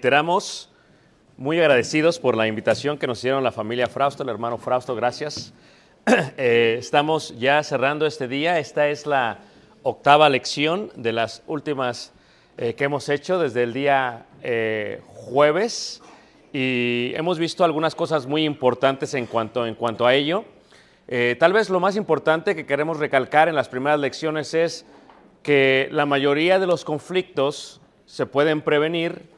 reiteramos, 0.00 0.70
muy 1.36 1.60
agradecidos 1.60 2.18
por 2.18 2.34
la 2.34 2.46
invitación 2.46 2.96
que 2.96 3.06
nos 3.06 3.18
hicieron 3.18 3.44
la 3.44 3.52
familia 3.52 3.86
Frausto, 3.86 4.22
el 4.22 4.30
hermano 4.30 4.56
Frausto, 4.56 4.96
gracias. 4.96 5.52
Eh, 6.38 6.76
estamos 6.78 7.38
ya 7.38 7.62
cerrando 7.62 8.06
este 8.06 8.26
día, 8.26 8.58
esta 8.58 8.88
es 8.88 9.04
la 9.04 9.40
octava 9.82 10.30
lección 10.30 10.90
de 10.96 11.12
las 11.12 11.42
últimas 11.46 12.14
eh, 12.56 12.72
que 12.72 12.84
hemos 12.84 13.10
hecho 13.10 13.38
desde 13.38 13.62
el 13.62 13.74
día 13.74 14.24
eh, 14.42 15.02
jueves 15.04 16.00
y 16.54 17.12
hemos 17.14 17.38
visto 17.38 17.62
algunas 17.62 17.94
cosas 17.94 18.26
muy 18.26 18.46
importantes 18.46 19.12
en 19.12 19.26
cuanto, 19.26 19.66
en 19.66 19.74
cuanto 19.74 20.06
a 20.06 20.14
ello. 20.14 20.46
Eh, 21.08 21.36
tal 21.38 21.52
vez 21.52 21.68
lo 21.68 21.78
más 21.78 21.94
importante 21.96 22.56
que 22.56 22.64
queremos 22.64 22.98
recalcar 22.98 23.50
en 23.50 23.54
las 23.54 23.68
primeras 23.68 24.00
lecciones 24.00 24.54
es 24.54 24.86
que 25.42 25.88
la 25.92 26.06
mayoría 26.06 26.58
de 26.58 26.66
los 26.66 26.86
conflictos 26.86 27.82
se 28.10 28.26
pueden 28.26 28.60
prevenir 28.60 29.29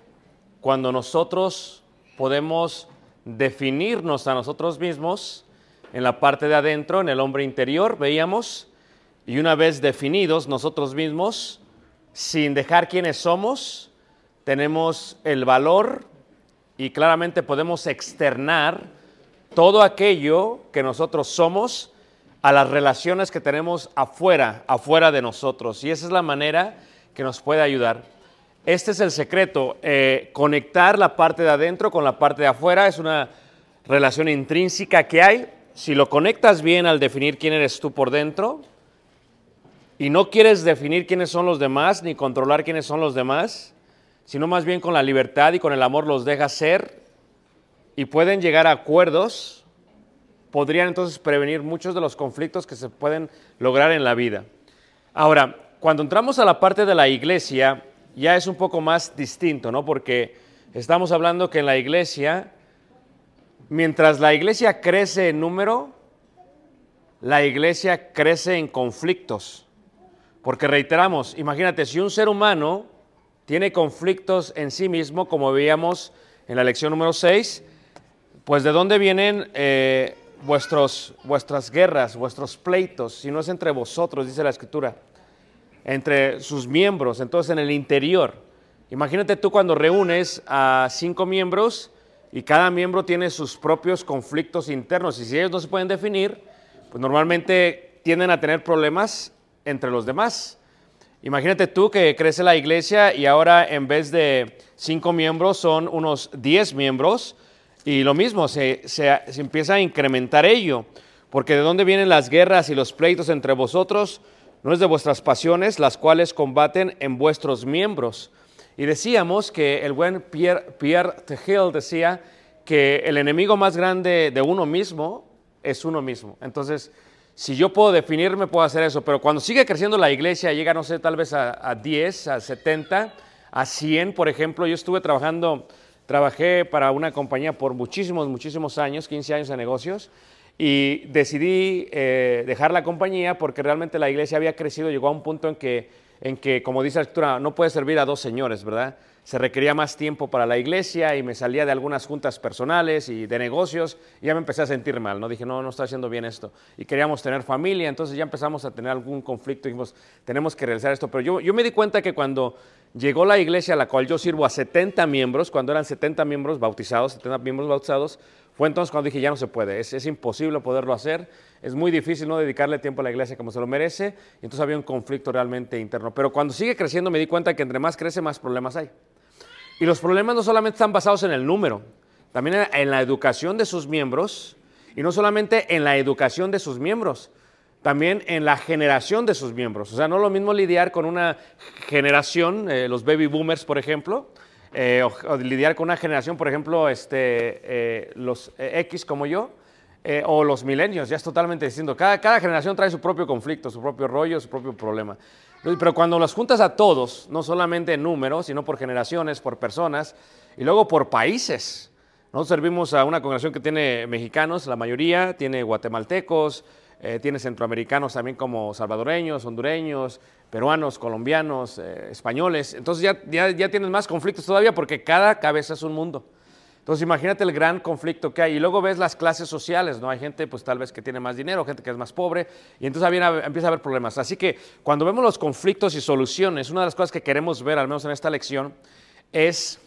cuando 0.63 0.93
nosotros 0.93 1.83
podemos 2.17 2.89
definirnos 3.25 4.29
a 4.29 4.35
nosotros 4.35 4.79
mismos 4.79 5.45
en 5.93 6.05
la 6.05 6.21
parte 6.21 6.47
de 6.47 6.55
adentro, 6.55 7.01
en 7.01 7.09
el 7.09 7.19
hombre 7.19 7.43
interior, 7.43 7.99
veíamos, 7.99 8.69
y 9.27 9.39
una 9.39 9.57
vez 9.57 9.83
definidos 9.83 10.47
nosotros 10.47 10.95
mismos, 10.95 11.61
sin 12.13 12.55
dejar 12.55 12.89
quiénes 12.89 13.17
somos, 13.17 13.91
tenemos 14.45 15.19
el 15.25 15.45
valor 15.45 16.07
y 16.79 16.91
claramente 16.91 17.43
podemos 17.43 17.89
externar 17.89 18.85
todo 19.57 19.83
aquello 19.83 20.61
que 20.73 20.85
nosotros 20.85 21.27
somos 21.27 21.93
a 22.41 22.53
las 22.53 22.71
relaciones 22.71 23.33
que 23.33 23.41
tenemos 23.41 23.91
afuera, 23.97 24.63
afuera 24.69 25.11
de 25.11 25.23
nosotros. 25.23 25.83
Y 25.83 25.91
esa 25.91 26.07
es 26.07 26.13
la 26.13 26.23
manera 26.23 26.79
que 27.15 27.25
nos 27.25 27.43
puede 27.43 27.63
ayudar. 27.63 28.22
Este 28.65 28.93
es 28.93 29.01
el 29.01 29.11
secreto, 29.11 29.77
eh, 29.83 30.31
conectar 30.33 30.97
la 30.97 31.17
parte 31.17 31.43
de 31.43 31.51
adentro 31.51 31.91
con 31.91 32.05
la 32.05 32.17
parte 32.21 32.43
de 32.43 32.49
afuera 32.49 32.87
es 32.87 33.01
una 33.01 33.29
relación 33.87 34.29
intrínseca 34.29 35.09
que 35.09 35.21
hay. 35.21 35.53
Si 35.75 35.97
lo 35.97 36.09
conectas 36.09 36.63
bien 36.63 36.87
al 36.87 37.01
definir 37.01 37.39
quién 37.39 37.55
eres 37.55 37.81
tú 37.81 37.91
por 37.91 38.11
dentro 38.11 38.63
y 39.99 40.11
no 40.11 40.31
quieres 40.31 40.63
definir 40.63 41.09
quiénes 41.09 41.29
son 41.29 41.45
los 41.45 41.59
demás 41.59 42.05
ni 42.05 42.15
controlar 42.15 42.63
quiénes 42.63 42.87
son 42.87 43.01
los 43.01 43.17
demás, 43.17 43.75
sino 44.27 44.47
más 44.47 44.65
bien 44.65 44.81
con 44.81 44.95
la 44.95 45.03
libertad 45.03 45.55
y 45.55 45.59
con 45.59 45.73
el 45.73 45.83
amor 45.83 46.07
los 46.07 46.25
dejas 46.25 46.53
ser 46.53 47.03
y 47.97 48.05
pueden 48.05 48.41
llegar 48.41 48.69
a 48.69 48.71
acuerdos, 48.71 49.65
podrían 50.53 50.87
entonces 50.87 51.19
prevenir 51.19 51.63
muchos 51.63 51.97
de 51.97 52.01
los 52.01 52.15
conflictos 52.15 52.69
que 52.69 52.77
se 52.77 52.89
pueden 52.89 53.29
lograr 53.59 53.91
en 53.91 54.05
la 54.05 54.15
vida. 54.15 54.45
Ahora, 55.15 55.57
cuando 55.81 56.05
entramos 56.05 56.39
a 56.39 56.45
la 56.45 56.61
parte 56.61 56.87
de 56.87 56.95
la 56.95 57.09
iglesia, 57.09 57.83
ya 58.15 58.37
es 58.37 58.47
un 58.47 58.57
poco 58.57 58.81
más 58.81 59.17
distinto, 59.17 59.73
¿no? 59.73 59.85
Porque 59.85 60.37
estamos 60.75 61.13
hablando 61.13 61.51
que 61.51 61.61
en 61.61 61.67
la 61.67 61.77
iglesia, 61.77 62.53
mientras 63.69 64.21
la 64.21 64.35
iglesia 64.35 64.81
crece 64.81 65.31
en 65.31 65.41
número, 65.41 65.91
la 67.21 67.45
iglesia 67.45 68.13
crece 68.13 68.57
en 68.57 68.69
conflictos. 68.69 69.67
Porque 70.43 70.67
reiteramos, 70.67 71.37
imagínate, 71.39 71.87
si 71.87 72.01
un 72.01 72.11
ser 72.11 72.29
humano 72.29 72.87
tiene 73.45 73.73
conflictos 73.73 74.53
en 74.57 74.71
sí 74.71 74.89
mismo, 74.89 75.29
como 75.29 75.53
veíamos 75.53 76.13
en 76.49 76.57
la 76.57 76.65
lección 76.65 76.91
número 76.91 77.13
6, 77.13 77.65
pues 78.45 78.65
de 78.65 78.73
dónde 78.73 78.99
vienen 78.99 79.51
eh, 79.55 80.17
vuestros, 80.45 81.15
vuestras 81.23 81.71
guerras, 81.71 82.17
vuestros 82.17 82.57
pleitos, 82.57 83.15
si 83.15 83.31
no 83.31 83.41
es 83.41 83.49
entre 83.49 83.71
vosotros, 83.71 84.27
dice 84.27 84.43
la 84.43 84.51
escritura, 84.51 84.97
entre 85.85 86.41
sus 86.41 86.67
miembros, 86.67 87.21
entonces 87.21 87.51
en 87.51 87.59
el 87.59 87.71
interior. 87.71 88.35
Imagínate 88.91 89.37
tú 89.37 89.51
cuando 89.51 89.75
reúnes 89.75 90.43
a 90.47 90.89
cinco 90.91 91.27
miembros 91.27 91.91
y 92.31 92.43
cada 92.43 92.71
miembro 92.71 93.05
tiene 93.05 93.31
sus 93.31 93.57
propios 93.57 94.05
conflictos 94.05 94.69
internos 94.69 95.19
y 95.21 95.25
si 95.25 95.39
ellos 95.39 95.51
no 95.51 95.61
se 95.61 95.69
pueden 95.69 95.89
definir, 95.89 96.43
pues 96.91 97.01
normalmente 97.01 98.01
tienden 98.03 98.31
a 98.31 98.39
tener 98.41 98.63
problemas 98.63 99.33
entre 99.65 99.91
los 99.91 100.05
demás. 100.07 100.59
Imagínate 101.23 101.69
tú 101.69 101.91
que 101.91 102.15
crece 102.17 102.43
la 102.43 102.57
iglesia 102.57 103.15
y 103.15 103.27
ahora 103.27 103.65
en 103.67 103.87
vez 103.87 104.11
de 104.11 104.59
cinco 104.77 105.13
miembros 105.13 105.57
son 105.57 105.89
unos 105.89 106.31
diez 106.37 106.75
miembros 106.75 107.37
y 107.85 108.03
lo 108.03 108.13
mismo, 108.15 108.49
se, 108.49 108.83
se- 108.87 109.21
se 109.29 109.41
empieza 109.41 109.75
a 109.75 109.81
incrementar 109.81 110.45
ello, 110.47 110.85
porque 111.31 111.55
de 111.55 111.61
dónde 111.61 111.85
vienen 111.85 112.09
las 112.09 112.29
guerras 112.29 112.69
y 112.71 112.75
los 112.75 112.93
pleitos 112.93 113.29
entre 113.29 113.53
vosotros, 113.55 114.21
no 114.63 114.73
es 114.73 114.79
de 114.79 114.87
vuestras 114.87 115.21
pasiones, 115.21 115.79
las 115.79 115.99
cuales 115.99 116.33
combaten 116.33 116.97
en 117.01 117.19
vuestros 117.19 117.67
miembros. 117.67 118.31
Y 118.77 118.87
decíamos 118.87 119.51
que 119.51 119.85
el 119.85 119.93
buen 119.93 120.23
Pierre, 120.23 120.73
Pierre 120.79 121.13
Tejiel 121.27 121.73
decía 121.73 122.23
que 122.65 123.03
el 123.05 123.17
enemigo 123.17 123.57
más 123.57 123.77
grande 123.77 124.31
de 124.33 124.43
uno 124.43 124.67
mismo 124.67 125.25
es 125.63 125.85
uno 125.85 126.01
mismo. 126.01 126.39
Entonces, 126.41 126.93
si 127.35 127.57
yo 127.57 127.73
puedo 127.73 127.93
definirme, 127.93 128.47
puedo 128.47 128.65
hacer 128.65 128.83
eso, 128.83 129.03
pero 129.03 129.21
cuando 129.21 129.41
sigue 129.41 129.67
creciendo 129.67 129.99
la 129.99 130.11
iglesia, 130.11 130.53
llega, 130.53 130.73
no 130.75 130.85
sé, 130.85 130.99
tal 130.99 131.17
vez 131.17 131.33
a, 131.33 131.69
a 131.69 131.75
10, 131.75 132.29
a 132.29 132.41
70, 132.41 133.13
a 133.51 133.67
100, 133.67 134.15
por 134.15 134.29
ejemplo, 134.29 134.67
yo 134.67 134.75
estuve 134.75 135.01
trabajando, 135.01 135.67
trabajé 136.07 136.65
para 136.65 136.91
una 136.91 137.11
compañía 137.13 137.57
por 137.57 137.75
muchísimos, 137.75 138.29
muchísimos 138.29 138.79
años, 138.79 139.09
15 139.09 139.35
años 139.35 139.49
de 139.49 139.57
negocios, 139.57 140.11
y 140.65 141.07
decidí 141.09 141.89
eh, 141.91 142.45
dejar 142.47 142.73
la 142.73 142.85
compañía 142.85 143.37
porque 143.37 143.65
realmente 143.65 143.99
la 143.99 144.09
iglesia 144.09 144.37
había 144.37 144.55
crecido, 144.55 144.91
llegó 144.91 145.09
a 145.09 145.11
un 145.11 145.25
punto 145.25 145.49
en 145.49 145.57
que 145.57 145.89
en 146.23 146.37
que, 146.37 146.63
como 146.63 146.85
dice 146.85 146.99
la 146.99 147.03
escritura, 147.03 147.41
no 147.41 147.53
puede 147.53 147.69
servir 147.69 147.99
a 147.99 148.05
dos 148.05 148.21
señores, 148.21 148.63
¿verdad? 148.63 148.97
Se 149.25 149.39
requería 149.39 149.75
más 149.75 149.97
tiempo 149.97 150.29
para 150.31 150.47
la 150.47 150.57
iglesia 150.57 151.17
y 151.17 151.23
me 151.25 151.35
salía 151.35 151.67
de 151.67 151.73
algunas 151.73 152.07
juntas 152.07 152.39
personales 152.39 153.09
y 153.09 153.27
de 153.27 153.39
negocios 153.41 153.99
y 154.21 154.27
ya 154.27 154.35
me 154.35 154.39
empecé 154.39 154.63
a 154.63 154.67
sentir 154.67 155.01
mal, 155.01 155.19
¿no? 155.19 155.29
Dije, 155.29 155.45
no, 155.45 155.63
no 155.65 155.71
está 155.71 155.83
haciendo 155.83 156.09
bien 156.09 156.25
esto. 156.25 156.53
Y 156.77 156.85
queríamos 156.85 157.23
tener 157.23 157.43
familia, 157.43 157.89
entonces 157.89 158.17
ya 158.17 158.23
empezamos 158.23 158.65
a 158.65 158.71
tener 158.71 158.93
algún 158.93 159.21
conflicto 159.21 159.69
dijimos, 159.69 159.97
tenemos 160.25 160.55
que 160.55 160.65
realizar 160.65 160.93
esto. 160.93 161.09
Pero 161.09 161.23
yo, 161.23 161.41
yo 161.41 161.53
me 161.55 161.65
di 161.65 161.73
cuenta 161.73 162.01
que 162.01 162.13
cuando 162.13 162.57
llegó 162.95 163.25
la 163.25 163.39
iglesia 163.39 163.75
a 163.75 163.77
la 163.77 163.89
cual 163.89 164.07
yo 164.07 164.19
sirvo 164.19 164.45
a 164.45 164.51
70 164.51 165.07
miembros, 165.07 165.51
cuando 165.51 165.73
eran 165.73 165.85
70 165.85 166.25
miembros 166.25 166.59
bautizados, 166.59 167.13
70 167.15 167.39
miembros 167.39 167.69
bautizados, 167.69 168.19
fue 168.55 168.69
entonces 168.69 168.91
cuando 168.91 169.07
dije, 169.07 169.21
ya 169.21 169.31
no 169.31 169.37
se 169.37 169.47
puede, 169.47 169.81
es, 169.81 169.93
es 169.95 170.05
imposible 170.05 170.61
poderlo 170.61 170.93
hacer, 170.93 171.29
es 171.63 171.75
muy 171.75 171.91
difícil 171.91 172.29
no 172.29 172.37
dedicarle 172.37 172.79
tiempo 172.79 173.01
a 173.01 173.05
la 173.05 173.11
iglesia 173.11 173.37
como 173.37 173.51
se 173.51 173.59
lo 173.61 173.67
merece, 173.67 174.15
y 174.43 174.45
entonces 174.45 174.61
había 174.61 174.77
un 174.77 174.83
conflicto 174.83 175.33
realmente 175.33 175.79
interno. 175.79 176.13
Pero 176.15 176.33
cuando 176.33 176.53
sigue 176.53 176.77
creciendo 176.77 177.11
me 177.11 177.19
di 177.19 177.27
cuenta 177.27 177.55
que 177.57 177.63
entre 177.63 177.79
más 177.79 177.97
crece, 177.97 178.21
más 178.21 178.39
problemas 178.39 178.77
hay. 178.77 178.91
Y 179.81 179.87
los 179.87 180.01
problemas 180.01 180.37
no 180.37 180.43
solamente 180.43 180.77
están 180.77 180.93
basados 180.93 181.23
en 181.23 181.31
el 181.33 181.47
número, 181.47 181.81
también 182.31 182.67
en- 182.73 182.91
la 182.91 183.01
educación 183.01 183.57
de 183.57 183.65
sus 183.65 183.87
miembros, 183.87 184.57
y 184.95 185.03
no 185.03 185.13
solamente 185.13 185.75
en 185.75 185.85
la 185.85 185.97
educación 185.97 186.51
de 186.51 186.59
sus 186.59 186.79
miembros, 186.79 187.31
también 187.83 188.23
en 188.27 188.45
la 188.45 188.57
generación 188.57 189.27
de 189.27 189.35
sus 189.35 189.53
miembros. 189.53 189.93
O 189.93 189.97
sea, 189.97 190.09
no 190.09 190.17
es 190.17 190.23
lo 190.23 190.31
mismo 190.31 190.53
lidiar 190.53 190.93
con 190.93 191.05
una 191.05 191.37
generación, 191.87 192.71
eh, 192.71 192.89
los 192.89 193.05
baby 193.05 193.27
boomers, 193.27 193.65
por 193.65 193.77
ejemplo, 193.77 194.29
eh, 194.73 195.03
o, 195.05 195.33
o 195.33 195.37
lidiar 195.37 195.75
con 195.75 195.85
una 195.85 195.97
generación, 195.97 196.37
por 196.37 196.49
ejemplo, 196.49 196.89
este, 196.89 197.19
eh, 197.19 198.13
los 198.15 198.53
eh, 198.59 198.81
X 198.81 199.05
como 199.05 199.27
yo, 199.27 199.51
eh, 200.05 200.23
o 200.27 200.43
los 200.43 200.65
milenios, 200.65 201.09
ya 201.09 201.17
es 201.17 201.23
totalmente 201.23 201.65
distinto. 201.67 201.97
Cada, 201.97 202.21
cada 202.21 202.41
generación 202.41 202.75
trae 202.75 202.91
su 202.91 203.01
propio 203.01 203.27
conflicto, 203.27 203.71
su 203.71 203.81
propio 203.81 204.09
rollo, 204.09 204.41
su 204.41 204.49
propio 204.49 204.77
problema. 204.77 205.17
Pero 205.63 205.95
cuando 205.95 206.19
los 206.19 206.35
juntas 206.35 206.61
a 206.61 206.75
todos, 206.75 207.29
no 207.31 207.43
solamente 207.45 207.95
en 207.95 208.03
números, 208.03 208.47
sino 208.47 208.65
por 208.65 208.79
generaciones, 208.79 209.41
por 209.41 209.59
personas, 209.59 210.17
y 210.57 210.65
luego 210.65 210.89
por 210.89 211.09
países. 211.09 211.93
Nosotros 212.33 212.49
servimos 212.49 212.95
a 212.95 213.05
una 213.05 213.21
congregación 213.23 213.53
que 213.53 213.61
tiene 213.61 214.07
mexicanos, 214.09 214.67
la 214.67 214.75
mayoría, 214.75 215.37
tiene 215.37 215.63
guatemaltecos, 215.63 216.65
eh, 217.05 217.19
tiene 217.21 217.41
centroamericanos 217.41 218.15
también 218.15 218.37
como 218.37 218.73
salvadoreños, 218.75 219.45
hondureños, 219.45 220.21
peruanos, 220.51 221.01
colombianos, 221.01 221.79
eh, 221.79 222.11
españoles. 222.13 222.75
Entonces 222.75 223.03
ya, 223.03 223.21
ya, 223.29 223.51
ya 223.51 223.69
tienes 223.69 223.91
más 223.91 224.07
conflictos 224.07 224.47
todavía 224.47 224.73
porque 224.73 225.03
cada 225.03 225.41
cabeza 225.41 225.75
es 225.75 225.83
un 225.83 225.95
mundo. 225.95 226.25
Entonces 226.79 227.03
imagínate 227.03 227.43
el 227.43 227.51
gran 227.51 227.81
conflicto 227.81 228.33
que 228.33 228.43
hay. 228.43 228.55
Y 228.55 228.61
luego 228.61 228.81
ves 228.81 228.99
las 228.99 229.17
clases 229.17 229.49
sociales, 229.49 230.01
¿no? 230.01 230.11
Hay 230.11 230.21
gente 230.21 230.47
pues 230.47 230.63
tal 230.63 230.79
vez 230.79 230.93
que 230.93 231.03
tiene 231.03 231.19
más 231.19 231.37
dinero, 231.37 231.65
gente 231.65 231.83
que 231.83 231.91
es 231.91 231.97
más 231.97 232.13
pobre, 232.13 232.47
y 232.79 232.87
entonces 232.87 233.11
empieza 233.45 233.67
a 233.67 233.71
haber 233.71 233.83
problemas. 233.83 234.17
Así 234.19 234.37
que 234.37 234.57
cuando 234.85 235.05
vemos 235.05 235.25
los 235.25 235.39
conflictos 235.39 235.97
y 235.97 236.01
soluciones, 236.01 236.71
una 236.71 236.83
de 236.83 236.87
las 236.87 236.95
cosas 236.95 237.11
que 237.11 237.23
queremos 237.23 237.65
ver, 237.65 237.81
al 237.81 237.89
menos 237.89 238.05
en 238.05 238.13
esta 238.13 238.31
lección, 238.31 238.75
es 239.33 239.81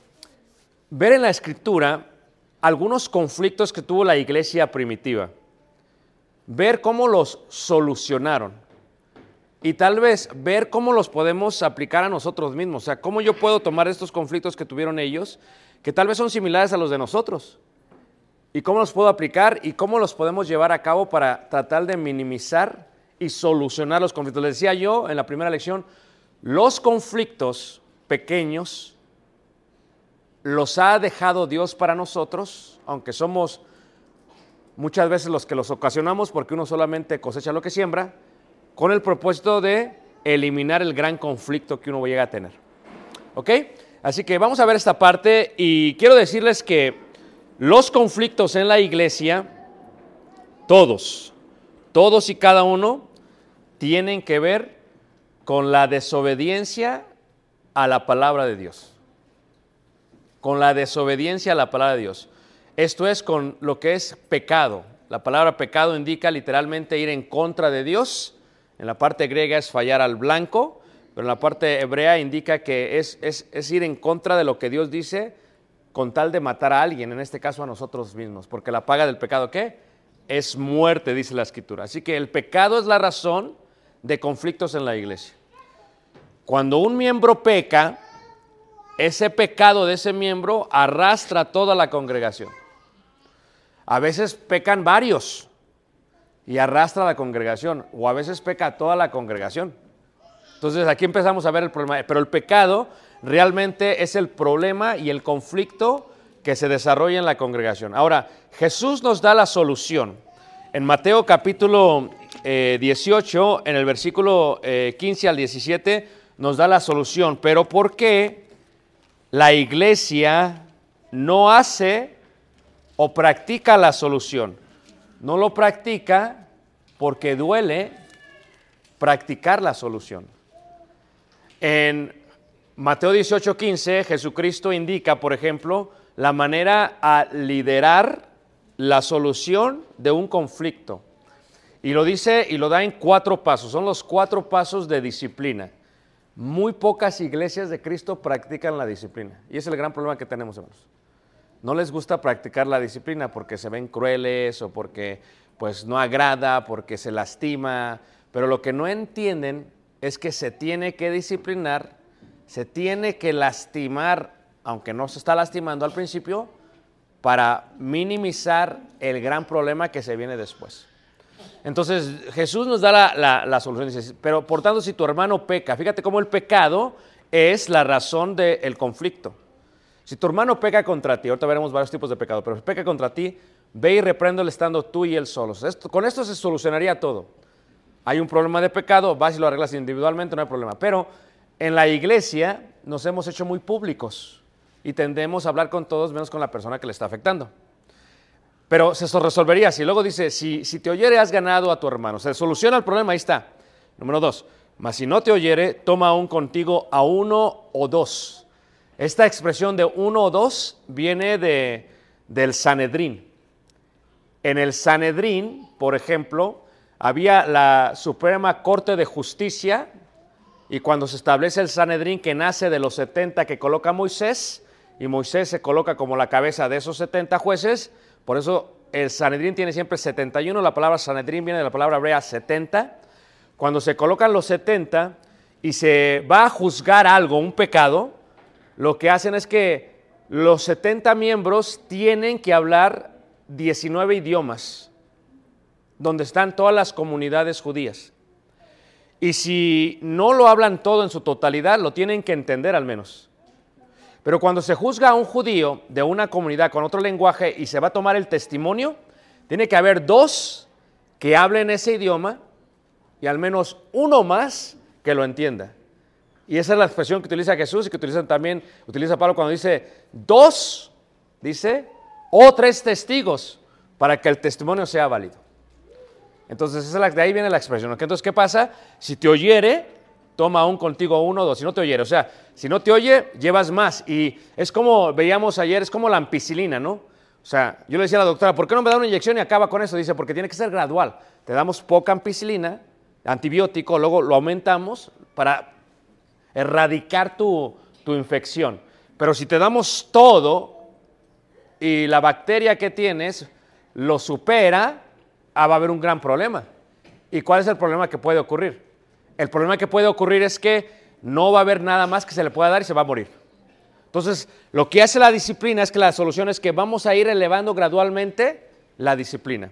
ver 0.90 1.14
en 1.14 1.22
la 1.22 1.30
escritura 1.30 2.08
algunos 2.60 3.08
conflictos 3.08 3.72
que 3.72 3.82
tuvo 3.82 4.04
la 4.04 4.18
iglesia 4.18 4.70
primitiva. 4.70 5.30
Ver 6.48 6.82
cómo 6.82 7.08
los 7.08 7.40
solucionaron. 7.50 8.54
Y 9.64 9.74
tal 9.74 10.00
vez 10.00 10.30
ver 10.36 10.70
cómo 10.70 10.94
los 10.94 11.10
podemos 11.10 11.64
aplicar 11.64 12.04
a 12.04 12.10
nosotros 12.10 12.56
mismos. 12.56 12.84
O 12.84 12.86
sea, 12.86 13.02
cómo 13.02 13.22
yo 13.22 13.34
puedo 13.34 13.60
tomar 13.60 13.88
estos 13.88 14.12
conflictos 14.12 14.56
que 14.56 14.66
tuvieron 14.66 15.00
ellos, 15.00 15.40
que 15.82 15.92
tal 15.92 16.08
vez 16.08 16.18
son 16.18 16.30
similares 16.30 16.72
a 16.72 16.78
los 16.78 16.92
de 16.92 16.98
nosotros. 16.98 17.58
Y 18.54 18.62
cómo 18.62 18.80
los 18.80 18.94
puedo 18.94 19.10
aplicar 19.10 19.60
y 19.64 19.74
cómo 19.74 19.98
los 19.98 20.14
podemos 20.14 20.48
llevar 20.48 20.72
a 20.72 20.82
cabo 20.82 21.10
para 21.10 21.50
tratar 21.50 21.86
de 21.86 21.98
minimizar 21.98 22.88
y 23.18 23.30
solucionar 23.30 24.02
los 24.02 24.14
conflictos. 24.14 24.44
Les 24.44 24.56
decía 24.56 24.74
yo 24.74 25.10
en 25.10 25.16
la 25.16 25.26
primera 25.26 25.50
lección, 25.50 25.84
los 26.42 26.80
conflictos 26.80 27.82
pequeños 28.08 28.96
los 30.44 30.78
ha 30.78 31.00
dejado 31.00 31.48
Dios 31.48 31.74
para 31.74 31.96
nosotros, 31.96 32.80
aunque 32.86 33.14
somos 33.14 33.62
muchas 34.78 35.10
veces 35.10 35.30
los 35.30 35.46
que 35.46 35.56
los 35.56 35.72
ocasionamos 35.72 36.32
porque 36.32 36.54
uno 36.54 36.66
solamente 36.66 37.20
cosecha 37.20 37.52
lo 37.52 37.62
que 37.62 37.70
siembra, 37.70 38.16
con 38.76 38.92
el 38.92 39.02
propósito 39.02 39.62
de 39.62 39.98
eliminar 40.24 40.82
el 40.82 40.94
gran 40.94 41.18
conflicto 41.18 41.80
que 41.80 41.90
uno 41.90 42.06
llega 42.06 42.24
a 42.24 42.30
tener. 42.30 42.52
¿Ok? 43.36 43.50
Así 44.04 44.24
que 44.24 44.38
vamos 44.38 44.60
a 44.60 44.66
ver 44.66 44.76
esta 44.76 45.00
parte 45.00 45.54
y 45.58 45.96
quiero 45.96 46.16
decirles 46.16 46.62
que 46.62 46.96
los 47.58 47.90
conflictos 47.90 48.56
en 48.56 48.68
la 48.68 48.80
iglesia, 48.80 49.48
todos, 50.68 51.34
todos 51.92 52.30
y 52.30 52.36
cada 52.36 52.64
uno, 52.64 53.08
tienen 53.78 54.22
que 54.22 54.40
ver 54.40 54.80
con 55.46 55.72
la 55.72 55.88
desobediencia 55.88 57.06
a 57.74 57.88
la 57.88 58.06
palabra 58.06 58.46
de 58.46 58.56
Dios. 58.56 58.94
Con 60.42 60.60
la 60.60 60.74
desobediencia 60.74 61.54
a 61.54 61.56
la 61.56 61.70
palabra 61.70 61.96
de 61.96 62.02
Dios. 62.02 62.30
Esto 62.78 63.08
es 63.08 63.24
con 63.24 63.58
lo 63.62 63.80
que 63.80 63.94
es 63.94 64.18
pecado. 64.28 64.84
La 65.08 65.24
palabra 65.24 65.56
pecado 65.56 65.96
indica 65.96 66.30
literalmente 66.30 66.98
ir 66.98 67.08
en 67.08 67.24
contra 67.24 67.72
de 67.72 67.86
Dios. 67.86 68.36
En 68.80 68.86
la 68.86 68.98
parte 68.98 69.28
griega 69.28 69.58
es 69.58 69.72
fallar 69.72 70.02
al 70.02 70.18
blanco, 70.18 70.82
pero 71.14 71.24
en 71.24 71.30
la 71.30 71.40
parte 71.40 71.80
hebrea 71.80 72.20
indica 72.20 72.60
que 72.60 72.98
es, 72.98 73.18
es, 73.22 73.48
es 73.54 73.72
ir 73.72 73.84
en 73.84 73.96
contra 73.96 74.36
de 74.36 74.44
lo 74.44 74.60
que 74.60 74.70
Dios 74.70 74.92
dice 74.92 75.36
con 75.94 76.14
tal 76.14 76.34
de 76.34 76.42
matar 76.42 76.74
a 76.74 76.82
alguien, 76.82 77.14
en 77.14 77.22
este 77.22 77.40
caso 77.40 77.64
a 77.64 77.66
nosotros 77.66 78.14
mismos, 78.16 78.48
porque 78.48 78.70
la 78.70 78.86
paga 78.86 79.06
del 79.06 79.18
pecado, 79.18 79.50
¿qué? 79.50 79.80
Es 80.28 80.58
muerte, 80.58 81.14
dice 81.14 81.34
la 81.34 81.44
escritura. 81.44 81.86
Así 81.86 82.02
que 82.02 82.18
el 82.18 82.28
pecado 82.28 82.78
es 82.78 82.86
la 82.86 82.98
razón 82.98 83.56
de 84.04 84.20
conflictos 84.20 84.76
en 84.76 84.84
la 84.84 84.98
iglesia. 84.98 85.34
Cuando 86.44 86.80
un 86.80 86.98
miembro 86.98 87.42
peca, 87.42 87.98
ese 88.98 89.30
pecado 89.30 89.86
de 89.86 89.94
ese 89.94 90.12
miembro 90.12 90.68
arrastra 90.70 91.40
a 91.40 91.52
toda 91.54 91.76
la 91.76 91.90
congregación. 91.90 92.50
A 93.86 94.00
veces 94.00 94.34
pecan 94.34 94.84
varios 94.84 95.48
y 96.48 96.58
arrastra 96.58 97.06
la 97.06 97.16
congregación, 97.16 97.86
o 97.92 98.08
a 98.08 98.14
veces 98.14 98.42
peca 98.42 98.78
toda 98.78 98.96
la 98.96 99.12
congregación. 99.12 99.74
Entonces 100.56 100.88
aquí 100.88 101.06
empezamos 101.06 101.46
a 101.46 101.52
ver 101.52 101.64
el 101.64 101.72
problema. 101.72 102.04
Pero 102.08 102.20
el 102.20 102.28
pecado 102.28 102.88
realmente 103.22 104.02
es 104.04 104.16
el 104.16 104.30
problema 104.30 104.98
y 104.98 105.10
el 105.10 105.22
conflicto 105.22 106.10
que 106.44 106.56
se 106.56 106.68
desarrolla 106.68 107.20
en 107.20 107.26
la 107.26 107.38
congregación. 107.38 107.96
Ahora, 107.96 108.30
Jesús 108.54 109.04
nos 109.04 109.22
da 109.22 109.34
la 109.34 109.46
solución. 109.46 110.16
En 110.74 110.86
Mateo 110.86 111.26
capítulo 111.26 112.10
eh, 112.44 112.78
18, 112.80 113.64
en 113.66 113.76
el 113.76 113.86
versículo 113.86 114.60
eh, 114.64 114.96
15 115.00 115.30
al 115.30 115.36
17, 115.38 116.10
nos 116.38 116.58
da 116.58 116.68
la 116.68 116.80
solución. 116.80 117.38
Pero 117.38 117.68
¿por 117.68 117.96
qué 117.96 118.46
la 119.32 119.54
iglesia 119.54 120.64
no 121.12 121.52
hace 121.52 122.15
o 122.96 123.14
practica 123.14 123.78
la 123.78 123.92
solución? 123.92 124.58
No 125.20 125.38
lo 125.38 125.54
practica 125.54 126.48
porque 126.98 127.36
duele 127.36 127.92
practicar 128.98 129.62
la 129.62 129.74
solución. 129.74 130.28
En 131.62 132.14
Mateo 132.76 133.14
18:15, 133.14 134.04
Jesucristo 134.04 134.74
indica, 134.74 135.20
por 135.20 135.34
ejemplo, 135.34 135.92
la 136.16 136.34
manera 136.34 136.98
a 137.02 137.26
liderar 137.32 138.30
la 138.78 139.02
solución 139.02 139.86
de 139.98 140.12
un 140.12 140.28
conflicto. 140.28 141.02
Y 141.82 141.94
lo 141.94 142.04
dice 142.04 142.46
y 142.50 142.58
lo 142.58 142.68
da 142.68 142.84
en 142.84 142.92
cuatro 142.92 143.44
pasos. 143.44 143.72
Son 143.72 143.86
los 143.86 144.04
cuatro 144.04 144.50
pasos 144.50 144.88
de 144.88 145.02
disciplina. 145.02 145.72
Muy 146.36 146.74
pocas 146.74 147.22
iglesias 147.22 147.70
de 147.70 147.82
Cristo 147.82 148.22
practican 148.22 148.78
la 148.78 148.86
disciplina. 148.86 149.40
Y 149.50 149.58
es 149.58 149.68
el 149.68 149.78
gran 149.78 149.94
problema 149.94 150.18
que 150.18 150.26
tenemos, 150.26 150.58
hermanos. 150.58 150.86
No 151.66 151.74
les 151.74 151.92
gusta 151.92 152.22
practicar 152.22 152.68
la 152.68 152.80
disciplina 152.80 153.32
porque 153.32 153.58
se 153.58 153.70
ven 153.70 153.88
crueles 153.88 154.62
o 154.62 154.72
porque 154.72 155.20
pues 155.58 155.84
no 155.84 155.98
agrada, 156.00 156.64
porque 156.64 156.96
se 156.96 157.12
lastima, 157.12 158.02
pero 158.30 158.46
lo 158.46 158.62
que 158.62 158.72
no 158.72 158.86
entienden 158.88 159.74
es 160.00 160.20
que 160.20 160.32
se 160.32 160.52
tiene 160.52 160.94
que 160.94 161.10
disciplinar, 161.10 161.98
se 162.46 162.66
tiene 162.66 163.18
que 163.18 163.34
lastimar, 163.34 164.36
aunque 164.64 164.94
no 164.94 165.08
se 165.08 165.18
está 165.18 165.34
lastimando 165.34 165.86
al 165.86 165.92
principio, 165.92 166.48
para 167.22 167.72
minimizar 167.80 168.82
el 169.00 169.20
gran 169.20 169.46
problema 169.46 169.90
que 169.90 170.04
se 170.04 170.16
viene 170.16 170.38
después. 170.38 170.86
Entonces 171.64 172.32
Jesús 172.32 172.68
nos 172.68 172.82
da 172.82 173.16
la, 173.16 173.60
solución, 173.60 173.90
dice, 173.90 174.14
pero 174.22 174.46
por 174.46 174.62
tanto 174.62 174.82
si 174.82 174.94
tu 174.94 175.04
hermano 175.04 175.48
peca, 175.48 175.76
fíjate 175.76 176.04
cómo 176.04 176.20
el 176.20 176.28
pecado 176.28 176.96
es 177.32 177.70
la 177.70 177.84
razón 177.84 178.36
del 178.36 178.78
conflicto. 178.78 179.34
Si 180.06 180.16
tu 180.16 180.28
hermano 180.28 180.60
peca 180.60 180.84
contra 180.84 181.20
ti, 181.20 181.28
ahorita 181.30 181.46
veremos 181.48 181.72
varios 181.74 181.92
tipos 181.92 182.10
de 182.10 182.16
pecado, 182.16 182.44
pero 182.44 182.56
si 182.56 182.62
peca 182.62 182.84
contra 182.86 183.14
ti, 183.14 183.38
ve 183.74 183.94
y 183.96 184.02
repréndole 184.02 184.50
estando 184.50 184.84
tú 184.84 185.04
y 185.04 185.16
él 185.16 185.26
solos. 185.28 185.66
Con 185.92 186.06
esto 186.06 186.24
se 186.24 186.36
solucionaría 186.36 187.00
todo. 187.00 187.26
Hay 188.06 188.20
un 188.20 188.28
problema 188.28 188.62
de 188.62 188.70
pecado, 188.70 189.16
vas 189.16 189.36
y 189.36 189.40
lo 189.40 189.48
arreglas 189.48 189.74
individualmente, 189.74 190.36
no 190.36 190.44
hay 190.44 190.48
problema. 190.48 190.74
Pero 190.80 191.08
en 191.58 191.74
la 191.76 191.88
iglesia 191.88 192.72
nos 192.84 193.04
hemos 193.08 193.28
hecho 193.28 193.46
muy 193.46 193.58
públicos 193.60 194.44
y 194.84 194.94
tendemos 194.94 195.48
a 195.48 195.50
hablar 195.50 195.70
con 195.72 195.86
todos 195.86 196.14
menos 196.14 196.30
con 196.30 196.40
la 196.40 196.52
persona 196.52 196.78
que 196.80 196.86
le 196.86 196.92
está 196.92 197.06
afectando. 197.06 197.50
Pero 198.68 198.94
se 198.94 199.08
so- 199.08 199.20
resolvería 199.20 199.70
así. 199.70 199.84
Luego 199.84 200.04
dice, 200.04 200.30
si, 200.30 200.64
si 200.66 200.80
te 200.80 200.92
oyere 200.92 201.18
has 201.18 201.32
ganado 201.32 201.72
a 201.72 201.80
tu 201.80 201.88
hermano. 201.88 202.20
Se 202.20 202.34
soluciona 202.36 202.78
el 202.78 202.84
problema, 202.84 203.12
ahí 203.14 203.18
está. 203.18 203.48
Número 203.98 204.20
dos, 204.20 204.46
Mas 204.78 204.98
si 204.98 205.08
no 205.08 205.22
te 205.22 205.32
oyere, 205.32 205.74
toma 205.74 206.10
aún 206.10 206.28
contigo 206.28 206.88
a 206.92 207.02
uno 207.02 207.64
o 207.72 207.88
dos. 207.88 208.45
Esta 208.98 209.26
expresión 209.26 209.76
de 209.76 209.84
uno 209.84 210.24
o 210.24 210.32
dos 210.32 210.82
viene 210.88 211.38
de, 211.38 211.90
del 212.28 212.54
Sanedrín. 212.54 213.28
En 214.44 214.58
el 214.58 214.74
Sanedrín, 214.74 215.70
por 215.78 215.96
ejemplo, 215.96 216.62
había 216.98 217.46
la 217.46 217.94
Suprema 217.96 218.62
Corte 218.64 218.96
de 218.96 219.04
Justicia 219.04 219.90
y 220.70 220.80
cuando 220.80 221.08
se 221.08 221.18
establece 221.18 221.62
el 221.62 221.70
Sanedrín 221.70 222.20
que 222.20 222.34
nace 222.34 222.70
de 222.70 222.80
los 222.80 222.96
70 222.96 223.46
que 223.46 223.60
coloca 223.60 223.92
Moisés, 223.92 224.64
y 224.98 225.08
Moisés 225.08 225.50
se 225.50 225.62
coloca 225.62 225.98
como 225.98 226.16
la 226.16 226.28
cabeza 226.28 226.70
de 226.70 226.78
esos 226.78 226.96
70 226.98 227.38
jueces, 227.38 227.92
por 228.24 228.38
eso 228.38 228.78
el 228.94 229.10
Sanedrín 229.10 229.56
tiene 229.56 229.74
siempre 229.74 229.98
71, 229.98 230.62
la 230.62 230.74
palabra 230.74 230.98
Sanedrín 230.98 231.44
viene 231.44 231.58
de 231.58 231.66
la 231.66 231.72
palabra 231.72 231.98
hebrea 231.98 232.22
70. 232.22 232.96
Cuando 233.58 233.82
se 233.82 233.96
colocan 233.98 234.32
los 234.32 234.46
70 234.46 235.18
y 235.62 235.74
se 235.74 236.26
va 236.32 236.46
a 236.46 236.50
juzgar 236.50 237.06
algo, 237.06 237.38
un 237.38 237.52
pecado, 237.52 238.14
lo 238.78 238.98
que 238.98 239.10
hacen 239.10 239.36
es 239.36 239.48
que 239.48 239.96
los 240.30 240.64
70 240.64 241.14
miembros 241.16 241.82
tienen 241.88 242.40
que 242.40 242.54
hablar 242.54 243.20
19 243.48 244.16
idiomas, 244.16 244.92
donde 245.98 246.24
están 246.24 246.56
todas 246.56 246.74
las 246.74 246.94
comunidades 246.94 247.62
judías. 247.62 248.12
Y 249.20 249.34
si 249.34 250.00
no 250.02 250.34
lo 250.34 250.48
hablan 250.48 250.84
todo 250.84 251.04
en 251.04 251.10
su 251.10 251.22
totalidad, 251.22 251.80
lo 251.80 251.94
tienen 251.94 252.22
que 252.22 252.34
entender 252.34 252.76
al 252.76 252.86
menos. 252.86 253.30
Pero 254.24 254.40
cuando 254.40 254.62
se 254.62 254.76
juzga 254.76 255.10
a 255.10 255.14
un 255.14 255.24
judío 255.24 255.84
de 255.88 256.02
una 256.02 256.28
comunidad 256.28 256.72
con 256.72 256.84
otro 256.84 257.00
lenguaje 257.00 257.54
y 257.58 257.68
se 257.68 257.80
va 257.80 257.88
a 257.88 257.94
tomar 257.94 258.16
el 258.16 258.28
testimonio, 258.28 258.96
tiene 259.48 259.68
que 259.68 259.76
haber 259.76 260.06
dos 260.06 260.68
que 261.20 261.38
hablen 261.38 261.70
ese 261.70 261.94
idioma 261.94 262.40
y 263.22 263.28
al 263.28 263.38
menos 263.38 263.78
uno 263.94 264.24
más 264.24 264.78
que 265.04 265.14
lo 265.14 265.24
entienda. 265.24 265.74
Y 266.48 266.58
esa 266.58 266.74
es 266.74 266.80
la 266.80 266.86
expresión 266.86 267.22
que 267.22 267.28
utiliza 267.28 267.56
Jesús 267.56 267.88
y 267.88 267.90
que 267.90 267.98
utiliza 267.98 268.26
también, 268.26 268.62
utiliza 268.88 269.18
Pablo 269.18 269.34
cuando 269.34 269.52
dice 269.52 270.06
dos, 270.12 270.92
dice, 271.42 271.90
o 272.32 272.54
tres 272.54 272.84
testigos 272.84 273.60
para 273.98 274.20
que 274.20 274.30
el 274.30 274.38
testimonio 274.40 274.86
sea 274.86 275.08
válido. 275.08 275.36
Entonces, 276.48 276.86
es 276.86 276.94
la, 276.94 277.10
de 277.10 277.22
ahí 277.22 277.34
viene 277.34 277.50
la 277.50 277.58
expresión. 277.58 277.92
¿ok? 277.92 278.02
Entonces, 278.02 278.22
¿qué 278.22 278.34
pasa? 278.34 278.72
Si 279.00 279.16
te 279.16 279.28
oyere, 279.28 279.88
toma 280.36 280.60
aún 280.60 280.78
contigo 280.78 281.22
uno 281.24 281.42
o 281.42 281.46
dos. 281.46 281.58
Si 281.58 281.64
no 281.64 281.74
te 281.74 281.82
oyere, 281.82 282.04
o 282.04 282.06
sea, 282.06 282.30
si 282.54 282.70
no 282.70 282.82
te 282.82 282.92
oye, 282.92 283.32
llevas 283.40 283.72
más. 283.72 284.04
Y 284.08 284.38
es 284.56 284.72
como 284.72 285.14
veíamos 285.14 285.58
ayer, 285.58 285.82
es 285.82 285.90
como 285.90 286.10
la 286.10 286.18
ampicilina, 286.18 286.80
¿no? 286.80 286.92
O 286.92 287.48
sea, 287.48 287.80
yo 287.88 287.98
le 287.98 288.04
decía 288.04 288.18
a 288.18 288.24
la 288.24 288.26
doctora, 288.26 288.56
¿por 288.56 288.68
qué 288.68 288.76
no 288.76 288.82
me 288.82 288.90
da 288.90 288.98
una 288.98 289.08
inyección 289.08 289.38
y 289.38 289.40
acaba 289.40 289.70
con 289.70 289.82
eso? 289.82 289.98
Dice, 289.98 290.16
porque 290.16 290.34
tiene 290.34 290.50
que 290.50 290.56
ser 290.56 290.70
gradual. 290.70 291.16
Te 291.46 291.54
damos 291.54 291.82
poca 291.82 292.12
ampicilina, 292.12 292.82
antibiótico, 293.24 294.00
luego 294.00 294.22
lo 294.22 294.36
aumentamos 294.36 295.12
para 295.36 295.75
erradicar 296.56 297.38
tu, 297.38 297.76
tu 298.04 298.16
infección. 298.16 298.80
Pero 299.18 299.34
si 299.34 299.46
te 299.46 299.60
damos 299.60 300.10
todo 300.12 300.80
y 301.80 302.08
la 302.08 302.22
bacteria 302.22 302.78
que 302.78 302.90
tienes 302.90 303.48
lo 303.94 304.18
supera, 304.18 305.04
ah, 305.54 305.68
va 305.68 305.76
a 305.76 305.78
haber 305.78 305.92
un 305.92 306.00
gran 306.00 306.20
problema. 306.20 306.64
¿Y 307.32 307.42
cuál 307.42 307.62
es 307.62 307.68
el 307.68 307.78
problema 307.78 308.10
que 308.10 308.18
puede 308.18 308.40
ocurrir? 308.40 308.82
El 309.38 309.50
problema 309.50 309.78
que 309.78 309.88
puede 309.88 310.08
ocurrir 310.08 310.42
es 310.42 310.58
que 310.58 310.90
no 311.22 311.52
va 311.52 311.60
a 311.60 311.62
haber 311.62 311.82
nada 311.82 312.08
más 312.08 312.26
que 312.26 312.34
se 312.34 312.44
le 312.44 312.52
pueda 312.52 312.70
dar 312.70 312.82
y 312.82 312.86
se 312.86 312.94
va 312.94 313.02
a 313.02 313.06
morir. 313.06 313.28
Entonces, 314.06 314.48
lo 314.72 314.90
que 314.90 315.02
hace 315.02 315.20
la 315.20 315.32
disciplina 315.32 315.84
es 315.84 315.92
que 315.92 316.00
la 316.00 316.14
solución 316.14 316.48
es 316.48 316.60
que 316.60 316.72
vamos 316.72 317.06
a 317.06 317.16
ir 317.16 317.28
elevando 317.28 317.74
gradualmente 317.74 318.70
la 318.98 319.16
disciplina. 319.16 319.72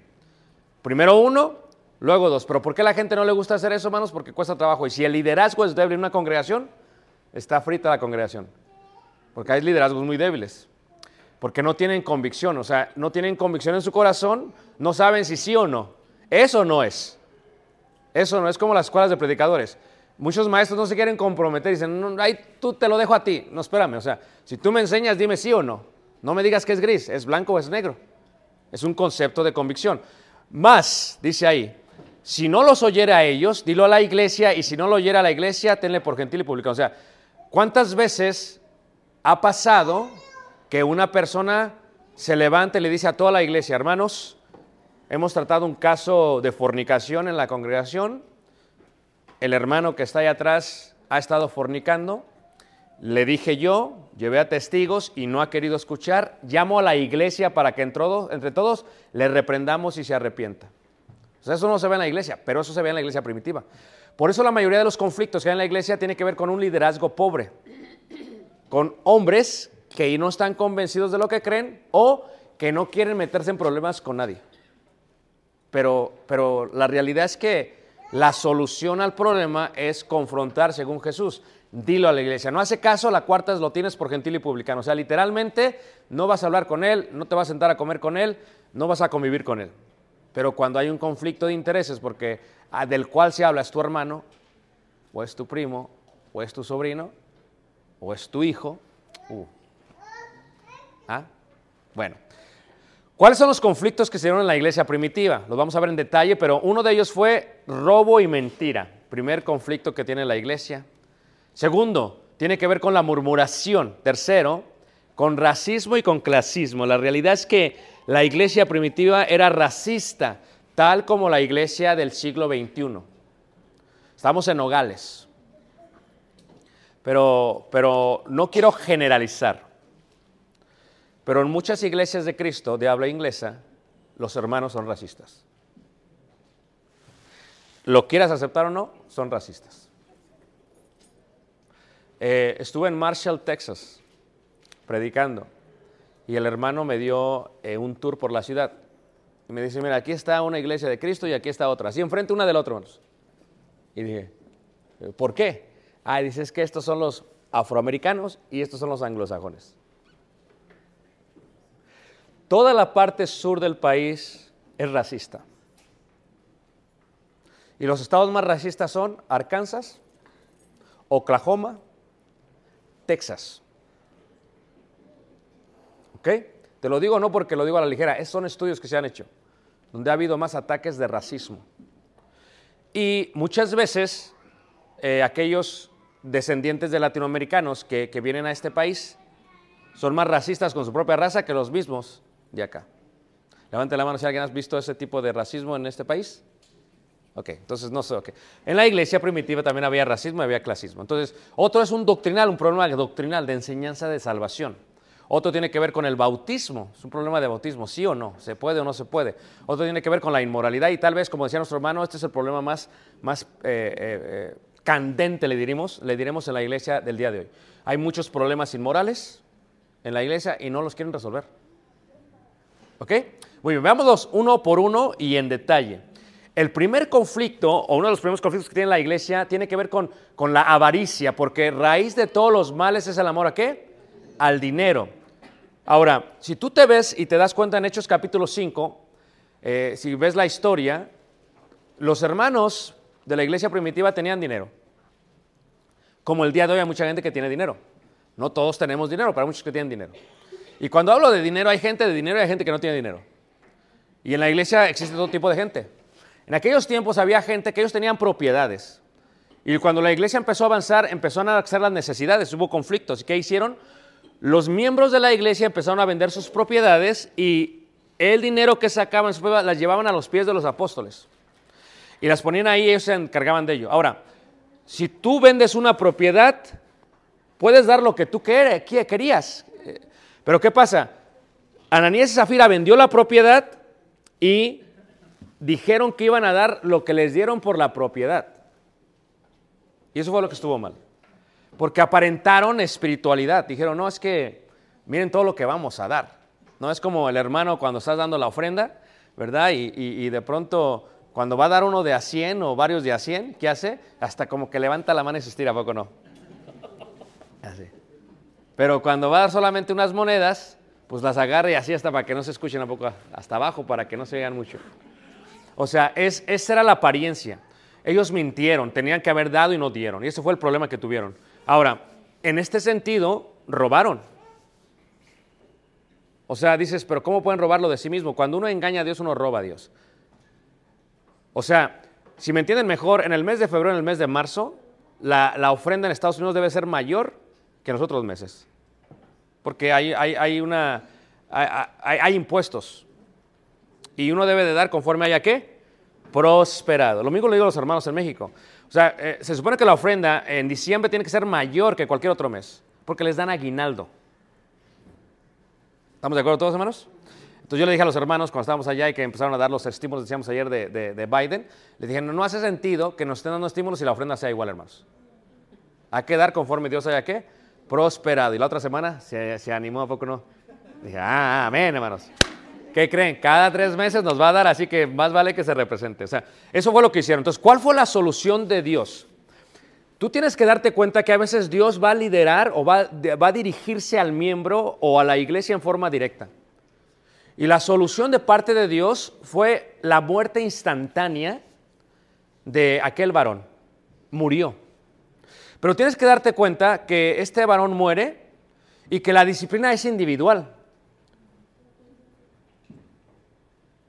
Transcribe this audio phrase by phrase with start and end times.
[0.82, 1.60] Primero uno,
[2.04, 2.46] luego dos.
[2.46, 4.12] Pero ¿por qué la gente no le gusta hacer eso, hermanos?
[4.12, 4.86] Porque cuesta trabajo.
[4.86, 6.70] Y si el liderazgo es débil en una congregación,
[7.32, 8.48] está frita la congregación.
[9.34, 10.68] Porque hay liderazgos muy débiles.
[11.40, 12.58] Porque no tienen convicción.
[12.58, 15.94] O sea, no tienen convicción en su corazón, no saben si sí o no.
[16.30, 17.18] Eso no es.
[18.14, 19.78] Eso no es como las escuelas de predicadores.
[20.18, 23.24] Muchos maestros no se quieren comprometer y dicen, no, ahí tú te lo dejo a
[23.24, 23.48] ti.
[23.50, 25.84] No, espérame, o sea, si tú me enseñas, dime sí o no.
[26.22, 27.96] No me digas que es gris, es blanco o es negro.
[28.72, 30.02] Es un concepto de convicción.
[30.52, 31.83] Más, dice ahí,
[32.24, 35.20] si no los oyera a ellos, dilo a la iglesia, y si no lo oyera
[35.20, 36.72] a la iglesia, tenle por gentil y publicano.
[36.72, 36.94] O sea,
[37.50, 38.62] ¿cuántas veces
[39.24, 40.10] ha pasado
[40.70, 41.74] que una persona
[42.16, 44.38] se levanta y le dice a toda la iglesia, hermanos,
[45.10, 48.24] hemos tratado un caso de fornicación en la congregación,
[49.42, 52.26] el hermano que está ahí atrás ha estado fornicando,
[53.02, 57.54] le dije yo, llevé a testigos y no ha querido escuchar, llamo a la iglesia
[57.54, 60.70] para que entre todos, entre todos le reprendamos y se arrepienta.
[61.44, 63.02] O sea, eso no se ve en la iglesia, pero eso se ve en la
[63.02, 63.66] iglesia primitiva.
[64.16, 66.38] Por eso la mayoría de los conflictos que hay en la iglesia tiene que ver
[66.38, 67.52] con un liderazgo pobre,
[68.70, 73.50] con hombres que no están convencidos de lo que creen o que no quieren meterse
[73.50, 74.38] en problemas con nadie.
[75.70, 77.84] Pero, pero la realidad es que
[78.14, 81.42] la solución al problema es confrontar según Jesús.
[81.74, 82.52] Dilo a la iglesia.
[82.52, 84.80] No hace caso, la cuarta es lo tienes por gentil y publicano.
[84.80, 85.78] O sea, literalmente
[86.10, 88.38] no vas a hablar con él, no te vas a sentar a comer con él,
[88.72, 89.72] no vas a convivir con él.
[90.34, 92.40] Pero cuando hay un conflicto de intereses, porque
[92.72, 94.24] ah, del cual se habla es tu hermano,
[95.14, 95.90] o es tu primo,
[96.34, 97.12] o es tu sobrino,
[98.00, 98.80] o es tu hijo.
[99.30, 99.46] uh.
[101.08, 101.24] ¿Ah?
[101.94, 102.16] Bueno,
[103.16, 105.44] ¿cuáles son los conflictos que se dieron en la iglesia primitiva?
[105.48, 108.90] Los vamos a ver en detalle, pero uno de ellos fue robo y mentira.
[109.10, 110.86] Primer conflicto que tiene la iglesia.
[111.54, 113.96] Segundo, tiene que ver con la murmuración.
[114.02, 114.64] Tercero,
[115.14, 116.88] con racismo y con clasismo.
[116.88, 120.40] La realidad es que la iglesia primitiva era racista,
[120.76, 123.00] tal como la iglesia del siglo XXI.
[124.16, 125.28] Estamos en Nogales.
[127.02, 129.64] Pero, pero no quiero generalizar.
[131.24, 133.60] Pero en muchas iglesias de Cristo de habla inglesa,
[134.18, 135.44] los hermanos son racistas.
[137.86, 139.90] Lo quieras aceptar o no, son racistas.
[142.20, 144.00] Eh, estuve en Marshall, Texas,
[144.88, 145.46] predicando,
[146.28, 148.74] y el hermano me dio eh, un tour por la ciudad.
[149.50, 152.02] Y me dice, mira, aquí está una iglesia de Cristo y aquí está otra, así
[152.02, 152.82] enfrente una del otro.
[153.96, 154.32] Y dije,
[155.18, 155.70] ¿por qué?
[156.04, 159.76] Ah, dice, es que estos son los afroamericanos y estos son los anglosajones.
[162.48, 165.44] Toda la parte sur del país es racista.
[167.80, 170.00] Y los estados más racistas son Arkansas,
[171.10, 171.80] Oklahoma,
[173.06, 173.63] Texas.
[176.24, 176.30] ¿Ok?
[176.80, 178.96] Te lo digo no porque lo digo a la ligera, esos son estudios que se
[178.96, 179.26] han hecho,
[179.92, 181.60] donde ha habido más ataques de racismo.
[182.94, 184.34] Y muchas veces
[185.00, 189.18] eh, aquellos descendientes de latinoamericanos que, que vienen a este país
[189.96, 192.86] son más racistas con su propia raza que los mismos de acá.
[193.70, 196.42] Levante la mano si alguien ha visto ese tipo de racismo en este país.
[197.34, 198.30] Ok, entonces no sé, ok.
[198.66, 201.02] En la iglesia primitiva también había racismo y había clasismo.
[201.02, 204.78] Entonces, otro es un doctrinal, un problema doctrinal de enseñanza de salvación.
[205.28, 208.34] Otro tiene que ver con el bautismo, es un problema de bautismo, sí o no,
[208.38, 209.36] se puede o no se puede.
[209.66, 212.18] Otro tiene que ver con la inmoralidad y tal vez, como decía nuestro hermano, este
[212.18, 212.90] es el problema más,
[213.22, 217.40] más eh, eh, eh, candente, le diremos, le diremos en la iglesia del día de
[217.40, 217.48] hoy.
[217.86, 219.42] Hay muchos problemas inmorales
[220.04, 221.46] en la iglesia y no los quieren resolver.
[223.00, 223.12] ¿Ok?
[223.64, 226.02] Muy bien, veámoslos uno por uno y en detalle.
[226.54, 229.76] El primer conflicto, o uno de los primeros conflictos que tiene la iglesia, tiene que
[229.76, 233.54] ver con, con la avaricia, porque raíz de todos los males es el amor a
[233.54, 233.93] qué?
[234.38, 235.10] Al dinero.
[235.86, 239.02] Ahora, si tú te ves y te das cuenta en Hechos capítulo 5,
[239.62, 241.10] eh, si ves la historia,
[242.00, 244.70] los hermanos de la iglesia primitiva tenían dinero.
[246.24, 247.78] Como el día de hoy hay mucha gente que tiene dinero.
[248.38, 250.14] No todos tenemos dinero, pero hay muchos que tienen dinero.
[250.80, 252.96] Y cuando hablo de dinero, hay gente de dinero y hay gente que no tiene
[252.96, 253.22] dinero.
[254.24, 255.88] Y en la iglesia existe todo tipo de gente.
[256.48, 259.02] En aquellos tiempos había gente que ellos tenían propiedades.
[259.66, 263.22] Y cuando la iglesia empezó a avanzar, empezaron a hacer las necesidades, hubo conflictos.
[263.22, 263.78] ¿Y qué hicieron?
[264.40, 267.84] Los miembros de la iglesia empezaron a vender sus propiedades y
[268.20, 269.34] el dinero que sacaban
[269.66, 271.28] las llevaban a los pies de los apóstoles.
[272.22, 273.92] Y las ponían ahí y ellos se encargaban de ello.
[273.92, 274.24] Ahora,
[274.86, 276.62] si tú vendes una propiedad,
[277.58, 279.66] puedes dar lo que tú querías.
[280.44, 281.12] Pero ¿qué pasa?
[281.90, 283.66] Ananías y Zafira vendió la propiedad
[284.40, 284.82] y
[285.60, 288.48] dijeron que iban a dar lo que les dieron por la propiedad.
[290.14, 290.94] Y eso fue lo que estuvo mal.
[291.78, 293.68] Porque aparentaron espiritualidad.
[293.68, 294.68] Dijeron, no, es que
[295.06, 296.38] miren todo lo que vamos a dar.
[296.80, 299.00] No es como el hermano cuando estás dando la ofrenda,
[299.38, 299.72] ¿verdad?
[299.74, 303.20] Y, de pronto, cuando va a dar uno de a 100 o varios de a
[303.20, 304.00] 100, ¿qué hace?
[304.20, 306.10] Hasta como que levanta la mano y se estira, ¿a poco no?
[307.62, 307.90] Así.
[308.76, 312.26] Pero cuando va a dar solamente unas monedas, pues las agarra y así hasta para
[312.26, 314.80] que no se escuchen un poco hasta abajo, para que no se vean mucho.
[315.76, 317.60] O sea, es, esa era la apariencia.
[318.04, 320.26] Ellos mintieron, tenían que haber dado y no dieron.
[320.26, 321.36] Y ese fue el problema que tuvieron.
[321.66, 322.02] Ahora,
[322.44, 324.22] en este sentido, robaron.
[326.48, 328.36] O sea, dices, pero ¿cómo pueden robarlo de sí mismo?
[328.36, 329.92] Cuando uno engaña a Dios, uno roba a Dios.
[331.54, 332.02] O sea,
[332.38, 334.76] si me entienden mejor, en el mes de febrero, en el mes de marzo,
[335.22, 337.34] la, ofrenda en Estados Unidos debe ser mayor
[337.84, 338.68] que en los otros meses.
[339.62, 341.04] Porque hay, hay, una,
[341.50, 343.06] hay impuestos
[344.16, 345.80] y uno debe de dar conforme haya qué?
[346.32, 347.24] Prosperado.
[347.24, 348.52] Lo mismo le digo a los hermanos en México.
[348.94, 352.06] O sea, eh, se supone que la ofrenda en diciembre tiene que ser mayor que
[352.06, 354.08] cualquier otro mes, porque les dan aguinaldo.
[356.14, 357.08] ¿Estamos de acuerdo todos, hermanos?
[357.56, 359.72] Entonces yo le dije a los hermanos cuando estábamos allá y que empezaron a dar
[359.72, 361.66] los estímulos, decíamos ayer, de, de, Biden,
[361.98, 364.70] les dije, no, hace sentido que nos estén dando estímulos y la ofrenda sea igual,
[364.70, 365.04] hermanos.
[366.12, 367.48] Hay que dar conforme Dios haya qué?
[367.90, 368.54] Prosperado.
[368.54, 370.44] Y la otra semana se, se animó, ¿a poco no?
[371.02, 372.30] Dije, ah, amén, hermanos.
[372.94, 373.38] ¿Qué creen?
[373.42, 376.26] Cada tres meses nos va a dar, así que más vale que se represente.
[376.26, 377.40] O sea, eso fue lo que hicieron.
[377.40, 379.28] Entonces, ¿cuál fue la solución de Dios?
[380.20, 383.10] Tú tienes que darte cuenta que a veces Dios va a liderar o va,
[383.42, 386.48] va a dirigirse al miembro o a la iglesia en forma directa.
[387.58, 391.62] Y la solución de parte de Dios fue la muerte instantánea
[392.66, 393.64] de aquel varón.
[394.32, 394.76] Murió.
[395.80, 398.44] Pero tienes que darte cuenta que este varón muere
[399.10, 400.74] y que la disciplina es individual.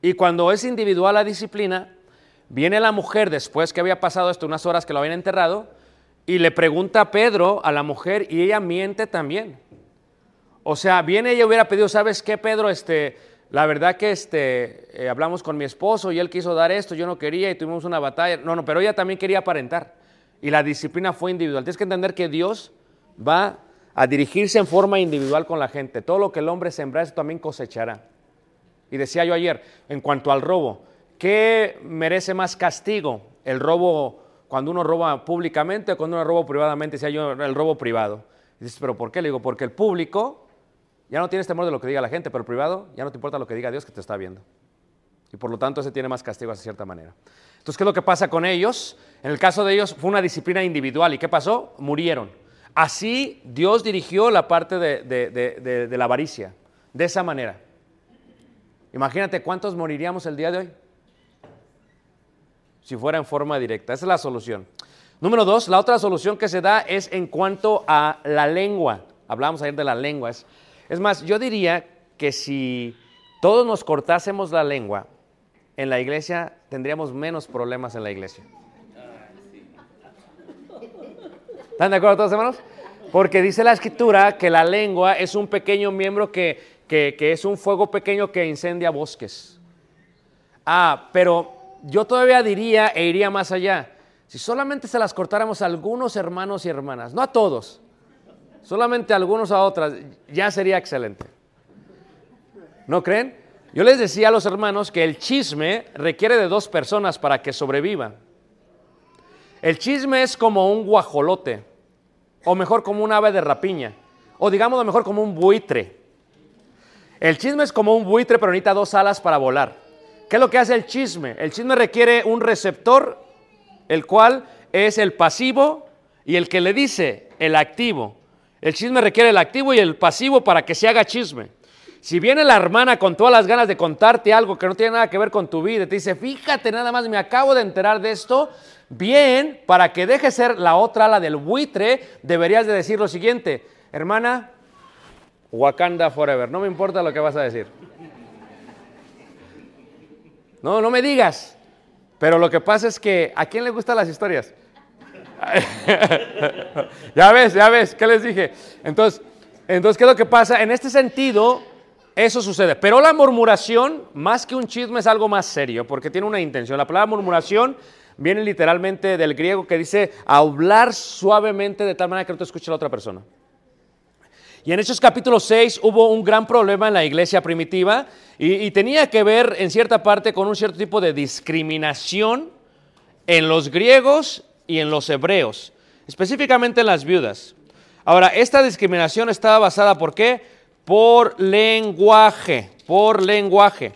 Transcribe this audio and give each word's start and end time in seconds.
Y 0.04 0.12
cuando 0.12 0.52
es 0.52 0.64
individual 0.64 1.14
la 1.14 1.24
disciplina, 1.24 1.88
viene 2.50 2.78
la 2.78 2.92
mujer 2.92 3.30
después 3.30 3.72
que 3.72 3.80
había 3.80 4.00
pasado 4.00 4.28
esto, 4.28 4.44
unas 4.44 4.66
horas 4.66 4.84
que 4.84 4.92
lo 4.92 4.98
habían 4.98 5.14
enterrado, 5.14 5.66
y 6.26 6.40
le 6.40 6.50
pregunta 6.50 7.00
a 7.00 7.10
Pedro, 7.10 7.64
a 7.64 7.72
la 7.72 7.82
mujer, 7.82 8.26
y 8.28 8.42
ella 8.42 8.60
miente 8.60 9.06
también. 9.06 9.58
O 10.62 10.76
sea, 10.76 11.00
viene 11.00 11.30
ella 11.30 11.46
hubiera 11.46 11.68
pedido, 11.68 11.88
¿sabes 11.88 12.22
qué, 12.22 12.36
Pedro? 12.36 12.68
Este, 12.68 13.16
la 13.48 13.64
verdad 13.64 13.96
que 13.96 14.10
este, 14.10 15.04
eh, 15.04 15.08
hablamos 15.08 15.42
con 15.42 15.56
mi 15.56 15.64
esposo 15.64 16.12
y 16.12 16.18
él 16.18 16.28
quiso 16.28 16.54
dar 16.54 16.70
esto, 16.70 16.94
yo 16.94 17.06
no 17.06 17.16
quería 17.16 17.50
y 17.50 17.54
tuvimos 17.54 17.84
una 17.84 17.98
batalla. 17.98 18.36
No, 18.36 18.54
no, 18.54 18.62
pero 18.62 18.80
ella 18.80 18.92
también 18.92 19.18
quería 19.18 19.38
aparentar. 19.38 19.94
Y 20.42 20.50
la 20.50 20.62
disciplina 20.62 21.14
fue 21.14 21.30
individual. 21.30 21.64
Tienes 21.64 21.78
que 21.78 21.84
entender 21.84 22.12
que 22.14 22.28
Dios 22.28 22.72
va 23.26 23.56
a 23.94 24.06
dirigirse 24.06 24.58
en 24.58 24.66
forma 24.66 25.00
individual 25.00 25.46
con 25.46 25.58
la 25.58 25.68
gente. 25.68 26.02
Todo 26.02 26.18
lo 26.18 26.30
que 26.30 26.40
el 26.40 26.50
hombre 26.50 26.70
sembra, 26.72 27.00
eso 27.00 27.14
también 27.14 27.38
cosechará. 27.38 28.02
Y 28.94 28.96
decía 28.96 29.24
yo 29.24 29.34
ayer, 29.34 29.60
en 29.88 30.00
cuanto 30.00 30.30
al 30.30 30.40
robo, 30.40 30.84
¿qué 31.18 31.80
merece 31.82 32.32
más 32.32 32.54
castigo? 32.54 33.22
¿El 33.44 33.58
robo 33.58 34.22
cuando 34.46 34.70
uno 34.70 34.84
roba 34.84 35.24
públicamente 35.24 35.90
o 35.90 35.96
cuando 35.96 36.16
uno 36.16 36.22
roba 36.22 36.46
privadamente? 36.46 36.94
Decía 36.94 37.10
yo, 37.10 37.32
el 37.32 37.56
robo 37.56 37.76
privado. 37.76 38.22
Y 38.60 38.64
dices, 38.64 38.78
¿pero 38.78 38.96
por 38.96 39.10
qué? 39.10 39.20
Le 39.20 39.30
digo, 39.30 39.42
porque 39.42 39.64
el 39.64 39.72
público 39.72 40.46
ya 41.08 41.18
no 41.18 41.28
tienes 41.28 41.48
temor 41.48 41.64
de 41.64 41.72
lo 41.72 41.80
que 41.80 41.88
diga 41.88 42.00
la 42.00 42.08
gente, 42.08 42.30
pero 42.30 42.42
el 42.42 42.46
privado 42.46 42.86
ya 42.94 43.02
no 43.02 43.10
te 43.10 43.16
importa 43.16 43.36
lo 43.36 43.48
que 43.48 43.56
diga 43.56 43.72
Dios 43.72 43.84
que 43.84 43.90
te 43.90 43.98
está 43.98 44.16
viendo. 44.16 44.42
Y 45.32 45.38
por 45.38 45.50
lo 45.50 45.58
tanto 45.58 45.80
ese 45.80 45.90
tiene 45.90 46.08
más 46.08 46.22
castigo 46.22 46.52
de 46.52 46.56
cierta 46.56 46.84
manera. 46.84 47.12
Entonces, 47.58 47.76
¿qué 47.76 47.82
es 47.82 47.86
lo 47.86 47.94
que 47.94 48.02
pasa 48.02 48.30
con 48.30 48.44
ellos? 48.44 48.96
En 49.24 49.32
el 49.32 49.40
caso 49.40 49.64
de 49.64 49.74
ellos 49.74 49.92
fue 49.98 50.08
una 50.08 50.22
disciplina 50.22 50.62
individual. 50.62 51.12
¿Y 51.14 51.18
qué 51.18 51.28
pasó? 51.28 51.74
Murieron. 51.78 52.30
Así 52.76 53.42
Dios 53.44 53.82
dirigió 53.82 54.30
la 54.30 54.46
parte 54.46 54.78
de, 54.78 55.02
de 55.02 55.98
la 55.98 56.04
avaricia, 56.04 56.54
de 56.92 57.06
esa 57.06 57.24
manera. 57.24 57.58
Imagínate 58.94 59.42
cuántos 59.42 59.74
moriríamos 59.74 60.24
el 60.24 60.36
día 60.36 60.52
de 60.52 60.58
hoy 60.58 60.70
si 62.80 62.96
fuera 62.96 63.18
en 63.18 63.24
forma 63.24 63.58
directa. 63.58 63.92
Esa 63.92 64.04
es 64.04 64.08
la 64.08 64.18
solución. 64.18 64.66
Número 65.20 65.44
dos, 65.44 65.68
la 65.68 65.80
otra 65.80 65.98
solución 65.98 66.36
que 66.36 66.48
se 66.48 66.60
da 66.60 66.80
es 66.80 67.10
en 67.12 67.26
cuanto 67.26 67.82
a 67.88 68.20
la 68.24 68.46
lengua. 68.46 69.00
Hablamos 69.26 69.62
ayer 69.62 69.74
de 69.74 69.82
la 69.82 69.96
lengua. 69.96 70.30
Es, 70.30 70.46
es 70.88 71.00
más, 71.00 71.24
yo 71.24 71.40
diría 71.40 71.86
que 72.16 72.30
si 72.30 72.96
todos 73.40 73.66
nos 73.66 73.82
cortásemos 73.82 74.52
la 74.52 74.62
lengua 74.62 75.08
en 75.76 75.90
la 75.90 75.98
iglesia, 75.98 76.52
tendríamos 76.68 77.12
menos 77.12 77.48
problemas 77.48 77.96
en 77.96 78.04
la 78.04 78.12
iglesia. 78.12 78.44
¿Están 81.72 81.90
de 81.90 81.96
acuerdo 81.96 82.18
todos, 82.18 82.30
hermanos? 82.30 82.58
Porque 83.10 83.42
dice 83.42 83.64
la 83.64 83.72
escritura 83.72 84.38
que 84.38 84.50
la 84.50 84.64
lengua 84.64 85.14
es 85.14 85.34
un 85.34 85.48
pequeño 85.48 85.90
miembro 85.90 86.30
que, 86.30 86.73
que- 86.86 87.16
es 87.32 87.44
un 87.44 87.56
fuego 87.56 87.90
pequeño 87.90 88.30
que 88.30 88.46
incendia 88.46 88.90
bosques. 88.90 89.60
Ah, 90.66 91.08
pero 91.12 91.52
yo 91.82 92.04
todavía 92.04 92.42
diría 92.42 92.88
e 92.88 93.04
iría 93.04 93.30
más 93.30 93.52
allá. 93.52 93.90
Si 94.26 94.38
solamente 94.38 94.88
se 94.88 94.98
las 94.98 95.12
cortáramos 95.12 95.62
a 95.62 95.66
algunos 95.66 96.16
hermanos 96.16 96.64
y 96.66 96.68
hermanas, 96.68 97.12
no 97.14 97.22
a 97.22 97.30
todos, 97.30 97.80
solamente 98.62 99.12
a 99.12 99.16
algunos 99.16 99.50
a 99.52 99.62
otras, 99.62 99.94
ya 100.28 100.50
sería 100.50 100.78
excelente. 100.78 101.26
¿No 102.86 103.02
creen? 103.02 103.36
Yo 103.72 103.82
les 103.82 103.98
decía 103.98 104.28
a 104.28 104.30
los 104.30 104.46
hermanos 104.46 104.90
que 104.92 105.04
el 105.04 105.18
chisme 105.18 105.86
requiere 105.94 106.36
de 106.36 106.48
dos 106.48 106.68
personas 106.68 107.18
para 107.18 107.42
que 107.42 107.52
sobrevivan. 107.52 108.16
El 109.62 109.78
chisme 109.78 110.22
es 110.22 110.36
como 110.36 110.72
un 110.72 110.86
guajolote, 110.86 111.64
o 112.44 112.54
mejor 112.54 112.82
como 112.82 113.02
un 113.02 113.12
ave 113.12 113.32
de 113.32 113.40
rapiña, 113.40 113.94
o 114.38 114.50
digamos 114.50 114.84
mejor 114.84 115.02
como 115.04 115.22
un 115.22 115.34
buitre. 115.34 116.03
El 117.20 117.38
chisme 117.38 117.64
es 117.64 117.72
como 117.72 117.96
un 117.96 118.04
buitre, 118.04 118.38
pero 118.38 118.52
necesita 118.52 118.74
dos 118.74 118.94
alas 118.94 119.20
para 119.20 119.38
volar. 119.38 119.76
¿Qué 120.28 120.36
es 120.36 120.40
lo 120.40 120.50
que 120.50 120.58
hace 120.58 120.74
el 120.74 120.86
chisme? 120.86 121.36
El 121.38 121.52
chisme 121.52 121.74
requiere 121.74 122.22
un 122.24 122.40
receptor, 122.40 123.22
el 123.88 124.06
cual 124.06 124.44
es 124.72 124.98
el 124.98 125.12
pasivo, 125.12 125.86
y 126.24 126.36
el 126.36 126.48
que 126.48 126.60
le 126.60 126.72
dice, 126.72 127.28
el 127.38 127.54
activo. 127.56 128.16
El 128.60 128.74
chisme 128.74 129.00
requiere 129.00 129.30
el 129.30 129.36
activo 129.36 129.74
y 129.74 129.78
el 129.78 129.96
pasivo 129.96 130.42
para 130.42 130.64
que 130.64 130.74
se 130.74 130.88
haga 130.88 131.04
chisme. 131.04 131.48
Si 132.00 132.20
viene 132.20 132.44
la 132.44 132.56
hermana 132.56 132.98
con 132.98 133.16
todas 133.16 133.32
las 133.32 133.46
ganas 133.46 133.68
de 133.68 133.76
contarte 133.76 134.32
algo 134.32 134.58
que 134.58 134.66
no 134.66 134.74
tiene 134.74 134.92
nada 134.92 135.08
que 135.08 135.16
ver 135.16 135.30
con 135.30 135.48
tu 135.48 135.62
vida, 135.62 135.86
te 135.86 135.94
dice, 135.94 136.14
fíjate 136.14 136.70
nada 136.70 136.92
más, 136.92 137.08
me 137.08 137.16
acabo 137.16 137.54
de 137.54 137.62
enterar 137.62 138.00
de 138.00 138.10
esto, 138.10 138.50
bien, 138.90 139.62
para 139.66 139.92
que 139.92 140.06
deje 140.06 140.30
ser 140.30 140.58
la 140.58 140.76
otra 140.76 141.06
ala 141.06 141.20
del 141.20 141.36
buitre, 141.36 142.02
deberías 142.22 142.66
de 142.66 142.74
decir 142.74 142.98
lo 142.98 143.08
siguiente, 143.08 143.66
hermana, 143.90 144.50
Wakanda 145.54 146.10
Forever, 146.10 146.50
no 146.50 146.58
me 146.58 146.66
importa 146.66 147.00
lo 147.00 147.12
que 147.12 147.20
vas 147.20 147.36
a 147.36 147.42
decir. 147.42 147.68
No, 150.60 150.80
no 150.80 150.90
me 150.90 151.00
digas. 151.00 151.56
Pero 152.18 152.38
lo 152.38 152.50
que 152.50 152.60
pasa 152.60 152.88
es 152.88 152.98
que, 152.98 153.32
¿a 153.36 153.46
quién 153.46 153.62
le 153.62 153.70
gustan 153.70 153.96
las 153.96 154.08
historias? 154.08 154.52
ya 157.14 157.32
ves, 157.32 157.54
ya 157.54 157.68
ves, 157.68 157.94
¿qué 157.94 158.06
les 158.06 158.24
dije? 158.24 158.52
Entonces, 158.82 159.20
entonces, 159.68 159.96
¿qué 159.96 160.04
es 160.04 160.10
lo 160.10 160.16
que 160.16 160.26
pasa? 160.26 160.60
En 160.60 160.72
este 160.72 160.90
sentido, 160.90 161.62
eso 162.16 162.42
sucede. 162.42 162.74
Pero 162.74 163.00
la 163.00 163.12
murmuración, 163.12 164.08
más 164.12 164.46
que 164.46 164.56
un 164.56 164.66
chisme, 164.66 164.98
es 164.98 165.06
algo 165.06 165.28
más 165.28 165.46
serio, 165.46 165.86
porque 165.86 166.10
tiene 166.10 166.26
una 166.26 166.40
intención. 166.40 166.78
La 166.78 166.86
palabra 166.86 167.06
murmuración 167.06 167.76
viene 168.16 168.42
literalmente 168.42 169.16
del 169.16 169.34
griego 169.34 169.68
que 169.68 169.78
dice 169.78 170.12
hablar 170.26 170.92
suavemente 170.94 171.84
de 171.84 171.94
tal 171.94 172.08
manera 172.08 172.26
que 172.26 172.32
no 172.32 172.38
te 172.38 172.44
escuche 172.44 172.72
la 172.72 172.76
otra 172.76 172.88
persona. 172.88 173.22
Y 174.66 174.72
en 174.72 174.80
Hechos 174.80 174.98
capítulo 174.98 175.40
6 175.40 175.80
hubo 175.82 176.08
un 176.08 176.24
gran 176.24 176.46
problema 176.46 176.88
en 176.88 176.94
la 176.94 177.04
iglesia 177.04 177.42
primitiva 177.42 178.06
y, 178.38 178.70
tenía 178.70 179.10
que 179.10 179.22
ver 179.22 179.56
en 179.58 179.70
cierta 179.70 180.02
parte 180.02 180.32
con 180.32 180.48
un 180.48 180.56
cierto 180.56 180.78
tipo 180.78 181.02
de 181.02 181.12
discriminación 181.12 182.50
en 183.26 183.46
los 183.46 183.68
griegos 183.68 184.42
y 184.66 184.78
en 184.78 184.88
los 184.88 185.10
hebreos, 185.10 185.74
específicamente 186.08 186.80
en 186.80 186.86
las 186.86 187.04
viudas. 187.04 187.54
Ahora, 188.06 188.28
esta 188.28 188.62
discriminación 188.62 189.28
estaba 189.28 189.58
basada 189.58 189.98
por 189.98 190.14
qué? 190.14 190.40
Por 190.86 191.38
lenguaje, 191.38 192.70
por 192.86 193.22
lenguaje. 193.22 193.92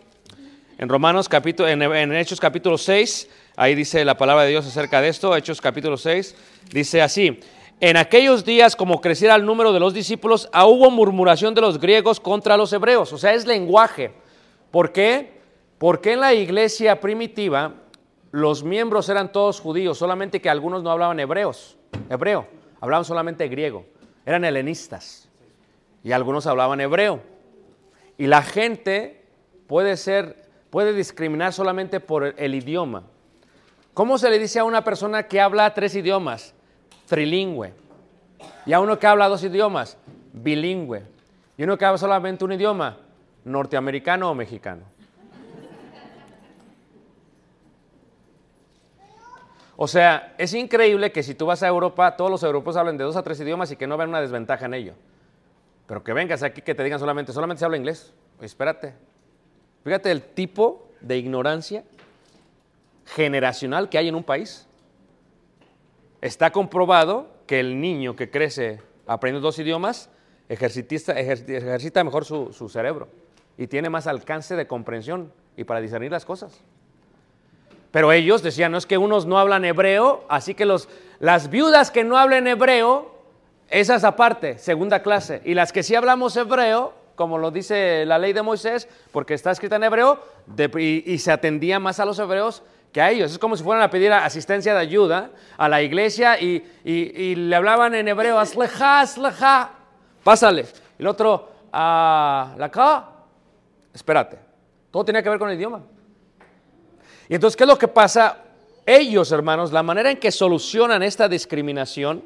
En 0.76 0.90
Romanos 0.90 1.30
capítulo, 1.30 1.66
en, 1.68 1.80
en 1.80 2.14
Hechos 2.14 2.38
capítulo 2.38 2.76
6, 2.76 3.28
ahí 3.56 3.74
dice 3.74 4.04
la 4.04 4.18
palabra 4.18 4.44
de 4.44 4.50
Dios 4.50 4.66
acerca 4.66 5.00
de 5.00 5.08
esto, 5.08 5.34
Hechos 5.34 5.62
capítulo 5.62 5.96
6, 5.96 6.34
dice 6.70 7.00
así, 7.00 7.40
en 7.80 7.96
aquellos 7.96 8.44
días, 8.44 8.74
como 8.74 9.00
creciera 9.00 9.36
el 9.36 9.44
número 9.44 9.72
de 9.72 9.78
los 9.78 9.94
discípulos, 9.94 10.48
ah, 10.52 10.66
hubo 10.66 10.90
murmuración 10.90 11.54
de 11.54 11.60
los 11.60 11.78
griegos 11.78 12.18
contra 12.18 12.56
los 12.56 12.72
hebreos. 12.72 13.12
O 13.12 13.18
sea, 13.18 13.34
es 13.34 13.46
lenguaje. 13.46 14.12
¿Por 14.70 14.92
qué? 14.92 15.38
Porque 15.78 16.14
en 16.14 16.20
la 16.20 16.34
iglesia 16.34 17.00
primitiva 17.00 17.74
los 18.32 18.64
miembros 18.64 19.08
eran 19.08 19.30
todos 19.30 19.60
judíos, 19.60 19.96
solamente 19.96 20.40
que 20.40 20.50
algunos 20.50 20.82
no 20.82 20.90
hablaban 20.90 21.20
hebreos, 21.20 21.78
hebreo, 22.10 22.46
hablaban 22.80 23.04
solamente 23.04 23.46
griego. 23.48 23.86
Eran 24.26 24.44
helenistas. 24.44 25.28
Y 26.02 26.12
algunos 26.12 26.46
hablaban 26.46 26.80
hebreo. 26.80 27.20
Y 28.18 28.26
la 28.26 28.42
gente 28.42 29.24
puede 29.68 29.96
ser, 29.96 30.48
puede 30.70 30.92
discriminar 30.92 31.52
solamente 31.52 32.00
por 32.00 32.34
el 32.36 32.54
idioma. 32.54 33.04
¿Cómo 33.94 34.18
se 34.18 34.30
le 34.30 34.38
dice 34.38 34.58
a 34.58 34.64
una 34.64 34.82
persona 34.84 35.22
que 35.28 35.40
habla 35.40 35.72
tres 35.74 35.94
idiomas? 35.94 36.54
Trilingüe. 37.08 37.72
Y 38.66 38.72
a 38.72 38.80
uno 38.80 38.98
que 38.98 39.06
habla 39.06 39.28
dos 39.28 39.42
idiomas, 39.42 39.96
bilingüe. 40.32 41.02
Y 41.56 41.64
uno 41.64 41.76
que 41.76 41.84
habla 41.84 41.98
solamente 41.98 42.44
un 42.44 42.52
idioma, 42.52 42.98
norteamericano 43.44 44.30
o 44.30 44.34
mexicano. 44.34 44.82
O 49.80 49.86
sea, 49.86 50.34
es 50.38 50.54
increíble 50.54 51.12
que 51.12 51.22
si 51.22 51.34
tú 51.34 51.46
vas 51.46 51.62
a 51.62 51.68
Europa, 51.68 52.16
todos 52.16 52.30
los 52.30 52.42
europeos 52.42 52.76
hablen 52.76 52.96
de 52.96 53.04
dos 53.04 53.16
a 53.16 53.22
tres 53.22 53.40
idiomas 53.40 53.70
y 53.70 53.76
que 53.76 53.86
no 53.86 53.96
vean 53.96 54.10
una 54.10 54.20
desventaja 54.20 54.66
en 54.66 54.74
ello. 54.74 54.94
Pero 55.86 56.04
que 56.04 56.12
vengas 56.12 56.42
aquí 56.42 56.62
que 56.62 56.74
te 56.74 56.82
digan 56.82 56.98
solamente, 56.98 57.32
solamente 57.32 57.60
se 57.60 57.64
habla 57.64 57.76
inglés. 57.76 58.12
Espérate. 58.40 58.94
Fíjate 59.84 60.10
el 60.10 60.22
tipo 60.22 60.88
de 61.00 61.16
ignorancia 61.16 61.84
generacional 63.06 63.88
que 63.88 63.98
hay 63.98 64.08
en 64.08 64.16
un 64.16 64.24
país. 64.24 64.67
Está 66.20 66.50
comprobado 66.50 67.28
que 67.46 67.60
el 67.60 67.80
niño 67.80 68.16
que 68.16 68.30
crece 68.30 68.80
aprendiendo 69.06 69.46
dos 69.46 69.58
idiomas 69.58 70.10
ejercita, 70.48 71.14
ejer- 71.14 71.48
ejercita 71.48 72.02
mejor 72.04 72.24
su, 72.24 72.52
su 72.52 72.68
cerebro 72.68 73.08
y 73.56 73.66
tiene 73.66 73.88
más 73.90 74.06
alcance 74.06 74.56
de 74.56 74.66
comprensión 74.66 75.32
y 75.56 75.64
para 75.64 75.80
discernir 75.80 76.10
las 76.10 76.24
cosas. 76.24 76.60
Pero 77.90 78.12
ellos 78.12 78.42
decían, 78.42 78.72
no 78.72 78.78
es 78.78 78.86
que 78.86 78.98
unos 78.98 79.26
no 79.26 79.38
hablan 79.38 79.64
hebreo, 79.64 80.24
así 80.28 80.54
que 80.54 80.66
los, 80.66 80.88
las 81.20 81.48
viudas 81.50 81.90
que 81.90 82.04
no 82.04 82.18
hablen 82.18 82.46
hebreo, 82.46 83.14
esas 83.70 84.04
aparte, 84.04 84.58
segunda 84.58 85.02
clase. 85.02 85.40
Y 85.44 85.54
las 85.54 85.72
que 85.72 85.82
sí 85.82 85.94
hablamos 85.94 86.36
hebreo, 86.36 86.92
como 87.14 87.38
lo 87.38 87.50
dice 87.50 88.04
la 88.04 88.18
ley 88.18 88.32
de 88.34 88.42
Moisés, 88.42 88.88
porque 89.10 89.34
está 89.34 89.50
escrita 89.50 89.76
en 89.76 89.84
hebreo, 89.84 90.22
y, 90.76 91.10
y 91.10 91.18
se 91.18 91.32
atendía 91.32 91.80
más 91.80 91.98
a 91.98 92.04
los 92.04 92.18
hebreos 92.18 92.62
que 92.92 93.00
a 93.00 93.10
ellos. 93.10 93.32
Es 93.32 93.38
como 93.38 93.56
si 93.56 93.62
fueran 93.62 93.82
a 93.82 93.90
pedir 93.90 94.12
asistencia 94.12 94.74
de 94.74 94.80
ayuda 94.80 95.30
a 95.56 95.68
la 95.68 95.82
iglesia 95.82 96.40
y, 96.40 96.62
le 97.34 97.56
hablaban 97.56 97.94
en 97.94 98.08
hebreo, 98.08 98.38
asleja, 98.38 99.00
asleja, 99.00 99.70
pásale. 100.24 100.66
El 100.98 101.06
otro, 101.06 101.50
ah, 101.72 102.54
la 102.56 102.70
ka, 102.70 103.10
espérate. 103.92 104.38
Todo 104.90 105.04
tenía 105.04 105.22
que 105.22 105.28
ver 105.28 105.38
con 105.38 105.50
el 105.50 105.56
idioma. 105.56 105.82
Y 107.28 107.34
entonces, 107.34 107.56
¿qué 107.56 107.64
es 107.64 107.68
lo 107.68 107.78
que 107.78 107.88
pasa? 107.88 108.38
Ellos, 108.86 109.30
hermanos, 109.32 109.70
la 109.70 109.82
manera 109.82 110.10
en 110.10 110.16
que 110.16 110.32
solucionan 110.32 111.02
esta 111.02 111.28
discriminación 111.28 112.24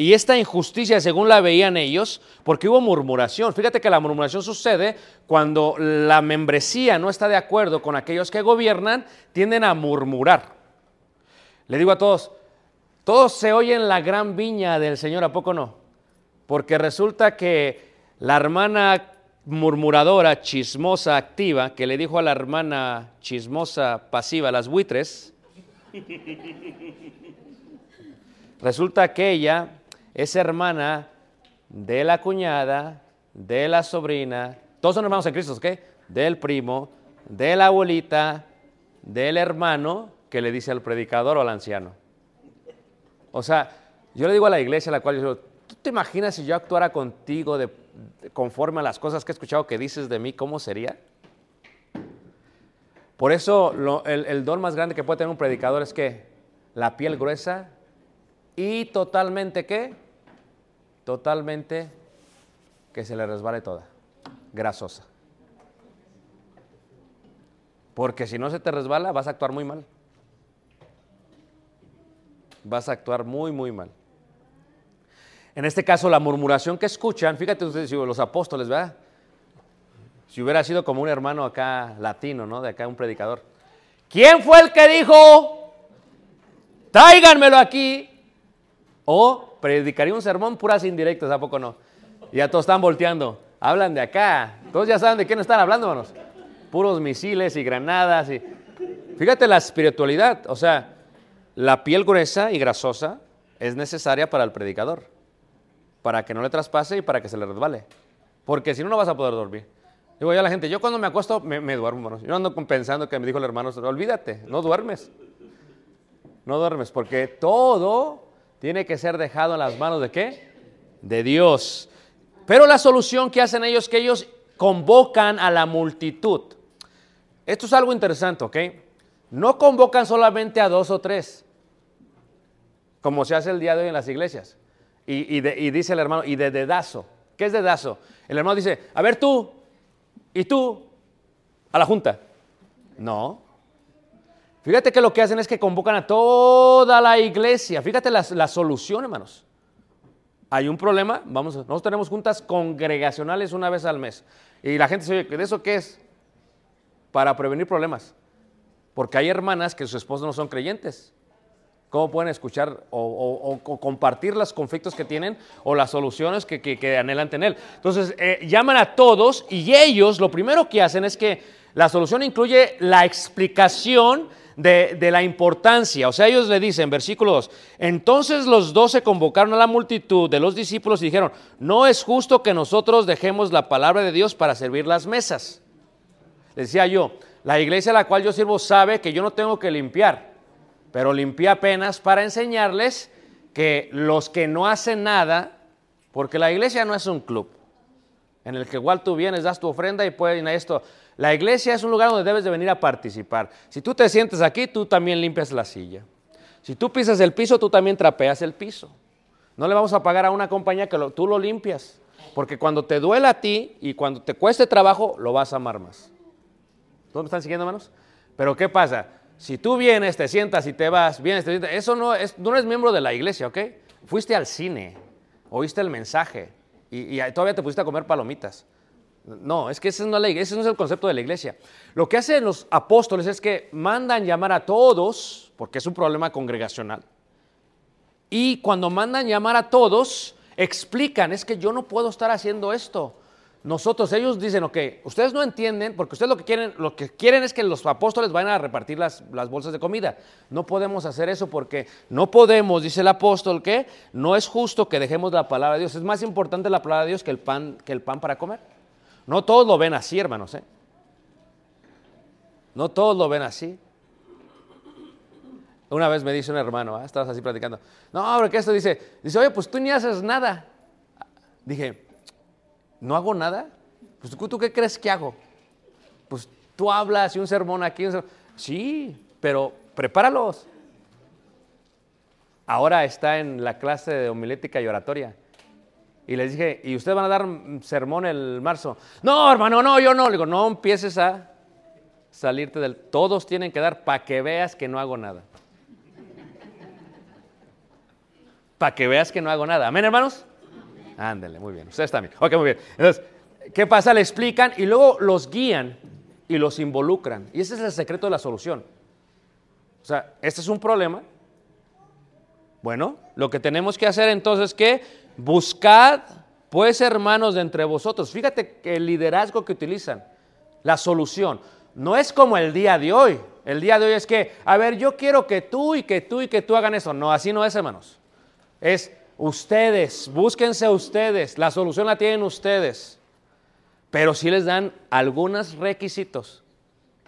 y 0.00 0.14
esta 0.14 0.38
injusticia 0.38 0.98
según 0.98 1.28
la 1.28 1.42
veían 1.42 1.76
ellos, 1.76 2.22
porque 2.42 2.70
hubo 2.70 2.80
murmuración. 2.80 3.52
Fíjate 3.52 3.82
que 3.82 3.90
la 3.90 4.00
murmuración 4.00 4.42
sucede 4.42 4.96
cuando 5.26 5.74
la 5.78 6.22
membresía 6.22 6.98
no 6.98 7.10
está 7.10 7.28
de 7.28 7.36
acuerdo 7.36 7.82
con 7.82 7.96
aquellos 7.96 8.30
que 8.30 8.40
gobiernan, 8.40 9.04
tienden 9.32 9.62
a 9.62 9.74
murmurar. 9.74 10.54
Le 11.68 11.76
digo 11.76 11.90
a 11.90 11.98
todos, 11.98 12.30
todos 13.04 13.34
se 13.34 13.52
oyen 13.52 13.88
la 13.88 14.00
gran 14.00 14.36
viña 14.36 14.78
del 14.78 14.96
Señor, 14.96 15.22
¿a 15.22 15.34
poco 15.34 15.52
no? 15.52 15.74
Porque 16.46 16.78
resulta 16.78 17.36
que 17.36 17.90
la 18.20 18.36
hermana 18.36 19.04
murmuradora, 19.44 20.40
chismosa, 20.40 21.18
activa, 21.18 21.74
que 21.74 21.86
le 21.86 21.98
dijo 21.98 22.18
a 22.18 22.22
la 22.22 22.32
hermana 22.32 23.10
chismosa, 23.20 24.08
pasiva, 24.10 24.50
las 24.50 24.66
buitres, 24.66 25.34
resulta 28.62 29.12
que 29.12 29.32
ella 29.32 29.76
es 30.22 30.36
hermana 30.36 31.08
de 31.70 32.04
la 32.04 32.20
cuñada, 32.20 33.02
de 33.32 33.68
la 33.68 33.82
sobrina, 33.82 34.58
todos 34.80 34.94
son 34.94 35.04
hermanos 35.04 35.24
en 35.24 35.32
Cristo, 35.32 35.54
¿ok? 35.54 35.66
Del 36.08 36.36
primo, 36.36 36.90
de 37.26 37.56
la 37.56 37.66
abuelita, 37.66 38.44
del 39.00 39.38
hermano 39.38 40.10
que 40.28 40.42
le 40.42 40.52
dice 40.52 40.72
al 40.72 40.82
predicador 40.82 41.38
o 41.38 41.40
al 41.40 41.48
anciano. 41.48 41.92
O 43.32 43.42
sea, 43.42 43.70
yo 44.14 44.26
le 44.26 44.34
digo 44.34 44.44
a 44.44 44.50
la 44.50 44.60
iglesia 44.60 44.90
a 44.90 44.92
la 44.92 45.00
cual 45.00 45.16
yo 45.16 45.20
digo, 45.20 45.36
¿tú 45.66 45.76
te 45.80 45.88
imaginas 45.88 46.34
si 46.34 46.44
yo 46.44 46.54
actuara 46.54 46.92
contigo 46.92 47.56
de, 47.56 47.70
conforme 48.34 48.80
a 48.80 48.82
las 48.82 48.98
cosas 48.98 49.24
que 49.24 49.32
he 49.32 49.34
escuchado 49.34 49.66
que 49.66 49.78
dices 49.78 50.10
de 50.10 50.18
mí, 50.18 50.34
cómo 50.34 50.58
sería? 50.58 50.98
Por 53.16 53.32
eso 53.32 53.72
el 54.04 54.44
don 54.44 54.60
más 54.60 54.74
grande 54.74 54.94
que 54.94 55.04
puede 55.04 55.18
tener 55.18 55.30
un 55.30 55.38
predicador 55.38 55.82
es 55.82 55.94
que 55.94 56.26
la 56.74 56.98
piel 56.98 57.16
gruesa 57.16 57.70
y 58.56 58.86
totalmente 58.86 59.64
qué? 59.64 60.09
Totalmente 61.10 61.90
que 62.92 63.04
se 63.04 63.16
le 63.16 63.26
resbale 63.26 63.60
toda, 63.62 63.82
grasosa. 64.52 65.02
Porque 67.94 68.28
si 68.28 68.38
no 68.38 68.48
se 68.48 68.60
te 68.60 68.70
resbala, 68.70 69.10
vas 69.10 69.26
a 69.26 69.30
actuar 69.30 69.50
muy 69.50 69.64
mal. 69.64 69.84
Vas 72.62 72.88
a 72.88 72.92
actuar 72.92 73.24
muy, 73.24 73.50
muy 73.50 73.72
mal. 73.72 73.90
En 75.56 75.64
este 75.64 75.82
caso, 75.82 76.08
la 76.08 76.20
murmuración 76.20 76.78
que 76.78 76.86
escuchan, 76.86 77.36
fíjate 77.36 77.64
ustedes, 77.64 77.90
los 77.90 78.20
apóstoles, 78.20 78.68
¿verdad? 78.68 78.94
Si 80.28 80.40
hubiera 80.40 80.62
sido 80.62 80.84
como 80.84 81.02
un 81.02 81.08
hermano 81.08 81.44
acá 81.44 81.96
latino, 81.98 82.46
¿no? 82.46 82.62
De 82.62 82.68
acá 82.68 82.86
un 82.86 82.94
predicador. 82.94 83.42
¿Quién 84.08 84.44
fue 84.44 84.60
el 84.60 84.72
que 84.72 84.86
dijo, 84.86 85.74
tráiganmelo 86.92 87.58
aquí? 87.58 88.08
O 89.06 89.49
predicaría 89.60 90.14
un 90.14 90.22
sermón 90.22 90.56
puras 90.56 90.84
indirectas, 90.84 91.30
¿a 91.30 91.38
poco 91.38 91.58
no? 91.58 91.76
Y 92.32 92.38
ya 92.38 92.50
todos 92.50 92.64
están 92.64 92.80
volteando. 92.80 93.40
Hablan 93.60 93.94
de 93.94 94.00
acá. 94.00 94.58
Todos 94.72 94.88
ya 94.88 94.98
saben 94.98 95.18
de 95.18 95.26
quién 95.26 95.38
están 95.38 95.60
hablando, 95.60 95.88
hermanos. 95.88 96.14
Puros 96.70 97.00
misiles 97.00 97.56
y 97.56 97.62
granadas. 97.62 98.30
Y... 98.30 98.42
Fíjate 99.18 99.46
la 99.46 99.58
espiritualidad. 99.58 100.42
O 100.46 100.56
sea, 100.56 100.94
la 101.54 101.84
piel 101.84 102.04
gruesa 102.04 102.52
y 102.52 102.58
grasosa 102.58 103.20
es 103.58 103.76
necesaria 103.76 104.30
para 104.30 104.44
el 104.44 104.52
predicador. 104.52 105.04
Para 106.02 106.24
que 106.24 106.32
no 106.32 106.40
le 106.40 106.48
traspase 106.48 106.98
y 106.98 107.02
para 107.02 107.20
que 107.20 107.28
se 107.28 107.36
le 107.36 107.44
resbale. 107.44 107.84
Porque 108.44 108.74
si 108.74 108.82
no, 108.82 108.88
no 108.88 108.96
vas 108.96 109.08
a 109.08 109.16
poder 109.16 109.34
dormir. 109.34 109.66
Digo 110.18 110.32
yo 110.32 110.40
a 110.40 110.42
la 110.42 110.50
gente, 110.50 110.68
yo 110.68 110.80
cuando 110.80 110.98
me 110.98 111.06
acuesto 111.06 111.40
me, 111.40 111.60
duermo, 111.76 112.08
hermanos. 112.08 112.22
Yo 112.22 112.34
ando 112.34 112.54
pensando 112.54 113.08
que 113.08 113.18
me 113.18 113.26
dijo 113.26 113.38
el 113.38 113.44
hermano, 113.44 113.70
olvídate, 113.70 114.42
no 114.46 114.62
duermes. 114.62 115.10
No 116.44 116.58
duermes, 116.58 116.90
porque 116.90 117.26
todo 117.26 118.29
tiene 118.60 118.86
que 118.86 118.96
ser 118.98 119.18
dejado 119.18 119.54
en 119.54 119.60
las 119.60 119.76
manos 119.78 120.00
de 120.00 120.10
qué? 120.10 120.48
De 121.02 121.22
Dios. 121.22 121.88
Pero 122.46 122.66
la 122.66 122.78
solución 122.78 123.30
que 123.30 123.40
hacen 123.40 123.64
ellos 123.64 123.88
que 123.88 123.98
ellos 123.98 124.28
convocan 124.56 125.38
a 125.38 125.50
la 125.50 125.66
multitud. 125.66 126.42
Esto 127.46 127.66
es 127.66 127.72
algo 127.72 127.92
interesante, 127.92 128.44
¿ok? 128.44 128.56
No 129.30 129.58
convocan 129.58 130.06
solamente 130.06 130.60
a 130.60 130.68
dos 130.68 130.90
o 130.90 131.00
tres, 131.00 131.44
como 133.00 133.24
se 133.24 133.34
hace 133.34 133.50
el 133.50 133.58
día 133.58 133.74
de 133.74 133.82
hoy 133.82 133.88
en 133.88 133.94
las 133.94 134.08
iglesias. 134.08 134.56
Y 135.06 135.40
dice 135.70 135.94
el 135.94 135.98
hermano, 135.98 136.22
y 136.24 136.36
de 136.36 136.50
dedazo. 136.50 137.06
¿Qué 137.36 137.46
es 137.46 137.52
dedazo? 137.52 137.98
El 138.28 138.38
hermano 138.38 138.54
dice, 138.54 138.78
a 138.94 139.02
ver 139.02 139.16
tú, 139.16 139.50
y 140.34 140.44
tú, 140.44 140.86
a 141.72 141.78
la 141.78 141.86
junta. 141.86 142.20
No. 142.98 143.40
Fíjate 144.62 144.92
que 144.92 145.00
lo 145.00 145.12
que 145.12 145.22
hacen 145.22 145.38
es 145.38 145.48
que 145.48 145.58
convocan 145.58 145.96
a 145.96 146.06
toda 146.06 147.00
la 147.00 147.18
iglesia. 147.18 147.80
Fíjate 147.80 148.10
la, 148.10 148.24
la 148.30 148.46
solución, 148.46 149.04
hermanos. 149.04 149.44
Hay 150.50 150.68
un 150.68 150.76
problema, 150.76 151.22
vamos, 151.24 151.54
nosotros 151.54 151.82
tenemos 151.82 152.08
juntas 152.08 152.42
congregacionales 152.42 153.52
una 153.52 153.70
vez 153.70 153.84
al 153.84 153.98
mes. 153.98 154.24
Y 154.62 154.76
la 154.76 154.88
gente 154.88 155.04
dice, 155.04 155.20
oye, 155.20 155.36
¿de 155.36 155.44
eso 155.44 155.62
qué 155.62 155.76
es? 155.76 155.98
Para 157.12 157.36
prevenir 157.36 157.66
problemas. 157.66 158.14
Porque 158.92 159.16
hay 159.16 159.28
hermanas 159.28 159.74
que 159.74 159.86
sus 159.86 159.94
esposos 159.94 160.26
no 160.26 160.32
son 160.32 160.48
creyentes. 160.48 161.14
¿Cómo 161.88 162.10
pueden 162.10 162.28
escuchar 162.28 162.84
o, 162.90 163.58
compartir 163.80 164.36
los 164.36 164.52
conflictos 164.52 164.94
que 164.94 165.04
tienen 165.04 165.38
o 165.64 165.74
las 165.74 165.90
soluciones 165.90 166.46
que 166.46 166.98
anhelan 166.98 167.30
tener? 167.30 167.56
Entonces, 167.76 168.14
eh, 168.18 168.46
llaman 168.46 168.76
a 168.76 168.94
todos 168.94 169.46
y 169.48 169.74
ellos 169.74 170.20
lo 170.20 170.30
primero 170.30 170.68
que 170.68 170.82
hacen 170.82 171.04
es 171.04 171.16
que 171.16 171.42
la 171.74 171.88
solución 171.88 172.22
incluye 172.22 172.76
la 172.80 173.04
explicación 173.04 174.28
de, 174.62 175.10
la 175.10 175.22
importancia. 175.22 176.08
O 176.08 176.12
sea, 176.12 176.26
ellos 176.26 176.48
le 176.48 176.60
dicen, 176.60 176.90
versículo 176.90 177.32
2, 177.32 177.50
entonces 177.78 178.46
los 178.46 178.72
doce 178.72 179.02
convocaron 179.02 179.52
a 179.54 179.56
la 179.56 179.66
multitud 179.66 180.28
de 180.28 180.40
los 180.40 180.54
discípulos 180.54 181.02
y 181.02 181.06
dijeron, 181.06 181.32
no 181.58 181.86
es 181.86 182.02
justo 182.02 182.42
que 182.42 182.54
nosotros 182.54 183.06
dejemos 183.06 183.52
la 183.52 183.68
palabra 183.68 184.02
de 184.02 184.12
Dios 184.12 184.34
para 184.34 184.54
servir 184.54 184.86
las 184.86 185.06
mesas. 185.06 185.62
Decía 186.56 186.86
yo, 186.86 187.12
la 187.44 187.60
iglesia 187.60 187.90
a 187.90 187.94
la 187.94 188.06
cual 188.06 188.22
yo 188.22 188.32
sirvo 188.32 188.58
sabe 188.58 189.00
que 189.00 189.12
yo 189.12 189.22
no 189.22 189.32
tengo 189.32 189.58
que 189.58 189.70
limpiar, 189.70 190.34
pero 190.92 191.12
limpié 191.12 191.48
apenas 191.48 192.00
para 192.00 192.22
enseñarles 192.22 193.10
que 193.54 193.88
los 193.92 194.28
que 194.28 194.46
no 194.46 194.66
hacen 194.66 195.02
nada, 195.02 195.58
porque 196.12 196.38
la 196.38 196.52
iglesia 196.52 196.84
no 196.84 196.94
es 196.94 197.06
un 197.06 197.20
club 197.20 197.48
en 198.44 198.54
el 198.54 198.66
que 198.66 198.76
igual 198.76 199.02
tú 199.02 199.16
vienes, 199.16 199.44
das 199.44 199.60
tu 199.60 199.68
ofrenda 199.68 200.04
y 200.04 200.10
pueden 200.10 200.48
esto. 200.48 200.82
La 201.20 201.34
iglesia 201.34 201.74
es 201.74 201.84
un 201.84 201.90
lugar 201.90 202.08
donde 202.08 202.24
debes 202.24 202.44
de 202.44 202.50
venir 202.50 202.70
a 202.70 202.80
participar. 202.80 203.50
Si 203.68 203.82
tú 203.82 203.94
te 203.94 204.08
sientes 204.08 204.40
aquí, 204.40 204.66
tú 204.66 204.86
también 204.86 205.20
limpias 205.20 205.52
la 205.52 205.66
silla. 205.66 206.02
Si 206.62 206.74
tú 206.74 206.90
pisas 206.90 207.20
el 207.20 207.34
piso, 207.34 207.58
tú 207.58 207.68
también 207.68 207.94
trapeas 207.94 208.40
el 208.40 208.54
piso. 208.54 208.90
No 209.54 209.68
le 209.68 209.74
vamos 209.74 209.92
a 209.92 210.02
pagar 210.02 210.24
a 210.24 210.30
una 210.30 210.48
compañía 210.48 210.88
que 210.88 210.96
tú 211.14 211.26
lo 211.26 211.38
limpias, 211.38 212.00
porque 212.34 212.58
cuando 212.58 212.86
te 212.86 213.00
duela 213.00 213.28
a 213.28 213.40
ti 213.42 213.76
y 213.82 213.92
cuando 213.92 214.22
te 214.22 214.32
cueste 214.32 214.66
trabajo, 214.66 215.16
lo 215.18 215.34
vas 215.34 215.52
a 215.52 215.56
amar 215.56 215.78
más. 215.78 216.10
¿Todos 217.12 217.24
me 217.24 217.26
están 217.26 217.42
siguiendo, 217.42 217.64
hermanos? 217.64 217.90
Pero 218.34 218.56
¿qué 218.56 218.70
pasa? 218.70 219.08
Si 219.36 219.58
tú 219.58 219.76
vienes, 219.76 220.16
te 220.16 220.26
sientas 220.26 220.66
y 220.66 220.72
te 220.72 220.88
vas, 220.88 221.20
vienes, 221.20 221.44
te 221.44 221.50
sientas, 221.50 221.70
eso 221.72 221.96
no 221.96 222.14
es, 222.14 222.38
no 222.38 222.52
eres 222.52 222.64
miembro 222.64 222.92
de 222.92 223.02
la 223.02 223.12
iglesia, 223.12 223.46
¿ok? 223.46 223.58
Fuiste 224.06 224.34
al 224.34 224.46
cine, 224.46 224.96
oíste 225.50 225.82
el 225.82 225.90
mensaje 225.90 226.50
y, 226.90 227.20
y 227.20 227.32
todavía 227.32 227.54
te 227.54 227.62
pusiste 227.62 227.82
a 227.82 227.84
comer 227.84 228.06
palomitas. 228.06 228.64
No, 229.42 229.70
es 229.70 229.80
que 229.80 229.88
ese 229.88 230.06
no, 230.06 230.16
es 230.16 230.22
la 230.22 230.28
ese 230.28 230.60
es 230.60 230.66
el 230.66 230.76
concepto 230.76 231.06
de 231.06 231.14
la 231.14 231.20
iglesia. 231.20 231.56
Lo 231.94 232.08
que 232.08 232.16
hacen 232.16 232.44
los 232.44 232.66
apóstoles 232.70 233.26
es 233.26 233.40
que 233.40 233.68
mandan 233.72 234.24
llamar 234.24 234.52
a 234.52 234.64
todos, 234.64 235.52
porque 235.56 235.78
es 235.78 235.86
un 235.86 235.94
problema 235.94 236.30
congregacional, 236.30 237.02
y 238.28 238.58
cuando 238.58 238.90
mandan 238.90 239.26
llamar 239.26 239.56
a 239.56 239.68
todos, 239.68 240.36
explican, 240.56 241.32
es 241.32 241.44
que 241.44 241.58
yo 241.58 241.72
no 241.72 241.88
puedo 241.88 242.08
estar 242.08 242.30
haciendo 242.30 242.72
esto. 242.72 243.14
Nosotros, 243.62 244.10
ellos 244.14 244.40
dicen, 244.40 244.64
ok, 244.64 244.76
ustedes 245.04 245.34
no 245.34 245.42
entienden, 245.42 245.94
porque 245.94 246.14
ustedes 246.14 246.30
lo 246.30 246.36
que 246.38 246.44
quieren, 246.44 246.72
lo 246.78 246.96
que 246.96 247.10
quieren 247.10 247.42
es 247.42 247.52
que 247.52 247.62
los 247.62 247.84
apóstoles 247.84 248.32
vayan 248.32 248.52
a 248.52 248.58
repartir 248.58 248.98
las, 248.98 249.22
las 249.32 249.50
bolsas 249.50 249.72
de 249.72 249.78
comida. 249.78 250.16
No 250.48 250.64
podemos 250.64 251.04
hacer 251.04 251.28
eso 251.28 251.46
porque 251.48 251.86
no 252.08 252.30
podemos, 252.30 252.82
dice 252.82 253.02
el 253.02 253.08
apóstol, 253.08 253.62
que 253.62 253.86
no 254.14 254.34
es 254.34 254.46
justo 254.46 254.88
que 254.88 254.98
dejemos 254.98 255.32
la 255.32 255.46
palabra 255.46 255.74
de 255.74 255.80
Dios. 255.80 255.94
Es 255.94 256.02
más 256.02 256.22
importante 256.22 256.70
la 256.70 256.80
palabra 256.80 257.04
de 257.04 257.08
Dios 257.10 257.22
que 257.22 257.30
el 257.30 257.38
pan, 257.38 257.76
que 257.84 257.92
el 257.92 258.00
pan 258.00 258.18
para 258.18 258.38
comer. 258.38 258.60
No 259.26 259.44
todos 259.44 259.66
lo 259.66 259.78
ven 259.78 259.94
así, 259.94 260.18
hermanos. 260.18 260.54
¿eh? 260.54 260.62
No 262.74 262.88
todos 262.90 263.16
lo 263.16 263.28
ven 263.28 263.42
así. 263.42 263.78
Una 265.90 266.08
vez 266.08 266.22
me 266.22 266.32
dice 266.32 266.52
un 266.52 266.56
hermano, 266.58 266.96
¿ah? 266.96 267.04
estabas 267.04 267.28
así 267.30 267.40
platicando. 267.42 267.80
No, 268.12 268.36
porque 268.38 268.58
esto 268.58 268.70
dice, 268.72 269.18
dice, 269.22 269.38
oye, 269.38 269.50
pues 269.50 269.68
tú 269.68 269.80
ni 269.80 269.90
haces 269.90 270.22
nada. 270.22 270.64
Dije, 271.64 272.06
¿no 273.00 273.16
hago 273.16 273.34
nada? 273.34 273.68
Pues 274.20 274.36
¿tú, 274.36 274.48
tú 274.48 274.56
qué 274.58 274.72
crees 274.72 274.98
que 274.98 275.10
hago? 275.10 275.34
Pues 276.28 276.48
tú 276.76 276.92
hablas 276.92 277.34
y 277.34 277.40
un 277.40 277.46
sermón 277.48 277.82
aquí. 277.82 278.06
un 278.06 278.12
sermón- 278.12 278.30
Sí, 278.54 279.16
pero 279.40 279.72
prepáralos. 279.96 280.66
Ahora 282.66 283.04
está 283.04 283.38
en 283.40 283.64
la 283.64 283.78
clase 283.78 284.12
de 284.14 284.28
homilética 284.28 284.80
y 284.80 284.86
oratoria. 284.86 285.34
Y 286.26 286.36
les 286.36 286.52
dije, 286.52 286.80
¿y 286.84 286.94
ustedes 286.94 287.16
van 287.16 287.24
a 287.24 287.28
dar 287.28 287.46
sermón 287.82 288.24
el 288.24 288.60
marzo? 288.60 288.96
No, 289.22 289.50
hermano, 289.50 289.82
no, 289.82 289.98
yo 289.98 290.14
no. 290.14 290.26
Le 290.26 290.32
digo, 290.32 290.46
no 290.46 290.66
empieces 290.66 291.18
a 291.18 291.50
salirte 292.30 292.78
del... 292.78 292.96
Todos 292.96 293.46
tienen 293.46 293.72
que 293.72 293.80
dar 293.80 294.04
para 294.04 294.24
que 294.24 294.40
veas 294.42 294.76
que 294.76 294.86
no 294.86 295.00
hago 295.00 295.16
nada. 295.16 295.42
Para 298.78 298.94
que 298.94 299.08
veas 299.08 299.32
que 299.32 299.40
no 299.40 299.50
hago 299.50 299.66
nada. 299.66 299.88
¿Amén, 299.88 300.04
hermanos? 300.04 300.46
Ándale, 301.18 301.58
muy 301.58 301.74
bien. 301.74 301.88
Ustedes 301.88 302.10
también. 302.10 302.32
Ok, 302.38 302.54
muy 302.54 302.64
bien. 302.64 302.78
Entonces, 302.92 303.22
¿qué 303.74 303.86
pasa? 303.86 304.14
Le 304.14 304.20
explican 304.20 304.72
y 304.76 304.86
luego 304.86 305.18
los 305.20 305.50
guían 305.50 305.98
y 306.48 306.58
los 306.58 306.78
involucran. 306.78 307.50
Y 307.52 307.60
ese 307.60 307.74
es 307.74 307.80
el 307.80 307.92
secreto 307.92 308.26
de 308.26 308.30
la 308.30 308.38
solución. 308.38 308.84
O 310.00 310.04
sea, 310.04 310.34
este 310.40 310.60
es 310.60 310.68
un 310.68 310.80
problema. 310.80 311.22
Bueno, 312.82 313.18
lo 313.34 313.50
que 313.50 313.60
tenemos 313.60 313.98
que 313.98 314.06
hacer 314.06 314.30
entonces 314.30 314.70
es 314.70 314.74
que 314.74 315.02
buscad, 315.44 316.20
pues, 316.68 317.00
hermanos 317.00 317.54
de 317.54 317.60
entre 317.60 317.84
vosotros. 317.84 318.30
Fíjate 318.30 318.80
que 318.82 318.96
el 318.96 319.06
liderazgo 319.06 319.64
que 319.64 319.72
utilizan, 319.72 320.24
la 320.82 320.96
solución, 320.96 321.60
no 321.94 322.16
es 322.16 322.32
como 322.32 322.56
el 322.56 322.72
día 322.72 322.98
de 322.98 323.12
hoy. 323.12 323.40
El 323.64 323.80
día 323.80 323.98
de 323.98 324.06
hoy 324.06 324.12
es 324.12 324.26
que, 324.26 324.52
a 324.64 324.76
ver, 324.76 324.96
yo 324.96 325.16
quiero 325.16 325.46
que 325.46 325.60
tú 325.60 325.94
y 325.94 326.02
que 326.02 326.20
tú 326.20 326.40
y 326.40 326.48
que 326.48 326.62
tú 326.62 326.76
hagan 326.76 326.94
eso. 326.94 327.12
No, 327.12 327.32
así 327.32 327.52
no 327.52 327.64
es, 327.64 327.74
hermanos. 327.74 328.18
Es 328.80 329.12
ustedes, 329.36 330.30
búsquense 330.32 330.88
ustedes, 330.88 331.58
la 331.58 331.70
solución 331.70 332.06
la 332.06 332.16
tienen 332.16 332.42
ustedes. 332.42 333.18
Pero 334.10 334.34
sí 334.34 334.50
les 334.50 334.64
dan 334.64 334.92
algunos 335.08 335.76
requisitos 335.76 336.62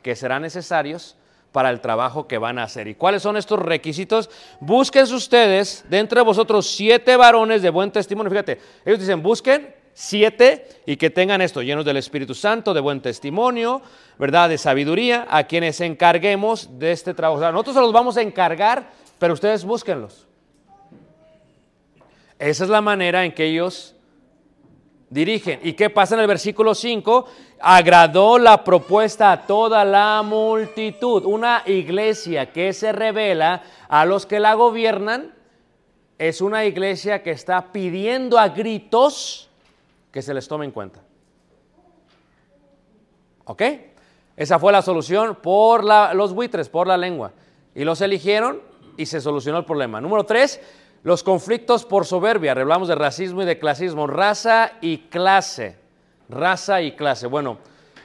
que 0.03 0.16
serán 0.16 0.42
necesarios 0.42 1.16
para 1.52 1.70
el 1.70 1.80
trabajo 1.80 2.26
que 2.26 2.38
van 2.38 2.58
a 2.58 2.64
hacer. 2.64 2.88
¿Y 2.88 2.94
cuáles 2.94 3.22
son 3.22 3.36
estos 3.36 3.58
requisitos? 3.58 4.30
Búsquense 4.58 5.14
ustedes 5.14 5.84
de 5.88 5.98
entre 5.98 6.22
vosotros 6.22 6.66
siete 6.66 7.16
varones 7.16 7.62
de 7.62 7.70
buen 7.70 7.92
testimonio. 7.92 8.30
Fíjate, 8.30 8.58
ellos 8.84 8.98
dicen, 8.98 9.22
busquen 9.22 9.74
siete 9.92 10.66
y 10.86 10.96
que 10.96 11.10
tengan 11.10 11.42
esto, 11.42 11.62
llenos 11.62 11.84
del 11.84 11.98
Espíritu 11.98 12.34
Santo, 12.34 12.72
de 12.72 12.80
buen 12.80 13.02
testimonio, 13.02 13.82
¿verdad? 14.18 14.48
De 14.48 14.56
sabiduría, 14.56 15.26
a 15.28 15.44
quienes 15.44 15.80
encarguemos 15.80 16.78
de 16.78 16.92
este 16.92 17.12
trabajo. 17.12 17.40
Nosotros 17.52 17.76
se 17.76 17.82
los 17.82 17.92
vamos 17.92 18.16
a 18.16 18.22
encargar, 18.22 18.90
pero 19.18 19.34
ustedes 19.34 19.64
búsquenlos. 19.64 20.26
Esa 22.38 22.64
es 22.64 22.70
la 22.70 22.80
manera 22.80 23.24
en 23.24 23.32
que 23.32 23.44
ellos 23.44 23.91
dirigen. 25.12 25.61
¿Y 25.62 25.75
qué 25.75 25.90
pasa 25.90 26.14
en 26.14 26.22
el 26.22 26.27
versículo 26.27 26.75
5? 26.75 27.27
Agradó 27.61 28.38
la 28.38 28.64
propuesta 28.64 29.31
a 29.31 29.46
toda 29.46 29.85
la 29.85 30.22
multitud. 30.25 31.25
Una 31.27 31.62
iglesia 31.66 32.51
que 32.51 32.72
se 32.72 32.92
revela 32.92 33.62
a 33.88 34.05
los 34.07 34.25
que 34.27 34.40
la 34.40 34.55
gobiernan 34.55 35.35
es 36.18 36.40
una 36.40 36.64
iglesia 36.64 37.22
que 37.22 37.31
está 37.33 37.72
pidiendo 37.72 38.38
a 38.38 38.48
gritos 38.48 39.48
que 40.11 40.22
se 40.22 40.33
les 40.35 40.48
tome 40.48 40.64
en 40.64 40.70
cuenta. 40.70 41.01
¿Ok? 43.44 43.62
Esa 44.37 44.59
fue 44.59 44.72
la 44.72 44.83
solución 44.83 45.37
por 45.42 45.85
la- 45.85 46.14
los 46.14 46.33
buitres, 46.33 46.68
por 46.68 46.87
la 46.87 46.96
lengua. 46.96 47.33
Y 47.75 47.85
los 47.85 48.01
eligieron 48.01 48.61
y 48.96 49.07
se 49.07 49.20
solucionó 49.20 49.59
el 49.59 49.64
problema. 49.64 50.01
Número 50.01 50.25
tres, 50.25 50.61
los 51.02 51.22
conflictos 51.22 51.84
por 51.84 52.06
soberbia. 52.06 52.52
Hablamos 52.52 52.88
de 52.88 52.94
racismo 52.94 53.42
y 53.42 53.44
de 53.44 53.58
clasismo. 53.58 54.06
Raza 54.06 54.72
y 54.80 54.98
clase. 54.98 55.76
Raza 56.28 56.80
y 56.82 56.92
clase. 56.92 57.26
Bueno, 57.26 57.58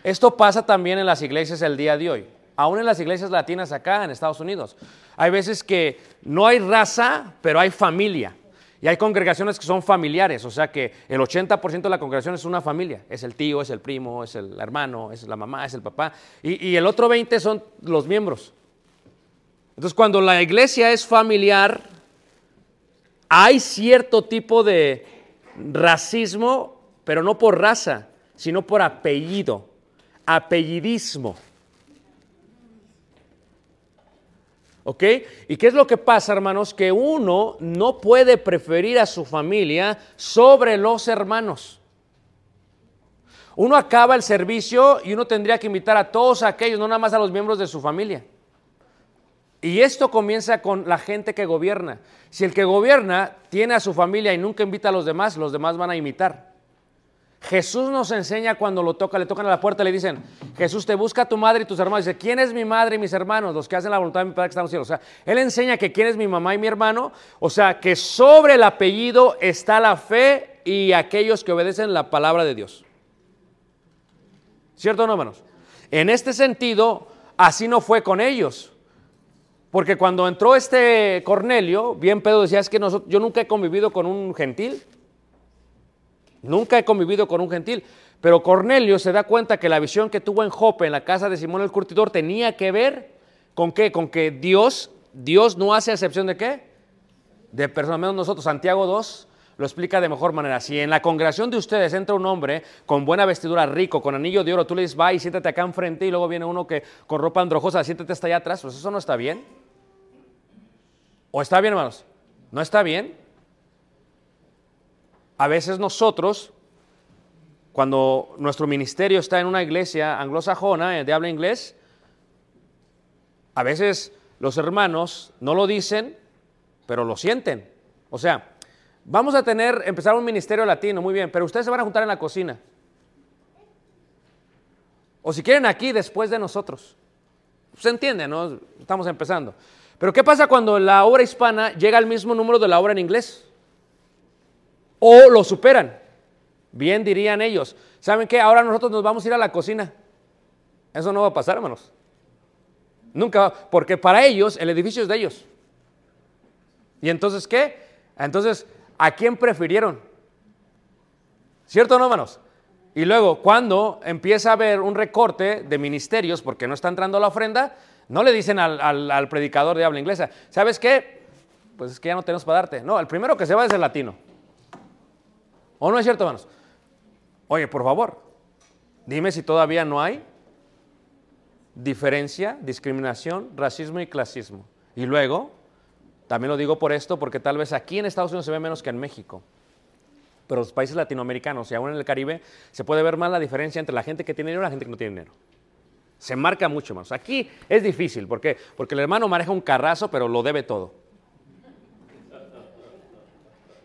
esto 0.03 0.35
pasa 0.35 0.65
también 0.65 0.99
en 0.99 1.05
las 1.05 1.21
iglesias 1.21 1.61
el 1.61 1.77
día 1.77 1.97
de 1.97 2.09
hoy. 2.09 2.25
Aún 2.55 2.79
en 2.79 2.85
las 2.85 2.99
iglesias 2.99 3.29
latinas 3.29 3.71
acá 3.71 4.03
en 4.03 4.09
Estados 4.09 4.39
Unidos. 4.39 4.75
Hay 5.15 5.29
veces 5.29 5.63
que 5.63 5.99
no 6.23 6.47
hay 6.47 6.59
raza, 6.59 7.33
pero 7.41 7.59
hay 7.59 7.69
familia. 7.69 8.35
Y 8.81 8.87
hay 8.87 8.97
congregaciones 8.97 9.59
que 9.59 9.65
son 9.65 9.81
familiares, 9.81 10.45
o 10.45 10.51
sea 10.51 10.71
que 10.71 10.93
el 11.09 11.19
80% 11.19 11.81
de 11.81 11.89
la 11.89 11.97
congregación 11.97 12.35
es 12.35 12.45
una 12.45 12.61
familia. 12.61 13.01
Es 13.09 13.23
el 13.23 13.33
tío, 13.33 13.61
es 13.61 13.71
el 13.71 13.79
primo, 13.79 14.23
es 14.23 14.35
el 14.35 14.59
hermano, 14.59 15.11
es 15.11 15.23
la 15.27 15.35
mamá, 15.35 15.65
es 15.65 15.73
el 15.73 15.81
papá. 15.81 16.13
Y, 16.43 16.67
y 16.67 16.75
el 16.75 16.85
otro 16.85 17.09
20% 17.09 17.39
son 17.39 17.63
los 17.81 18.07
miembros. 18.07 18.53
Entonces 19.69 19.95
cuando 19.95 20.21
la 20.21 20.41
iglesia 20.41 20.91
es 20.91 21.05
familiar, 21.05 21.96
hay 23.29 23.59
cierto 23.59 24.23
tipo 24.23 24.63
de 24.63 25.05
racismo, 25.71 26.81
pero 27.03 27.23
no 27.23 27.37
por 27.37 27.59
raza, 27.59 28.07
sino 28.35 28.61
por 28.61 28.81
apellido, 28.81 29.67
apellidismo. 30.25 31.35
¿Ok? 34.83 35.03
¿Y 35.49 35.57
qué 35.57 35.67
es 35.67 35.73
lo 35.73 35.85
que 35.85 35.97
pasa, 35.97 36.31
hermanos? 36.31 36.73
Que 36.73 36.93
uno 36.93 37.57
no 37.59 37.97
puede 37.97 38.37
preferir 38.37 38.97
a 38.99 39.05
su 39.05 39.25
familia 39.25 39.97
sobre 40.15 40.77
los 40.77 41.09
hermanos. 41.09 41.81
Uno 43.57 43.75
acaba 43.75 44.15
el 44.15 44.23
servicio 44.23 44.99
y 45.03 45.13
uno 45.13 45.27
tendría 45.27 45.57
que 45.57 45.67
invitar 45.67 45.97
a 45.97 46.09
todos 46.09 46.43
aquellos, 46.43 46.79
no 46.79 46.87
nada 46.87 46.99
más 46.99 47.11
a 47.11 47.19
los 47.19 47.31
miembros 47.31 47.59
de 47.59 47.67
su 47.67 47.81
familia. 47.81 48.23
Y 49.61 49.81
esto 49.81 50.11
comienza 50.11 50.61
con 50.61 50.87
la 50.87 50.97
gente 50.97 51.33
que 51.33 51.45
gobierna. 51.45 51.99
Si 52.29 52.45
el 52.45 52.53
que 52.53 52.63
gobierna 52.63 53.35
tiene 53.49 53.73
a 53.73 53.79
su 53.79 53.93
familia 53.93 54.33
y 54.33 54.37
nunca 54.37 54.63
invita 54.63 54.89
a 54.89 54.91
los 54.91 55.05
demás, 55.05 55.37
los 55.37 55.51
demás 55.51 55.77
van 55.77 55.89
a 55.89 55.95
imitar. 55.95 56.47
Jesús 57.41 57.89
nos 57.89 58.11
enseña 58.11 58.55
cuando 58.55 58.81
lo 58.83 58.95
toca, 58.95 59.17
le 59.17 59.25
tocan 59.25 59.45
a 59.45 59.49
la 59.49 59.59
puerta, 59.59 59.83
le 59.83 59.91
dicen, 59.91 60.21
Jesús 60.57 60.85
te 60.85 60.95
busca 60.95 61.23
a 61.23 61.29
tu 61.29 61.37
madre 61.37 61.63
y 61.63 61.65
tus 61.65 61.79
hermanos. 61.79 62.05
Dice, 62.05 62.17
¿quién 62.17 62.39
es 62.39 62.51
mi 62.51 62.65
madre 62.65 62.95
y 62.95 62.99
mis 62.99 63.13
hermanos? 63.13 63.53
Los 63.53 63.67
que 63.67 63.75
hacen 63.75 63.91
la 63.91 63.99
voluntad 63.99 64.21
de 64.21 64.25
mi 64.25 64.31
Padre 64.31 64.49
que 64.49 64.51
está 64.51 64.61
en 64.61 64.63
los 64.65 64.71
cielos. 64.71 64.87
O 64.87 64.93
sea, 64.95 65.01
Él 65.25 65.37
enseña 65.37 65.77
que 65.77 65.91
quién 65.91 66.07
es 66.07 66.17
mi 66.17 66.27
mamá 66.27 66.55
y 66.55 66.57
mi 66.57 66.67
hermano. 66.67 67.11
O 67.39 67.49
sea, 67.49 67.79
que 67.79 67.95
sobre 67.95 68.55
el 68.55 68.63
apellido 68.63 69.37
está 69.39 69.79
la 69.79 69.95
fe 69.95 70.61
y 70.65 70.91
aquellos 70.93 71.43
que 71.43 71.51
obedecen 71.51 71.93
la 71.93 72.09
palabra 72.09 72.43
de 72.43 72.55
Dios. 72.55 72.83
¿Cierto 74.75 75.07
no, 75.07 75.13
hermanos? 75.13 75.43
En 75.89 76.09
este 76.09 76.33
sentido, 76.33 77.07
así 77.37 77.67
no 77.67 77.81
fue 77.81 78.03
con 78.03 78.19
ellos. 78.19 78.73
Porque 79.71 79.97
cuando 79.97 80.27
entró 80.27 80.55
este 80.55 81.21
Cornelio, 81.25 81.95
bien 81.95 82.21
Pedro 82.21 82.41
decía, 82.41 82.59
es 82.59 82.69
que 82.69 82.79
yo 82.79 83.19
nunca 83.19 83.41
he 83.41 83.47
convivido 83.47 83.91
con 83.91 84.05
un 84.05 84.33
gentil. 84.33 84.83
Nunca 86.41 86.77
he 86.77 86.85
convivido 86.85 87.27
con 87.27 87.41
un 87.41 87.49
gentil. 87.49 87.83
Pero 88.21 88.41
Cornelio 88.41 88.97
se 88.97 89.11
da 89.11 89.23
cuenta 89.23 89.57
que 89.57 89.69
la 89.69 89.79
visión 89.79 90.09
que 90.09 90.21
tuvo 90.21 90.43
en 90.43 90.49
Jope, 90.49 90.85
en 90.85 90.91
la 90.91 91.03
casa 91.03 91.29
de 91.29 91.37
Simón 91.37 91.61
el 91.61 91.71
Curtidor, 91.71 92.09
tenía 92.09 92.55
que 92.55 92.71
ver 92.71 93.11
con 93.53 93.71
qué? 93.71 93.91
Con 93.91 94.07
que 94.07 94.31
Dios, 94.31 94.91
Dios 95.13 95.57
no 95.57 95.73
hace 95.73 95.91
excepción 95.91 96.27
de 96.27 96.37
qué? 96.37 96.63
De 97.51 97.69
personas, 97.69 97.99
menos 97.99 98.15
nosotros. 98.15 98.45
Santiago 98.45 98.85
2 98.85 99.27
lo 99.57 99.65
explica 99.65 99.99
de 99.99 100.07
mejor 100.07 100.33
manera. 100.33 100.59
Si 100.59 100.79
en 100.79 100.89
la 100.89 101.01
congregación 101.01 101.49
de 101.49 101.57
ustedes 101.57 101.93
entra 101.93 102.15
un 102.15 102.25
hombre 102.25 102.63
con 102.85 103.05
buena 103.05 103.25
vestidura, 103.25 103.65
rico, 103.65 104.01
con 104.01 104.13
anillo 104.13 104.43
de 104.43 104.53
oro, 104.53 104.67
tú 104.67 104.75
le 104.75 104.83
dices, 104.83 104.99
va 104.99 105.13
y 105.13 105.19
siéntate 105.19 105.49
acá 105.49 105.63
enfrente, 105.63 106.05
y 106.05 106.11
luego 106.11 106.27
viene 106.27 106.45
uno 106.45 106.67
que 106.67 106.83
con 107.07 107.19
ropa 107.19 107.41
androjosa, 107.41 107.83
siéntate 107.83 108.13
hasta 108.13 108.27
allá 108.27 108.37
atrás, 108.37 108.61
pues 108.61 108.75
eso 108.75 108.91
no 108.91 108.99
está 108.99 109.15
bien. 109.15 109.43
¿O 111.31 111.41
está 111.41 111.59
bien, 111.59 111.73
hermanos? 111.73 112.05
¿No 112.51 112.61
está 112.61 112.83
bien? 112.83 113.15
A 115.37 115.47
veces 115.47 115.79
nosotros, 115.79 116.53
cuando 117.73 118.35
nuestro 118.37 118.67
ministerio 118.67 119.19
está 119.19 119.39
en 119.39 119.47
una 119.47 119.63
iglesia 119.63 120.19
anglosajona 120.19 120.99
eh, 120.99 121.05
de 121.05 121.13
habla 121.13 121.29
inglés, 121.29 121.75
a 123.55 123.63
veces 123.63 124.13
los 124.39 124.57
hermanos 124.57 125.33
no 125.39 125.55
lo 125.55 125.65
dicen, 125.65 126.15
pero 126.85 127.03
lo 127.03 127.17
sienten. 127.17 127.69
O 128.09 128.17
sea, 128.17 128.56
vamos 129.07 129.33
a 129.33 129.41
tener, 129.41 129.81
empezar 129.85 130.13
un 130.13 130.23
ministerio 130.23 130.65
latino, 130.65 131.01
muy 131.01 131.13
bien, 131.13 131.31
pero 131.31 131.45
ustedes 131.45 131.65
se 131.65 131.71
van 131.71 131.79
a 131.79 131.83
juntar 131.83 132.03
en 132.03 132.09
la 132.09 132.19
cocina. 132.19 132.59
O 135.23 135.33
si 135.33 135.41
quieren 135.41 135.65
aquí 135.65 135.91
después 135.91 136.29
de 136.29 136.37
nosotros. 136.37 136.95
Se 137.77 137.89
entiende, 137.89 138.27
¿no? 138.27 138.59
Estamos 138.79 139.07
empezando. 139.07 139.53
Pero 139.97 140.13
¿qué 140.13 140.23
pasa 140.23 140.47
cuando 140.47 140.77
la 140.77 141.05
obra 141.05 141.23
hispana 141.23 141.73
llega 141.73 141.97
al 141.97 142.05
mismo 142.05 142.35
número 142.35 142.59
de 142.59 142.67
la 142.67 142.79
obra 142.79 142.91
en 142.91 142.99
inglés? 142.99 143.45
O 144.99 145.29
lo 145.29 145.43
superan. 145.43 145.97
Bien 146.71 147.03
dirían 147.03 147.41
ellos. 147.41 147.75
¿Saben 147.99 148.27
qué? 148.27 148.39
Ahora 148.39 148.63
nosotros 148.63 148.91
nos 148.91 149.03
vamos 149.03 149.25
a 149.25 149.27
ir 149.27 149.33
a 149.33 149.37
la 149.37 149.51
cocina. 149.51 149.93
Eso 150.93 151.11
no 151.11 151.21
va 151.21 151.27
a 151.27 151.33
pasar, 151.33 151.57
hermanos. 151.57 151.91
Nunca 153.13 153.51
porque 153.51 153.97
para 153.97 154.25
ellos 154.25 154.57
el 154.57 154.69
edificio 154.69 155.01
es 155.01 155.07
de 155.07 155.15
ellos. 155.15 155.45
¿Y 157.01 157.09
entonces 157.09 157.47
qué? 157.47 157.79
Entonces, 158.17 158.65
¿a 158.97 159.11
quién 159.11 159.37
prefirieron? 159.37 159.99
¿Cierto 161.65 161.95
o 161.95 161.99
no, 161.99 162.05
hermanos? 162.05 162.39
Y 162.95 163.05
luego, 163.05 163.41
cuando 163.41 163.99
empieza 164.03 164.49
a 164.49 164.53
haber 164.53 164.79
un 164.81 164.95
recorte 164.95 165.63
de 165.63 165.77
ministerios 165.77 166.41
porque 166.41 166.67
no 166.67 166.73
está 166.73 166.87
entrando 166.87 167.19
la 167.19 167.27
ofrenda, 167.27 167.75
no 168.09 168.23
le 168.23 168.31
dicen 168.31 168.57
al, 168.57 169.11
al- 169.11 169.29
predicador 169.29 169.77
de 169.77 169.85
habla 169.85 169.99
inglesa, 169.99 170.29
¿sabes 170.49 170.79
qué? 170.79 171.21
Pues 171.77 171.91
es 171.91 171.99
que 171.99 172.07
ya 172.09 172.15
no 172.15 172.23
tenemos 172.23 172.43
para 172.45 172.59
darte. 172.59 172.81
No, 172.81 172.99
el 172.99 173.05
primero 173.05 173.37
que 173.37 173.45
se 173.45 173.53
va 173.53 173.65
es 173.65 173.71
el 173.73 173.81
latino. 173.81 174.15
¿O 175.77 175.91
no 175.91 175.99
es 175.99 176.05
cierto, 176.05 176.23
hermanos? 176.23 176.47
Oye, 177.49 177.67
por 177.67 177.83
favor, 177.83 178.19
dime 179.05 179.31
si 179.31 179.43
todavía 179.43 179.85
no 179.85 180.01
hay 180.01 180.23
diferencia, 181.75 182.57
discriminación, 182.61 183.49
racismo 183.55 183.99
y 183.99 184.07
clasismo. 184.07 184.65
Y 184.95 185.05
luego, 185.05 185.51
también 186.27 186.49
lo 186.49 186.57
digo 186.57 186.77
por 186.77 186.91
esto, 186.91 187.17
porque 187.17 187.39
tal 187.39 187.57
vez 187.57 187.71
aquí 187.73 187.99
en 187.99 188.05
Estados 188.05 188.31
Unidos 188.31 188.45
se 188.45 188.51
ve 188.51 188.59
menos 188.59 188.83
que 188.83 188.89
en 188.89 188.97
México. 188.97 189.41
Pero 190.45 190.61
los 190.61 190.73
países 190.73 190.95
latinoamericanos 190.95 191.71
y 191.71 191.75
aún 191.75 191.91
en 191.91 191.95
el 191.97 192.05
Caribe 192.05 192.41
se 192.71 192.83
puede 192.83 193.01
ver 193.01 193.17
más 193.17 193.31
la 193.31 193.39
diferencia 193.39 193.79
entre 193.79 193.95
la 193.95 194.03
gente 194.03 194.23
que 194.23 194.33
tiene 194.33 194.51
dinero 194.51 194.61
y 194.61 194.65
la 194.65 194.69
gente 194.69 194.85
que 194.85 194.91
no 194.91 194.97
tiene 194.97 195.11
dinero. 195.11 195.33
Se 196.17 196.35
marca 196.35 196.67
mucho 196.67 196.95
más. 196.95 197.11
Aquí 197.11 197.49
es 197.69 197.83
difícil, 197.83 198.27
¿por 198.27 198.41
qué? 198.41 198.57
Porque 198.75 198.95
el 198.95 199.01
hermano 199.01 199.27
maneja 199.27 199.51
un 199.51 199.61
carrazo, 199.61 200.09
pero 200.09 200.27
lo 200.27 200.43
debe 200.43 200.63
todo. 200.63 200.93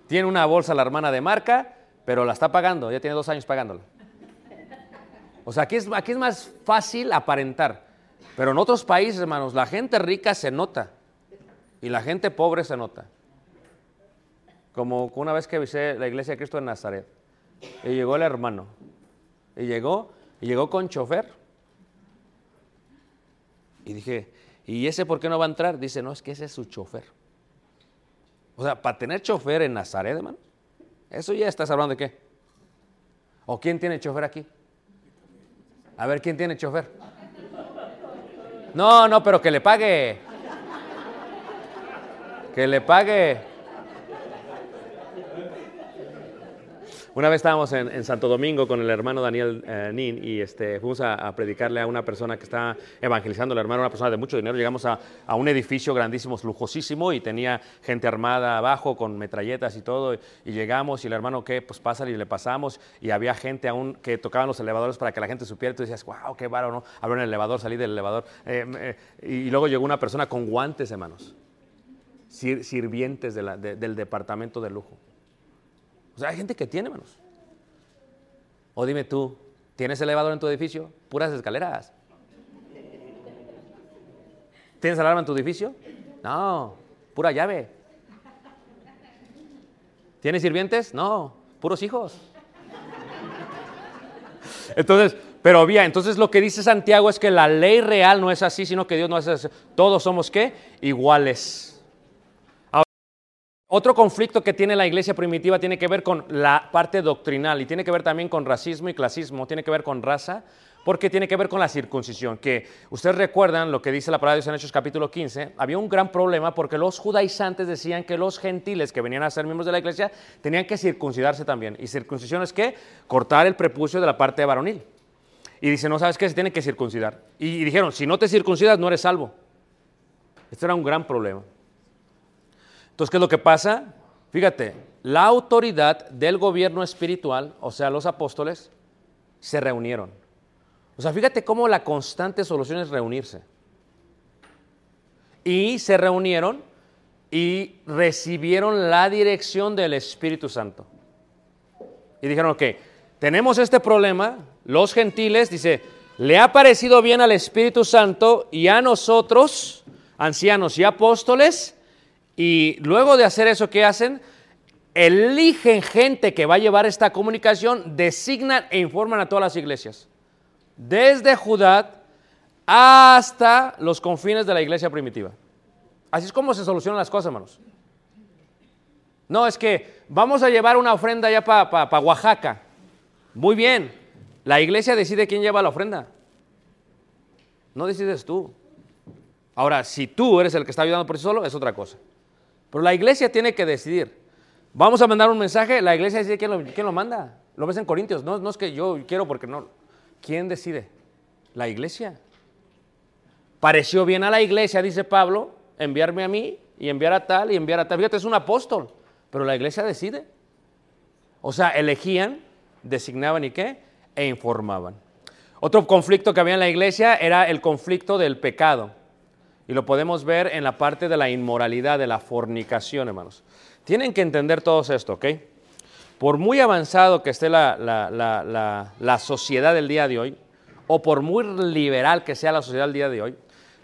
Tiene 0.09 0.27
una 0.27 0.45
bolsa 0.47 0.75
la 0.75 0.83
hermana 0.83 1.11
de 1.13 1.21
marca, 1.21 1.77
pero 2.05 2.25
la 2.25 2.33
está 2.33 2.51
pagando, 2.51 2.91
ya 2.91 3.01
tiene 3.01 3.15
dos 3.15 3.29
años 3.29 3.45
pagándola. 3.45 3.81
O 5.45 5.53
sea, 5.53 5.65
aquí 5.65 5.77
es, 5.77 5.89
aquí 5.93 6.13
es 6.13 6.19
más 6.19 6.53
fácil 6.65 7.13
aparentar. 7.13 7.87
Pero 8.37 8.53
en 8.53 8.59
otros 8.59 8.85
países, 8.85 9.21
hermanos, 9.21 9.55
la 9.55 9.67
gente 9.67 9.99
rica 9.99 10.35
se 10.35 10.51
nota 10.51 10.91
y 11.83 11.89
la 11.89 12.01
gente 12.01 12.31
pobre 12.31 12.65
se 12.65 12.77
nota. 12.77 13.07
Como 14.73 15.07
una 15.17 15.35
vez 15.35 15.47
que 15.47 15.59
visité 15.59 15.99
la 15.99 16.09
iglesia 16.09 16.33
de 16.33 16.39
Cristo 16.39 16.57
en 16.57 16.65
Nazaret 16.65 17.07
y 17.85 17.91
llegó 17.91 18.17
el 18.17 18.23
hermano 18.23 18.67
y 19.57 19.67
llegó 19.67 20.13
y 20.41 20.47
llegó 20.47 20.71
con 20.71 20.89
chofer 20.89 21.29
y 23.85 23.93
dije, 23.93 24.33
¿y 24.65 24.87
ese 24.87 25.05
por 25.05 25.21
qué 25.21 25.29
no 25.29 25.39
va 25.39 25.45
a 25.45 25.49
entrar? 25.49 25.79
Dice, 25.79 26.03
no, 26.03 26.13
es 26.13 26.23
que 26.23 26.31
ese 26.31 26.47
es 26.47 26.53
su 26.53 26.65
chofer. 26.65 27.05
O 28.57 28.63
sea, 28.63 28.81
para 28.81 28.97
tener 28.97 29.21
chofer 29.21 29.63
en 29.63 29.75
Nazaret, 29.75 30.17
hermano, 30.17 30.39
eso 31.11 31.33
ya 31.33 31.49
estás 31.49 31.71
hablando 31.71 31.97
de 31.97 31.97
qué. 31.97 32.19
¿O 33.45 33.59
quién 33.59 33.81
tiene 33.81 33.99
chofer 33.99 34.25
aquí? 34.25 34.47
A 35.97 36.07
ver, 36.07 36.23
¿quién 36.23 36.37
tiene 36.37 36.57
chofer? 36.57 36.89
No, 38.73 39.09
no, 39.09 39.23
pero 39.23 39.43
que 39.43 39.51
le 39.51 39.61
pague. 39.61 40.32
Que 42.55 42.67
le 42.67 42.81
pague. 42.83 43.53
Una 47.15 47.29
vez 47.29 47.41
estábamos 47.41 47.71
en, 47.75 48.05
Santo 48.05 48.27
Domingo 48.27 48.67
con 48.67 48.81
el 48.81 48.89
hermano 48.89 49.21
Daniel 49.21 49.63
eh, 49.67 49.91
Nin 49.93 50.25
y 50.25 50.41
este, 50.41 50.81
fuimos 50.81 51.03
a, 51.03 51.35
predicarle 51.37 51.83
a 51.83 51.87
una 51.87 52.03
persona 52.03 52.39
que 52.39 52.45
estaba 52.45 52.75
evangelizando, 53.03 53.53
el 53.53 53.59
hermano, 53.59 53.83
una 53.83 53.91
persona 53.91 54.11
de 54.11 54.17
mucho 54.17 54.39
dinero. 54.39 54.57
Llegamos 54.57 54.87
a, 54.87 54.99
un 55.35 55.47
edificio 55.49 55.93
grandísimo, 55.93 56.39
lujosísimo, 56.43 57.13
y 57.13 57.21
tenía 57.21 57.61
gente 57.83 58.07
armada 58.07 58.57
abajo 58.57 58.97
con 58.97 59.19
metralletas 59.19 59.77
y 59.77 59.83
todo. 59.83 60.15
Y, 60.15 60.19
y 60.47 60.53
llegamos 60.53 61.05
y 61.05 61.09
el 61.09 61.13
hermano, 61.13 61.45
¿qué? 61.45 61.61
Pues 61.61 61.81
pásale 61.81 62.13
y 62.13 62.17
le 62.17 62.25
pasamos. 62.25 62.81
Y 63.03 63.11
había 63.11 63.35
gente 63.35 63.69
aún 63.69 63.95
que 63.95 64.17
tocaban 64.17 64.49
los 64.49 64.59
elevadores 64.61 64.97
para 64.97 65.13
que 65.13 65.21
la 65.21 65.27
gente 65.27 65.45
supiera. 65.45 65.75
Y 65.75 65.77
tú 65.77 65.83
decías, 65.83 66.05
wow, 66.07 66.35
qué 66.35 66.47
baro, 66.47 66.73
¿no? 66.73 66.83
Abro 67.03 67.17
en 67.17 67.23
el 67.23 67.29
elevador, 67.29 67.61
salí 67.61 67.77
del 67.77 67.93
elevador. 67.93 68.25
Eh, 68.47 68.65
eh, 68.79 68.97
y 69.23 69.51
luego 69.51 69.69
llegó 69.69 69.85
una 69.85 70.01
persona 70.01 70.31
con 70.31 70.47
guantes, 70.47 70.91
hermanos. 70.91 71.35
Sir- 72.43 72.65
sirvientes 72.65 73.35
del 73.35 73.95
departamento 73.97 74.61
de 74.61 74.71
lujo. 74.71 74.97
O 76.17 76.19
sea, 76.19 76.31
hay 76.31 76.37
gente 76.37 76.55
que 76.55 76.67
tiene, 76.67 76.89
hermanos. 76.89 77.17
O 78.75 78.85
dime 78.85 79.05
tú, 79.05 79.37
¿tienes 79.77 80.01
elevador 80.01 80.33
en 80.33 80.39
tu 80.41 80.47
edificio? 80.49 80.91
Puras 81.09 81.33
escaleras. 81.33 81.93
¿Tienes 84.81 84.99
alarma 84.99 85.21
en 85.21 85.27
tu 85.27 85.35
edificio? 85.35 85.75
No, 86.23 86.75
pura 87.15 87.31
llave. 87.31 87.69
¿Tienes 90.21 90.43
sirvientes? 90.43 90.93
No, 90.93 91.35
puros 91.61 91.83
hijos. 91.83 92.19
Entonces, 94.75 95.17
pero 95.43 95.61
había, 95.61 95.85
entonces 95.85 96.19
lo 96.19 96.31
que 96.31 96.41
dice 96.41 96.63
Santiago 96.63 97.11
es 97.11 97.19
que 97.19 97.31
la 97.31 97.47
ley 97.49 97.81
real 97.81 98.21
no 98.21 98.31
es 98.31 98.43
así, 98.43 98.65
sino 98.67 98.87
que 98.87 98.97
Dios 98.97 99.09
no 99.09 99.19
es 99.19 99.29
así. 99.29 99.49
Todos 99.75 100.03
somos 100.03 100.31
qué? 100.31 100.53
Iguales. 100.81 101.72
Otro 103.75 103.95
conflicto 103.95 104.43
que 104.43 104.53
tiene 104.53 104.77
la 104.77 104.87
iglesia 104.87 105.15
primitiva 105.15 105.59
tiene 105.59 105.79
que 105.79 105.89
ver 105.89 106.03
con 106.03 106.27
la 106.29 106.69
parte 106.71 107.01
doctrinal 107.01 107.59
y 107.59 107.65
tiene 107.65 107.85
que 107.85 107.91
ver 107.91 108.03
también 108.03 108.29
con 108.29 108.45
racismo 108.45 108.91
y 108.91 108.93
clasismo, 108.93 109.47
tiene 109.47 109.65
que 109.65 109.71
ver 109.71 109.83
con 109.83 110.03
raza, 110.03 110.45
porque 110.85 111.09
tiene 111.09 111.27
que 111.27 111.37
ver 111.37 111.49
con 111.49 111.59
la 111.59 111.71
circuncisión, 111.71 112.37
que 112.37 112.69
ustedes 112.91 113.17
recuerdan 113.17 113.73
lo 113.73 113.81
que 113.81 113.91
dice 113.91 114.11
la 114.11 114.19
palabra 114.19 114.35
de 114.35 114.41
Dios 114.41 114.49
en 114.49 114.55
Hechos 114.57 114.73
capítulo 114.73 115.11
15, 115.11 115.55
había 115.57 115.79
un 115.79 115.89
gran 115.89 116.13
problema 116.13 116.55
porque 116.55 116.77
los 116.77 116.99
judaizantes 116.99 117.67
decían 117.67 118.05
que 118.05 118.19
los 118.19 118.39
gentiles 118.39 118.93
que 118.93 119.01
venían 119.01 119.23
a 119.23 119.31
ser 119.31 119.47
miembros 119.47 119.65
de 119.65 119.73
la 119.73 119.79
iglesia 119.79 120.13
tenían 120.43 120.67
que 120.67 120.77
circuncidarse 120.77 121.47
también. 121.47 121.75
¿Y 121.81 121.87
circuncisión 121.87 122.43
es 122.43 122.53
qué? 122.53 122.75
Cortar 123.07 123.47
el 123.47 123.57
prepucio 123.57 124.01
de 124.01 124.07
la 124.07 124.19
parte 124.19 124.45
varonil. 124.45 124.83
Y 125.63 125.71
dice, 125.71 125.89
no 125.89 125.99
sabes 125.99 126.19
qué, 126.19 126.29
se 126.29 126.35
tiene 126.35 126.53
que 126.53 126.61
circuncidar. 126.61 127.23
Y, 127.39 127.47
y 127.47 127.65
dijeron, 127.65 127.91
si 127.91 128.07
no 128.07 128.19
te 128.19 128.29
circuncidas 128.29 128.79
no 128.79 128.89
eres 128.89 129.01
salvo. 129.01 129.33
Este 130.51 130.67
era 130.67 130.75
un 130.75 130.85
gran 130.85 131.07
problema. 131.07 131.41
Entonces, 132.93 133.11
¿qué 133.11 133.17
es 133.17 133.21
lo 133.21 133.29
que 133.29 133.39
pasa? 133.39 133.95
Fíjate, 134.31 134.75
la 135.03 135.25
autoridad 135.25 136.09
del 136.11 136.39
gobierno 136.39 136.83
espiritual, 136.83 137.55
o 137.61 137.71
sea, 137.71 137.91
los 137.91 138.07
apóstoles, 138.07 138.71
se 139.41 139.61
reunieron. 139.61 140.11
O 140.97 141.03
sea, 141.03 141.13
fíjate 141.13 141.45
cómo 141.45 141.67
la 141.67 141.83
constante 141.83 142.45
solución 142.45 142.79
es 142.79 142.89
reunirse. 142.91 143.43
Y 145.43 145.79
se 145.81 145.97
reunieron 145.97 146.63
y 147.31 147.77
recibieron 147.87 148.91
la 148.91 149.11
dirección 149.11 149.75
del 149.75 149.95
Espíritu 149.95 150.49
Santo. 150.49 150.87
Y 152.21 152.29
dijeron, 152.29 152.53
ok, 152.53 152.63
tenemos 153.19 153.59
este 153.59 153.81
problema, 153.81 154.39
los 154.65 154.93
gentiles, 154.93 155.51
dice, 155.51 155.83
le 156.19 156.39
ha 156.39 156.53
parecido 156.53 157.03
bien 157.03 157.21
al 157.21 157.33
Espíritu 157.33 157.85
Santo 157.85 158.49
y 158.53 158.69
a 158.69 158.81
nosotros, 158.81 159.83
ancianos 160.19 160.79
y 160.79 160.85
apóstoles, 160.85 161.75
y 162.37 162.77
luego 162.81 163.17
de 163.17 163.25
hacer 163.25 163.49
eso, 163.49 163.69
¿qué 163.69 163.85
hacen? 163.85 164.21
Eligen 164.95 165.83
gente 165.83 166.35
que 166.35 166.47
va 166.47 166.57
a 166.57 166.59
llevar 166.59 166.87
esta 166.87 167.13
comunicación, 167.13 167.97
designan 167.97 168.67
e 168.71 168.79
informan 168.79 169.21
a 169.21 169.29
todas 169.29 169.43
las 169.43 169.57
iglesias, 169.57 170.09
desde 170.77 171.37
Judá 171.37 172.03
hasta 172.67 173.75
los 173.79 174.01
confines 174.01 174.47
de 174.47 174.55
la 174.55 174.63
iglesia 174.63 174.91
primitiva. 174.91 175.33
Así 176.11 176.27
es 176.27 176.33
como 176.33 176.53
se 176.55 176.65
solucionan 176.65 176.99
las 176.99 177.11
cosas, 177.11 177.27
hermanos. 177.27 177.59
No, 179.29 179.47
es 179.47 179.57
que 179.57 180.03
vamos 180.09 180.43
a 180.43 180.51
llevar 180.51 180.77
una 180.77 180.93
ofrenda 180.93 181.31
ya 181.31 181.43
para 181.43 182.01
Oaxaca. 182.01 182.61
Muy 183.35 183.55
bien, 183.55 183.91
la 184.45 184.61
iglesia 184.61 184.95
decide 184.95 185.27
quién 185.27 185.41
lleva 185.41 185.63
la 185.63 185.71
ofrenda. 185.71 186.09
No 187.75 187.87
decides 187.87 188.25
tú. 188.25 188.53
Ahora, 189.55 189.85
si 189.85 190.07
tú 190.07 190.41
eres 190.41 190.55
el 190.55 190.65
que 190.65 190.71
está 190.71 190.83
ayudando 190.83 191.07
por 191.07 191.17
sí 191.17 191.23
solo, 191.23 191.45
es 191.45 191.55
otra 191.55 191.75
cosa. 191.75 191.97
Pero 192.73 192.83
la 192.83 192.95
iglesia 192.95 193.31
tiene 193.31 193.55
que 193.55 193.67
decidir. 193.67 194.19
Vamos 194.73 195.03
a 195.03 195.07
mandar 195.07 195.29
un 195.29 195.39
mensaje, 195.39 195.83
la 195.83 195.95
iglesia 195.95 196.21
decide 196.21 196.39
quién 196.39 196.51
lo, 196.51 196.65
quién 196.73 196.87
lo 196.87 196.93
manda. 196.93 197.39
Lo 197.55 197.67
ves 197.67 197.77
en 197.77 197.85
Corintios, 197.85 198.25
no, 198.25 198.39
no 198.39 198.49
es 198.49 198.57
que 198.57 198.73
yo 198.73 198.99
quiero 199.07 199.29
porque 199.29 199.47
no. 199.47 199.69
¿Quién 200.23 200.49
decide? 200.49 200.89
La 201.53 201.69
iglesia. 201.69 202.19
Pareció 203.61 204.07
bien 204.07 204.25
a 204.25 204.31
la 204.31 204.41
iglesia, 204.41 204.81
dice 204.81 205.05
Pablo, 205.05 205.51
enviarme 205.79 206.25
a 206.25 206.29
mí 206.29 206.59
y 206.79 206.89
enviar 206.89 207.13
a 207.13 207.27
tal 207.27 207.53
y 207.53 207.57
enviar 207.57 207.79
a 207.79 207.87
tal. 207.87 207.99
Fíjate, 207.99 208.17
es 208.17 208.25
un 208.25 208.33
apóstol, 208.33 208.89
pero 209.29 209.45
la 209.45 209.55
iglesia 209.55 209.83
decide. 209.83 210.25
O 211.43 211.53
sea, 211.53 211.69
elegían, 211.69 212.41
designaban 212.83 213.45
y 213.45 213.51
qué, 213.51 213.81
e 214.17 214.27
informaban. 214.27 214.95
Otro 215.61 215.87
conflicto 215.87 216.33
que 216.33 216.41
había 216.41 216.55
en 216.55 216.61
la 216.61 216.71
iglesia 216.71 217.17
era 217.17 217.51
el 217.51 217.61
conflicto 217.61 218.17
del 218.17 218.39
pecado. 218.39 219.02
Y 219.73 219.75
lo 219.75 219.87
podemos 219.87 220.27
ver 220.27 220.49
en 220.53 220.65
la 220.65 220.77
parte 220.77 221.09
de 221.09 221.17
la 221.17 221.31
inmoralidad, 221.31 221.99
de 221.99 222.07
la 222.07 222.19
fornicación, 222.19 223.09
hermanos. 223.09 223.43
Tienen 223.85 224.13
que 224.13 224.21
entender 224.21 224.61
todo 224.61 224.83
esto, 224.83 225.15
¿ok? 225.15 225.25
Por 226.19 226.37
muy 226.37 226.61
avanzado 226.61 227.23
que 227.23 227.31
esté 227.31 227.49
la, 227.49 227.79
la, 227.79 228.93
la 229.01 229.19
sociedad 229.19 229.73
del 229.73 229.89
día 229.89 230.09
de 230.09 230.19
hoy, 230.19 230.37
o 230.89 231.01
por 231.01 231.23
muy 231.23 231.45
liberal 231.45 232.23
que 232.23 232.35
sea 232.35 232.53
la 232.53 232.61
sociedad 232.61 232.85
del 232.85 232.93
día 232.93 233.09
de 233.09 233.23
hoy, 233.23 233.35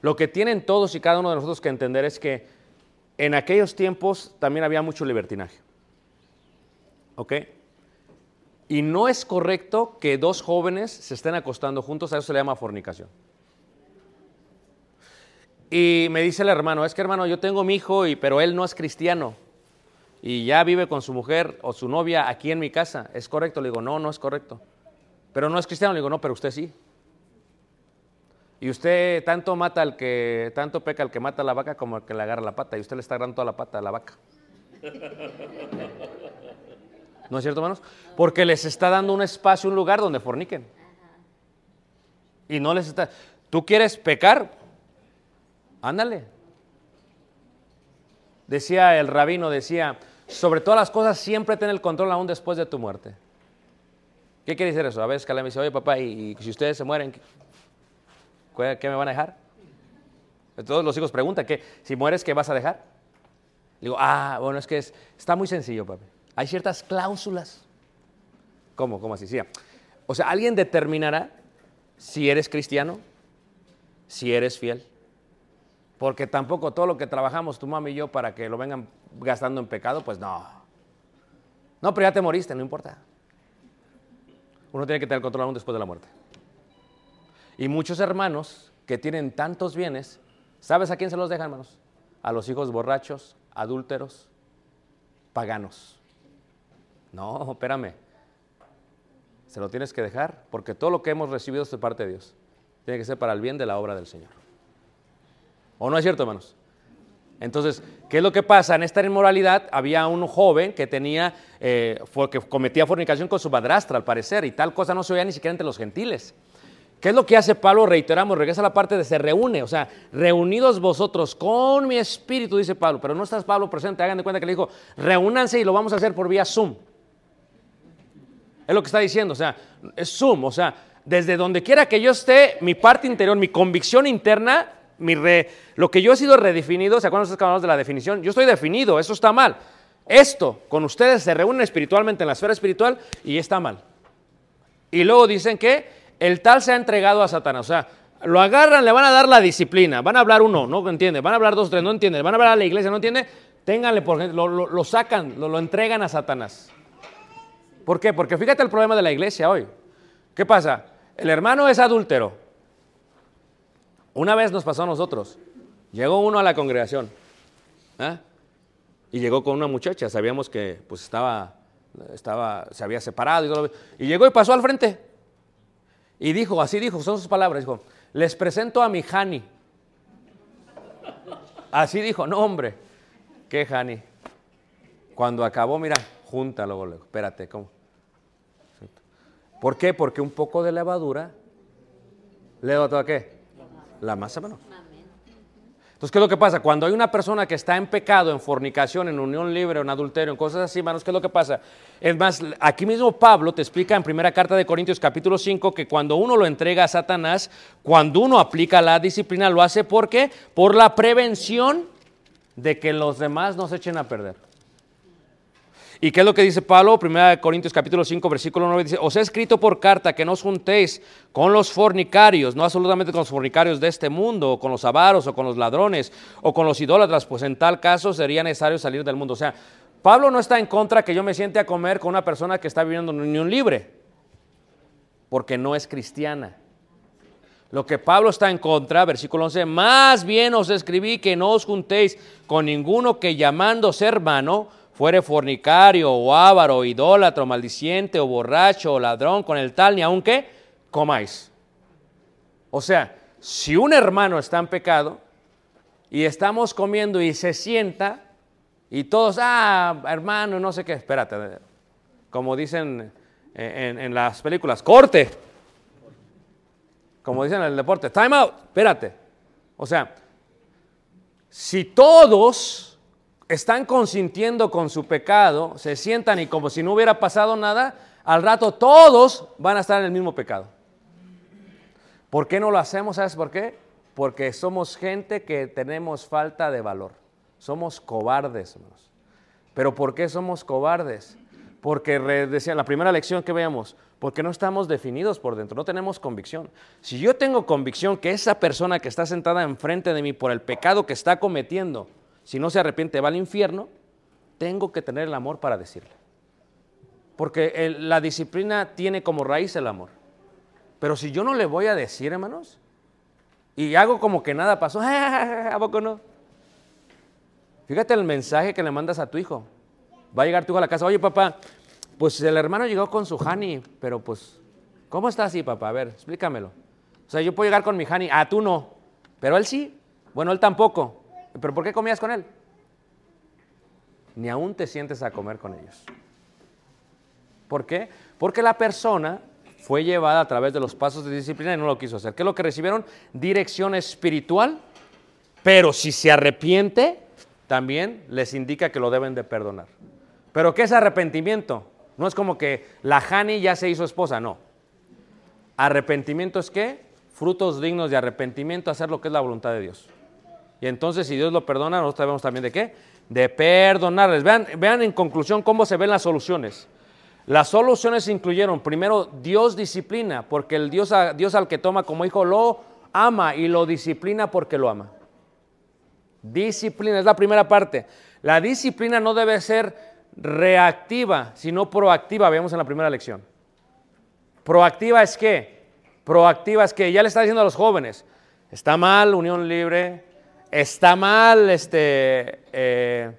lo 0.02 0.14
que 0.14 0.28
tienen 0.28 0.60
todos 0.60 0.94
y 0.94 1.00
cada 1.00 1.20
uno 1.20 1.30
de 1.30 1.36
nosotros 1.36 1.58
que 1.62 1.70
entender 1.70 2.04
es 2.04 2.18
que 2.18 2.46
en 3.16 3.34
aquellos 3.34 3.74
tiempos 3.74 4.34
también 4.38 4.64
había 4.64 4.82
mucho 4.82 5.06
libertinaje. 5.06 5.56
¿Ok? 7.14 7.32
Y 8.68 8.82
no 8.82 9.08
es 9.08 9.24
correcto 9.24 9.96
que 10.02 10.18
dos 10.18 10.42
jóvenes 10.42 10.90
se 10.90 11.14
estén 11.14 11.34
acostando 11.34 11.80
juntos, 11.80 12.12
a 12.12 12.18
eso 12.18 12.26
se 12.26 12.34
le 12.34 12.40
llama 12.40 12.56
fornicación. 12.56 13.08
Y 15.70 16.08
me 16.10 16.22
dice 16.22 16.42
el 16.42 16.48
hermano, 16.48 16.84
es 16.84 16.94
que 16.94 17.00
hermano, 17.02 17.26
yo 17.26 17.38
tengo 17.38 17.62
mi 17.64 17.74
hijo, 17.74 18.06
y, 18.06 18.16
pero 18.16 18.40
él 18.40 18.56
no 18.56 18.64
es 18.64 18.74
cristiano. 18.74 19.34
Y 20.22 20.46
ya 20.46 20.64
vive 20.64 20.88
con 20.88 21.02
su 21.02 21.12
mujer 21.12 21.58
o 21.62 21.72
su 21.72 21.88
novia 21.88 22.28
aquí 22.28 22.50
en 22.50 22.58
mi 22.58 22.70
casa. 22.70 23.10
¿Es 23.14 23.28
correcto? 23.28 23.60
Le 23.60 23.68
digo, 23.68 23.80
no, 23.82 23.98
no 23.98 24.10
es 24.10 24.18
correcto. 24.18 24.60
Pero 25.32 25.48
no 25.48 25.58
es 25.58 25.66
cristiano. 25.66 25.94
Le 25.94 25.98
digo, 25.98 26.10
no, 26.10 26.20
pero 26.20 26.34
usted 26.34 26.50
sí. 26.50 26.72
Y 28.60 28.68
usted 28.68 29.22
tanto 29.24 29.54
mata 29.54 29.82
al 29.82 29.96
que, 29.96 30.50
tanto 30.54 30.80
peca 30.80 31.04
al 31.04 31.10
que 31.12 31.20
mata 31.20 31.42
a 31.42 31.44
la 31.44 31.54
vaca 31.54 31.76
como 31.76 31.94
al 31.96 32.04
que 32.04 32.14
le 32.14 32.22
agarra 32.22 32.42
la 32.42 32.56
pata. 32.56 32.76
Y 32.76 32.80
usted 32.80 32.96
le 32.96 33.00
está 33.00 33.14
agarrando 33.14 33.36
toda 33.36 33.44
la 33.44 33.56
pata 33.56 33.78
a 33.78 33.82
la 33.82 33.92
vaca. 33.92 34.14
¿No 37.30 37.38
es 37.38 37.44
cierto, 37.44 37.60
hermanos? 37.60 37.80
Porque 38.16 38.44
les 38.44 38.64
está 38.64 38.90
dando 38.90 39.12
un 39.12 39.22
espacio, 39.22 39.70
un 39.70 39.76
lugar 39.76 40.00
donde 40.00 40.18
forniquen. 40.18 40.66
Y 42.48 42.58
no 42.58 42.74
les 42.74 42.88
está. 42.88 43.08
¿Tú 43.50 43.64
quieres 43.64 43.96
pecar? 43.96 44.57
Ándale. 45.82 46.24
Decía 48.46 48.98
el 48.98 49.08
rabino, 49.08 49.50
decía, 49.50 49.98
sobre 50.26 50.60
todas 50.60 50.80
las 50.80 50.90
cosas 50.90 51.18
siempre 51.18 51.56
ten 51.56 51.70
el 51.70 51.80
control 51.80 52.10
aún 52.12 52.26
después 52.26 52.56
de 52.56 52.66
tu 52.66 52.78
muerte. 52.78 53.14
¿Qué 54.46 54.56
quiere 54.56 54.72
decir 54.72 54.86
eso? 54.86 55.02
A 55.02 55.06
veces 55.06 55.26
Caleb 55.26 55.44
me 55.44 55.48
dice, 55.48 55.60
oye 55.60 55.70
papá, 55.70 55.98
y, 55.98 56.34
si 56.40 56.50
ustedes 56.50 56.76
se 56.76 56.84
mueren, 56.84 57.12
¿qué, 57.12 58.78
¿qué 58.80 58.88
me 58.88 58.94
van 58.94 59.08
a 59.08 59.10
dejar? 59.10 59.36
Todos 60.64 60.84
los 60.84 60.96
hijos 60.96 61.12
preguntan, 61.12 61.44
¿qué? 61.44 61.62
Si 61.82 61.94
mueres, 61.94 62.24
¿qué 62.24 62.32
vas 62.32 62.48
a 62.48 62.54
dejar? 62.54 62.82
Digo, 63.80 63.96
ah, 63.98 64.38
bueno, 64.40 64.58
es 64.58 64.66
que 64.66 64.78
es, 64.78 64.92
está 65.16 65.36
muy 65.36 65.46
sencillo, 65.46 65.86
papi. 65.86 66.04
Hay 66.34 66.46
ciertas 66.46 66.82
cláusulas. 66.82 67.62
¿Cómo? 68.74 69.00
¿Cómo 69.00 69.14
así? 69.14 69.26
Sí. 69.26 69.38
O 70.06 70.14
sea, 70.14 70.30
alguien 70.30 70.54
determinará 70.54 71.30
si 71.96 72.30
eres 72.30 72.48
cristiano, 72.48 72.98
si 74.06 74.32
eres 74.32 74.58
fiel. 74.58 74.84
Porque 75.98 76.26
tampoco 76.26 76.72
todo 76.72 76.86
lo 76.86 76.96
que 76.96 77.06
trabajamos 77.06 77.58
tu 77.58 77.66
mamá 77.66 77.90
y 77.90 77.94
yo 77.94 78.08
para 78.08 78.34
que 78.34 78.48
lo 78.48 78.56
vengan 78.56 78.88
gastando 79.20 79.60
en 79.60 79.66
pecado, 79.66 80.02
pues 80.02 80.18
no. 80.18 80.46
No, 81.80 81.92
pero 81.92 82.06
ya 82.06 82.12
te 82.12 82.20
moriste, 82.20 82.54
no 82.54 82.62
importa. 82.62 82.98
Uno 84.72 84.86
tiene 84.86 85.00
que 85.00 85.06
tener 85.06 85.22
control 85.22 85.44
aún 85.44 85.54
después 85.54 85.74
de 85.74 85.78
la 85.78 85.86
muerte. 85.86 86.08
Y 87.56 87.68
muchos 87.68 87.98
hermanos 87.98 88.72
que 88.86 88.98
tienen 88.98 89.32
tantos 89.32 89.74
bienes, 89.74 90.20
¿sabes 90.60 90.90
a 90.90 90.96
quién 90.96 91.10
se 91.10 91.16
los 91.16 91.28
dejan, 91.28 91.46
hermanos? 91.46 91.78
A 92.22 92.32
los 92.32 92.48
hijos 92.48 92.70
borrachos, 92.70 93.36
adúlteros, 93.54 94.28
paganos. 95.32 95.98
No, 97.12 97.52
espérame. 97.52 97.94
Se 99.46 99.60
lo 99.60 99.68
tienes 99.68 99.92
que 99.92 100.02
dejar 100.02 100.44
porque 100.50 100.74
todo 100.74 100.90
lo 100.90 101.02
que 101.02 101.10
hemos 101.10 101.30
recibido 101.30 101.62
es 101.62 101.70
de 101.70 101.78
parte 101.78 102.04
de 102.04 102.10
Dios. 102.10 102.34
Tiene 102.84 102.98
que 102.98 103.04
ser 103.04 103.18
para 103.18 103.32
el 103.32 103.40
bien 103.40 103.58
de 103.58 103.66
la 103.66 103.78
obra 103.78 103.94
del 103.94 104.06
Señor. 104.06 104.30
¿O 105.78 105.88
no 105.88 105.96
es 105.96 106.02
cierto, 106.02 106.24
hermanos? 106.24 106.56
Entonces, 107.40 107.82
¿qué 108.08 108.16
es 108.16 108.22
lo 108.22 108.32
que 108.32 108.42
pasa? 108.42 108.74
En 108.74 108.82
esta 108.82 109.00
inmoralidad 109.00 109.68
había 109.70 110.06
un 110.08 110.26
joven 110.26 110.72
que 110.72 110.86
tenía, 110.86 111.34
eh, 111.60 112.00
que 112.30 112.40
cometía 112.40 112.84
fornicación 112.86 113.28
con 113.28 113.38
su 113.38 113.48
madrastra, 113.48 113.96
al 113.96 114.04
parecer, 114.04 114.44
y 114.44 114.50
tal 114.50 114.74
cosa 114.74 114.92
no 114.92 115.04
se 115.04 115.12
oía 115.12 115.24
ni 115.24 115.32
siquiera 115.32 115.52
entre 115.52 115.64
los 115.64 115.78
gentiles. 115.78 116.34
¿Qué 117.00 117.10
es 117.10 117.14
lo 117.14 117.24
que 117.24 117.36
hace 117.36 117.54
Pablo? 117.54 117.86
Reiteramos, 117.86 118.36
regresa 118.36 118.60
a 118.60 118.64
la 118.64 118.74
parte 118.74 118.96
de 118.96 119.04
se 119.04 119.18
reúne, 119.18 119.62
o 119.62 119.68
sea, 119.68 119.88
reunidos 120.12 120.80
vosotros 120.80 121.36
con 121.36 121.86
mi 121.86 121.96
espíritu, 121.96 122.56
dice 122.56 122.74
Pablo, 122.74 123.00
pero 123.00 123.14
no 123.14 123.22
estás 123.22 123.44
Pablo 123.44 123.70
presente, 123.70 124.02
hagan 124.02 124.18
de 124.18 124.24
cuenta 124.24 124.40
que 124.40 124.46
le 124.46 124.52
dijo, 124.52 124.68
reúnanse 124.96 125.60
y 125.60 125.64
lo 125.64 125.72
vamos 125.72 125.92
a 125.92 125.96
hacer 125.96 126.12
por 126.12 126.28
vía 126.28 126.44
Zoom. 126.44 126.74
Es 128.66 128.74
lo 128.74 128.82
que 128.82 128.86
está 128.86 128.98
diciendo, 128.98 129.32
o 129.32 129.36
sea, 129.36 129.56
es 129.94 130.10
Zoom, 130.10 130.44
o 130.44 130.50
sea, 130.50 130.74
desde 131.04 131.36
donde 131.36 131.62
quiera 131.62 131.86
que 131.86 132.00
yo 132.00 132.10
esté, 132.10 132.58
mi 132.62 132.74
parte 132.74 133.06
interior, 133.06 133.36
mi 133.36 133.48
convicción 133.48 134.04
interna 134.04 134.77
mi 134.98 135.14
re- 135.14 135.48
lo 135.76 135.90
que 135.90 136.02
yo 136.02 136.12
he 136.12 136.16
sido 136.16 136.36
redefinido, 136.36 137.00
¿se 137.00 137.06
acuerdan 137.06 137.22
ustedes 137.24 137.38
que 137.38 137.44
hablamos 137.44 137.62
de 137.62 137.68
la 137.68 137.76
definición? 137.76 138.22
Yo 138.22 138.30
estoy 138.30 138.46
definido, 138.46 138.98
eso 138.98 139.12
está 139.12 139.32
mal. 139.32 139.56
Esto 140.06 140.60
con 140.68 140.84
ustedes 140.84 141.22
se 141.22 141.34
reúnen 141.34 141.62
espiritualmente 141.62 142.24
en 142.24 142.28
la 142.28 142.32
esfera 142.32 142.52
espiritual 142.52 142.98
y 143.24 143.38
está 143.38 143.60
mal. 143.60 143.78
Y 144.90 145.04
luego 145.04 145.26
dicen 145.26 145.58
que 145.58 145.86
el 146.18 146.40
tal 146.40 146.62
se 146.62 146.72
ha 146.72 146.76
entregado 146.76 147.22
a 147.22 147.28
Satanás. 147.28 147.66
O 147.66 147.68
sea, 147.68 147.86
lo 148.24 148.40
agarran, 148.40 148.84
le 148.84 148.90
van 148.92 149.04
a 149.04 149.10
dar 149.10 149.28
la 149.28 149.40
disciplina. 149.40 150.00
Van 150.02 150.16
a 150.16 150.20
hablar 150.20 150.40
uno, 150.42 150.66
no 150.66 150.88
entiende. 150.88 151.20
Van 151.20 151.34
a 151.34 151.36
hablar 151.36 151.54
dos, 151.54 151.68
tres, 151.70 151.82
no 151.82 151.90
entiende. 151.90 152.22
Van 152.22 152.32
a 152.34 152.36
hablar 152.36 152.52
a 152.52 152.56
la 152.56 152.64
iglesia, 152.64 152.90
no 152.90 152.96
entiende. 152.96 153.26
Ténganle 153.64 154.00
por 154.00 154.16
lo, 154.32 154.48
lo- 154.48 154.66
lo 154.66 154.84
sacan, 154.84 155.34
lo, 155.38 155.46
lo 155.48 155.58
entregan 155.58 156.00
a 156.02 156.08
Satanás. 156.08 156.70
¿Por 157.84 158.00
qué? 158.00 158.14
Porque 158.14 158.38
fíjate 158.38 158.62
el 158.62 158.70
problema 158.70 158.96
de 158.96 159.02
la 159.02 159.12
iglesia 159.12 159.48
hoy. 159.50 159.66
¿Qué 160.34 160.46
pasa? 160.46 160.86
El 161.16 161.28
hermano 161.28 161.68
es 161.68 161.78
adúltero. 161.78 162.32
Una 164.18 164.34
vez 164.34 164.50
nos 164.50 164.64
pasó 164.64 164.82
a 164.82 164.86
nosotros. 164.86 165.38
Llegó 165.92 166.18
uno 166.18 166.40
a 166.40 166.42
la 166.42 166.52
congregación. 166.52 167.08
¿ah? 168.00 168.18
Y 169.12 169.20
llegó 169.20 169.44
con 169.44 169.54
una 169.54 169.68
muchacha. 169.68 170.10
Sabíamos 170.10 170.50
que 170.50 170.82
pues 170.88 171.04
estaba, 171.04 171.54
estaba, 172.12 172.66
se 172.72 172.82
había 172.82 173.00
separado. 173.00 173.46
Y, 173.46 173.48
todo. 173.48 173.70
y 173.96 174.08
llegó 174.08 174.26
y 174.26 174.30
pasó 174.30 174.52
al 174.52 174.60
frente. 174.60 175.00
Y 176.18 176.32
dijo, 176.32 176.60
así 176.60 176.80
dijo, 176.80 177.00
son 177.00 177.18
sus 177.18 177.28
palabras. 177.28 177.62
Dijo, 177.62 177.80
les 178.12 178.34
presento 178.34 178.82
a 178.82 178.88
mi 178.88 179.04
Hani. 179.08 179.40
Así 181.70 182.00
dijo, 182.00 182.26
no 182.26 182.40
hombre, 182.40 182.74
qué 183.48 183.68
Hani. 183.70 184.02
Cuando 185.14 185.44
acabó, 185.44 185.78
mira, 185.78 185.94
junta 186.24 186.66
luego. 186.66 186.92
Espérate, 186.92 187.48
¿cómo? 187.48 187.70
¿Por 189.60 189.78
qué? 189.78 189.94
Porque 189.94 190.20
un 190.20 190.32
poco 190.32 190.64
de 190.64 190.72
levadura 190.72 191.30
le 192.62 192.72
da 192.72 192.88
todo 192.88 193.04
qué? 193.04 193.37
La 194.00 194.16
masa 194.16 194.40
menor. 194.40 194.58
Entonces, 195.98 196.12
¿qué 196.12 196.18
es 196.18 196.22
lo 196.22 196.28
que 196.28 196.36
pasa? 196.36 196.60
Cuando 196.60 196.86
hay 196.86 196.92
una 196.92 197.10
persona 197.10 197.44
que 197.44 197.56
está 197.56 197.76
en 197.76 197.88
pecado, 197.88 198.30
en 198.30 198.38
fornicación, 198.38 199.08
en 199.08 199.18
unión 199.18 199.52
libre, 199.52 199.80
en 199.80 199.90
adulterio, 199.90 200.30
en 200.30 200.36
cosas 200.36 200.60
así, 200.60 200.78
hermanos, 200.78 201.02
¿qué 201.02 201.10
es 201.10 201.12
lo 201.12 201.20
que 201.20 201.28
pasa? 201.28 201.60
Es 202.00 202.16
más, 202.16 202.40
aquí 202.60 202.86
mismo 202.86 203.10
Pablo 203.10 203.52
te 203.52 203.62
explica 203.62 203.96
en 203.96 204.04
primera 204.04 204.30
carta 204.30 204.54
de 204.54 204.64
Corintios 204.64 205.00
capítulo 205.00 205.36
5 205.36 205.74
que 205.74 205.88
cuando 205.88 206.14
uno 206.14 206.36
lo 206.36 206.46
entrega 206.46 206.84
a 206.84 206.88
Satanás, 206.88 207.50
cuando 207.82 208.20
uno 208.20 208.38
aplica 208.38 208.80
la 208.80 209.00
disciplina, 209.00 209.50
lo 209.50 209.60
hace 209.60 209.82
¿por 209.82 210.08
qué? 210.08 210.30
Por 210.54 210.76
la 210.76 210.94
prevención 210.94 211.86
de 212.54 212.78
que 212.78 212.92
los 212.92 213.18
demás 213.18 213.56
no 213.56 213.66
se 213.66 213.74
echen 213.74 213.96
a 213.96 214.04
perder. 214.04 214.47
¿Y 216.00 216.12
qué 216.12 216.20
es 216.20 216.26
lo 216.26 216.32
que 216.32 216.42
dice 216.42 216.62
Pablo? 216.62 216.96
Primera 216.96 217.30
de 217.30 217.40
Corintios 217.40 217.72
capítulo 217.72 218.04
5, 218.04 218.28
versículo 218.28 218.68
9 218.68 218.84
dice, 218.84 218.98
os 219.00 219.16
he 219.16 219.20
escrito 219.20 219.58
por 219.58 219.80
carta 219.80 220.12
que 220.12 220.24
no 220.24 220.32
os 220.32 220.42
juntéis 220.42 221.02
con 221.32 221.52
los 221.52 221.72
fornicarios, 221.72 222.54
no 222.54 222.62
absolutamente 222.62 223.10
con 223.10 223.18
los 223.20 223.28
fornicarios 223.28 223.80
de 223.80 223.88
este 223.88 224.08
mundo, 224.08 224.52
o 224.52 224.60
con 224.60 224.70
los 224.70 224.84
avaros, 224.84 225.26
o 225.26 225.34
con 225.34 225.44
los 225.44 225.56
ladrones, 225.56 226.12
o 226.40 226.54
con 226.54 226.66
los 226.66 226.80
idólatras, 226.80 227.26
pues 227.26 227.42
en 227.42 227.56
tal 227.56 227.80
caso 227.80 228.12
sería 228.12 228.44
necesario 228.44 228.78
salir 228.78 229.02
del 229.02 229.16
mundo. 229.16 229.32
O 229.34 229.36
sea, 229.36 229.52
Pablo 230.00 230.30
no 230.30 230.38
está 230.38 230.60
en 230.60 230.66
contra 230.66 231.04
que 231.04 231.12
yo 231.12 231.24
me 231.24 231.34
siente 231.34 231.58
a 231.58 231.66
comer 231.66 231.98
con 231.98 232.10
una 232.10 232.24
persona 232.24 232.58
que 232.58 232.68
está 232.68 232.84
viviendo 232.84 233.10
en 233.10 233.20
unión 233.20 233.50
libre, 233.50 233.90
porque 235.28 235.58
no 235.58 235.74
es 235.74 235.88
cristiana. 235.88 236.58
Lo 237.72 237.84
que 237.84 237.98
Pablo 237.98 238.30
está 238.30 238.48
en 238.50 238.58
contra, 238.58 239.04
versículo 239.04 239.46
11, 239.46 239.66
más 239.66 240.24
bien 240.24 240.54
os 240.54 240.70
escribí 240.70 241.18
que 241.18 241.34
no 241.34 241.50
os 241.50 241.66
juntéis 241.66 242.16
con 242.46 242.66
ninguno 242.66 243.18
que 243.18 243.34
llamándose 243.34 244.06
hermano 244.06 244.77
fuere 244.98 245.22
fornicario 245.22 246.10
o 246.10 246.34
avaro, 246.34 246.84
idólatra, 246.84 247.44
maldiciente, 247.44 248.18
o 248.18 248.26
borracho, 248.26 248.94
o 248.94 248.98
ladrón, 248.98 249.44
con 249.44 249.56
el 249.56 249.72
tal, 249.72 249.94
ni 249.94 250.02
aunque 250.02 250.50
comáis. 250.90 251.52
O 252.72 252.80
sea, 252.80 253.16
si 253.38 253.76
un 253.76 253.92
hermano 253.92 254.40
está 254.40 254.58
en 254.58 254.66
pecado 254.66 255.20
y 256.10 256.24
estamos 256.24 256.74
comiendo 256.74 257.20
y 257.20 257.32
se 257.32 257.54
sienta 257.54 258.24
y 258.90 259.04
todos, 259.04 259.38
ah, 259.40 260.02
hermano, 260.08 260.58
no 260.58 260.72
sé 260.72 260.84
qué, 260.84 260.94
espérate, 260.94 261.60
como 262.28 262.56
dicen 262.56 263.12
en, 263.54 264.00
en 264.00 264.12
las 264.12 264.42
películas, 264.42 264.82
corte, 264.82 265.30
como 267.22 267.44
dicen 267.44 267.60
en 267.60 267.68
el 267.68 267.76
deporte, 267.76 268.10
time 268.10 268.34
out, 268.34 268.52
espérate. 268.64 269.12
O 269.76 269.86
sea, 269.86 270.12
si 271.48 271.84
todos 271.84 272.87
están 273.48 273.86
consintiendo 273.86 274.70
con 274.70 274.90
su 274.90 275.06
pecado, 275.06 275.78
se 275.78 275.96
sientan 275.96 276.38
y 276.38 276.46
como 276.46 276.68
si 276.68 276.82
no 276.82 276.92
hubiera 276.92 277.18
pasado 277.18 277.56
nada, 277.56 277.94
al 278.24 278.42
rato 278.42 278.72
todos 278.74 279.48
van 279.56 279.78
a 279.78 279.80
estar 279.80 280.00
en 280.00 280.06
el 280.06 280.12
mismo 280.12 280.34
pecado. 280.34 280.66
¿Por 282.28 282.46
qué 282.46 282.60
no 282.60 282.70
lo 282.70 282.78
hacemos? 282.78 283.16
¿Sabes 283.16 283.34
por 283.34 283.50
qué? 283.50 283.78
Porque 284.14 284.52
somos 284.52 284.96
gente 284.96 285.44
que 285.44 285.66
tenemos 285.66 286.26
falta 286.26 286.70
de 286.70 286.82
valor. 286.82 287.12
Somos 287.58 288.00
cobardes, 288.00 288.76
hermanos. 288.76 289.10
¿Pero 289.72 289.94
por 289.94 290.14
qué 290.14 290.28
somos 290.28 290.62
cobardes? 290.62 291.38
Porque, 291.80 292.18
decía 292.18 292.74
la 292.74 292.84
primera 292.84 293.12
lección 293.12 293.42
que 293.42 293.52
veamos, 293.52 293.96
porque 294.18 294.42
no 294.42 294.50
estamos 294.50 294.88
definidos 294.88 295.38
por 295.38 295.54
dentro, 295.54 295.76
no 295.76 295.84
tenemos 295.84 296.18
convicción. 296.18 296.68
Si 297.00 297.18
yo 297.18 297.36
tengo 297.36 297.64
convicción 297.64 298.16
que 298.16 298.32
esa 298.32 298.58
persona 298.58 298.98
que 298.98 299.08
está 299.08 299.24
sentada 299.24 299.62
enfrente 299.62 300.12
de 300.12 300.20
mí 300.20 300.32
por 300.32 300.50
el 300.50 300.60
pecado 300.60 301.06
que 301.06 301.12
está 301.12 301.38
cometiendo, 301.38 302.08
si 302.48 302.58
no 302.58 302.70
se 302.70 302.80
arrepiente 302.80 303.20
va 303.20 303.28
al 303.28 303.36
infierno, 303.36 303.90
tengo 304.56 304.90
que 304.90 305.02
tener 305.02 305.28
el 305.28 305.34
amor 305.34 305.60
para 305.60 305.76
decirle. 305.76 306.08
Porque 307.36 307.72
el- 307.76 308.08
la 308.08 308.22
disciplina 308.22 308.92
tiene 308.94 309.22
como 309.22 309.44
raíz 309.44 309.76
el 309.76 309.86
amor. 309.86 310.08
Pero 310.98 311.14
si 311.14 311.30
yo 311.30 311.44
no 311.44 311.52
le 311.52 311.66
voy 311.66 311.88
a 311.88 311.94
decir, 311.94 312.32
hermanos, 312.32 312.78
y 313.76 313.94
hago 313.96 314.18
como 314.18 314.42
que 314.42 314.54
nada 314.54 314.80
pasó, 314.80 314.98
¿a 315.04 315.76
poco 315.78 316.00
no? 316.00 316.20
Fíjate 317.86 318.14
el 318.14 318.24
mensaje 318.24 318.72
que 318.72 318.82
le 318.82 318.90
mandas 318.90 319.18
a 319.18 319.26
tu 319.26 319.36
hijo. 319.36 319.64
Va 320.36 320.44
a 320.44 320.46
llegar 320.46 320.64
tu 320.64 320.72
hijo 320.72 320.78
a 320.78 320.80
la 320.80 320.88
casa, 320.88 321.04
oye 321.04 321.18
papá, 321.18 321.56
pues 322.16 322.40
el 322.40 322.56
hermano 322.56 322.86
llegó 322.86 323.10
con 323.10 323.26
su 323.26 323.36
Hani, 323.46 323.82
pero 324.00 324.20
pues, 324.24 324.58
¿cómo 325.10 325.28
está 325.28 325.44
así 325.44 325.62
papá? 325.62 325.90
A 325.90 325.92
ver, 325.92 326.08
explícamelo. 326.08 326.68
O 327.26 327.30
sea, 327.30 327.42
yo 327.42 327.54
puedo 327.54 327.66
llegar 327.68 327.84
con 327.84 327.94
mi 327.94 328.06
Hani, 328.08 328.30
ah, 328.32 328.48
tú 328.48 328.62
no, 328.62 328.88
pero 329.38 329.58
él 329.58 329.66
sí. 329.66 330.00
Bueno, 330.32 330.50
él 330.50 330.58
tampoco. 330.58 331.27
¿Pero 331.60 331.74
por 331.74 331.84
qué 331.84 331.92
comías 331.92 332.20
con 332.20 332.30
él? 332.30 332.44
Ni 334.36 334.48
aún 334.48 334.74
te 334.74 334.86
sientes 334.86 335.22
a 335.22 335.30
comer 335.30 335.58
con 335.58 335.74
ellos. 335.74 336.04
¿Por 337.68 337.86
qué? 337.86 338.08
Porque 338.38 338.62
la 338.62 338.78
persona 338.78 339.40
fue 339.78 340.04
llevada 340.04 340.40
a 340.40 340.48
través 340.48 340.72
de 340.72 340.80
los 340.80 340.94
pasos 340.94 341.24
de 341.24 341.34
disciplina 341.34 341.74
y 341.74 341.76
no 341.76 341.86
lo 341.86 341.98
quiso 341.98 342.16
hacer. 342.16 342.34
¿Qué 342.34 342.42
es 342.42 342.44
lo 342.44 342.54
que 342.54 342.62
recibieron? 342.62 343.04
Dirección 343.32 343.94
espiritual, 343.94 344.78
pero 345.62 345.92
si 345.92 346.12
se 346.12 346.30
arrepiente, 346.30 347.20
también 347.66 348.24
les 348.28 348.54
indica 348.54 348.90
que 348.90 349.00
lo 349.00 349.10
deben 349.10 349.34
de 349.34 349.44
perdonar. 349.44 349.86
¿Pero 350.52 350.74
qué 350.74 350.82
es 350.82 350.92
arrepentimiento? 350.92 351.86
No 352.16 352.26
es 352.26 352.34
como 352.34 352.58
que 352.58 352.86
la 353.02 353.18
Hani 353.18 353.60
ya 353.60 353.76
se 353.76 353.88
hizo 353.88 354.04
esposa, 354.04 354.40
no. 354.40 354.58
Arrepentimiento 355.76 356.58
es 356.58 356.70
qué? 356.70 357.06
Frutos 357.32 357.80
dignos 357.80 358.10
de 358.10 358.16
arrepentimiento, 358.16 358.90
hacer 358.90 359.10
lo 359.10 359.20
que 359.20 359.28
es 359.28 359.32
la 359.32 359.40
voluntad 359.40 359.72
de 359.72 359.80
Dios. 359.80 360.08
Y 360.80 360.86
entonces, 360.86 361.26
si 361.26 361.36
Dios 361.36 361.52
lo 361.52 361.66
perdona, 361.66 362.00
nosotros 362.00 362.18
sabemos 362.18 362.42
también 362.42 362.62
de 362.62 362.72
qué? 362.72 362.94
De 363.28 363.48
perdonarles. 363.48 364.42
Vean, 364.42 364.66
vean 364.78 365.02
en 365.02 365.12
conclusión 365.12 365.62
cómo 365.62 365.84
se 365.84 365.96
ven 365.96 366.10
las 366.10 366.22
soluciones. 366.22 366.88
Las 367.46 367.68
soluciones 367.68 368.28
incluyeron, 368.28 368.80
primero, 368.80 369.24
Dios 369.42 369.74
disciplina, 369.74 370.42
porque 370.42 370.76
el 370.76 370.90
Dios, 370.90 371.12
Dios 371.36 371.54
al 371.54 371.66
que 371.66 371.78
toma 371.78 372.02
como 372.02 372.24
hijo 372.24 372.44
lo 372.44 372.80
ama 373.12 373.54
y 373.54 373.68
lo 373.68 373.86
disciplina 373.86 374.50
porque 374.50 374.78
lo 374.78 374.88
ama. 374.88 375.10
Disciplina 376.42 377.18
es 377.18 377.24
la 377.24 377.34
primera 377.34 377.66
parte. 377.66 378.06
La 378.42 378.60
disciplina 378.60 379.18
no 379.18 379.34
debe 379.34 379.60
ser 379.60 379.96
reactiva, 380.36 381.52
sino 381.54 381.90
proactiva, 381.90 382.50
vemos 382.50 382.72
en 382.72 382.78
la 382.78 382.84
primera 382.84 383.10
lección. 383.10 383.42
Proactiva 384.62 385.22
es 385.22 385.36
qué? 385.36 385.86
Proactiva 386.24 386.84
es 386.84 386.92
que 386.92 387.10
ya 387.10 387.22
le 387.22 387.28
está 387.28 387.40
diciendo 387.40 387.62
a 387.62 387.64
los 387.64 387.74
jóvenes, 387.74 388.24
está 388.70 388.96
mal 388.96 389.34
unión 389.34 389.66
libre, 389.66 390.27
está 390.70 391.16
mal 391.16 391.70
este 391.70 392.60
eh, 392.72 393.32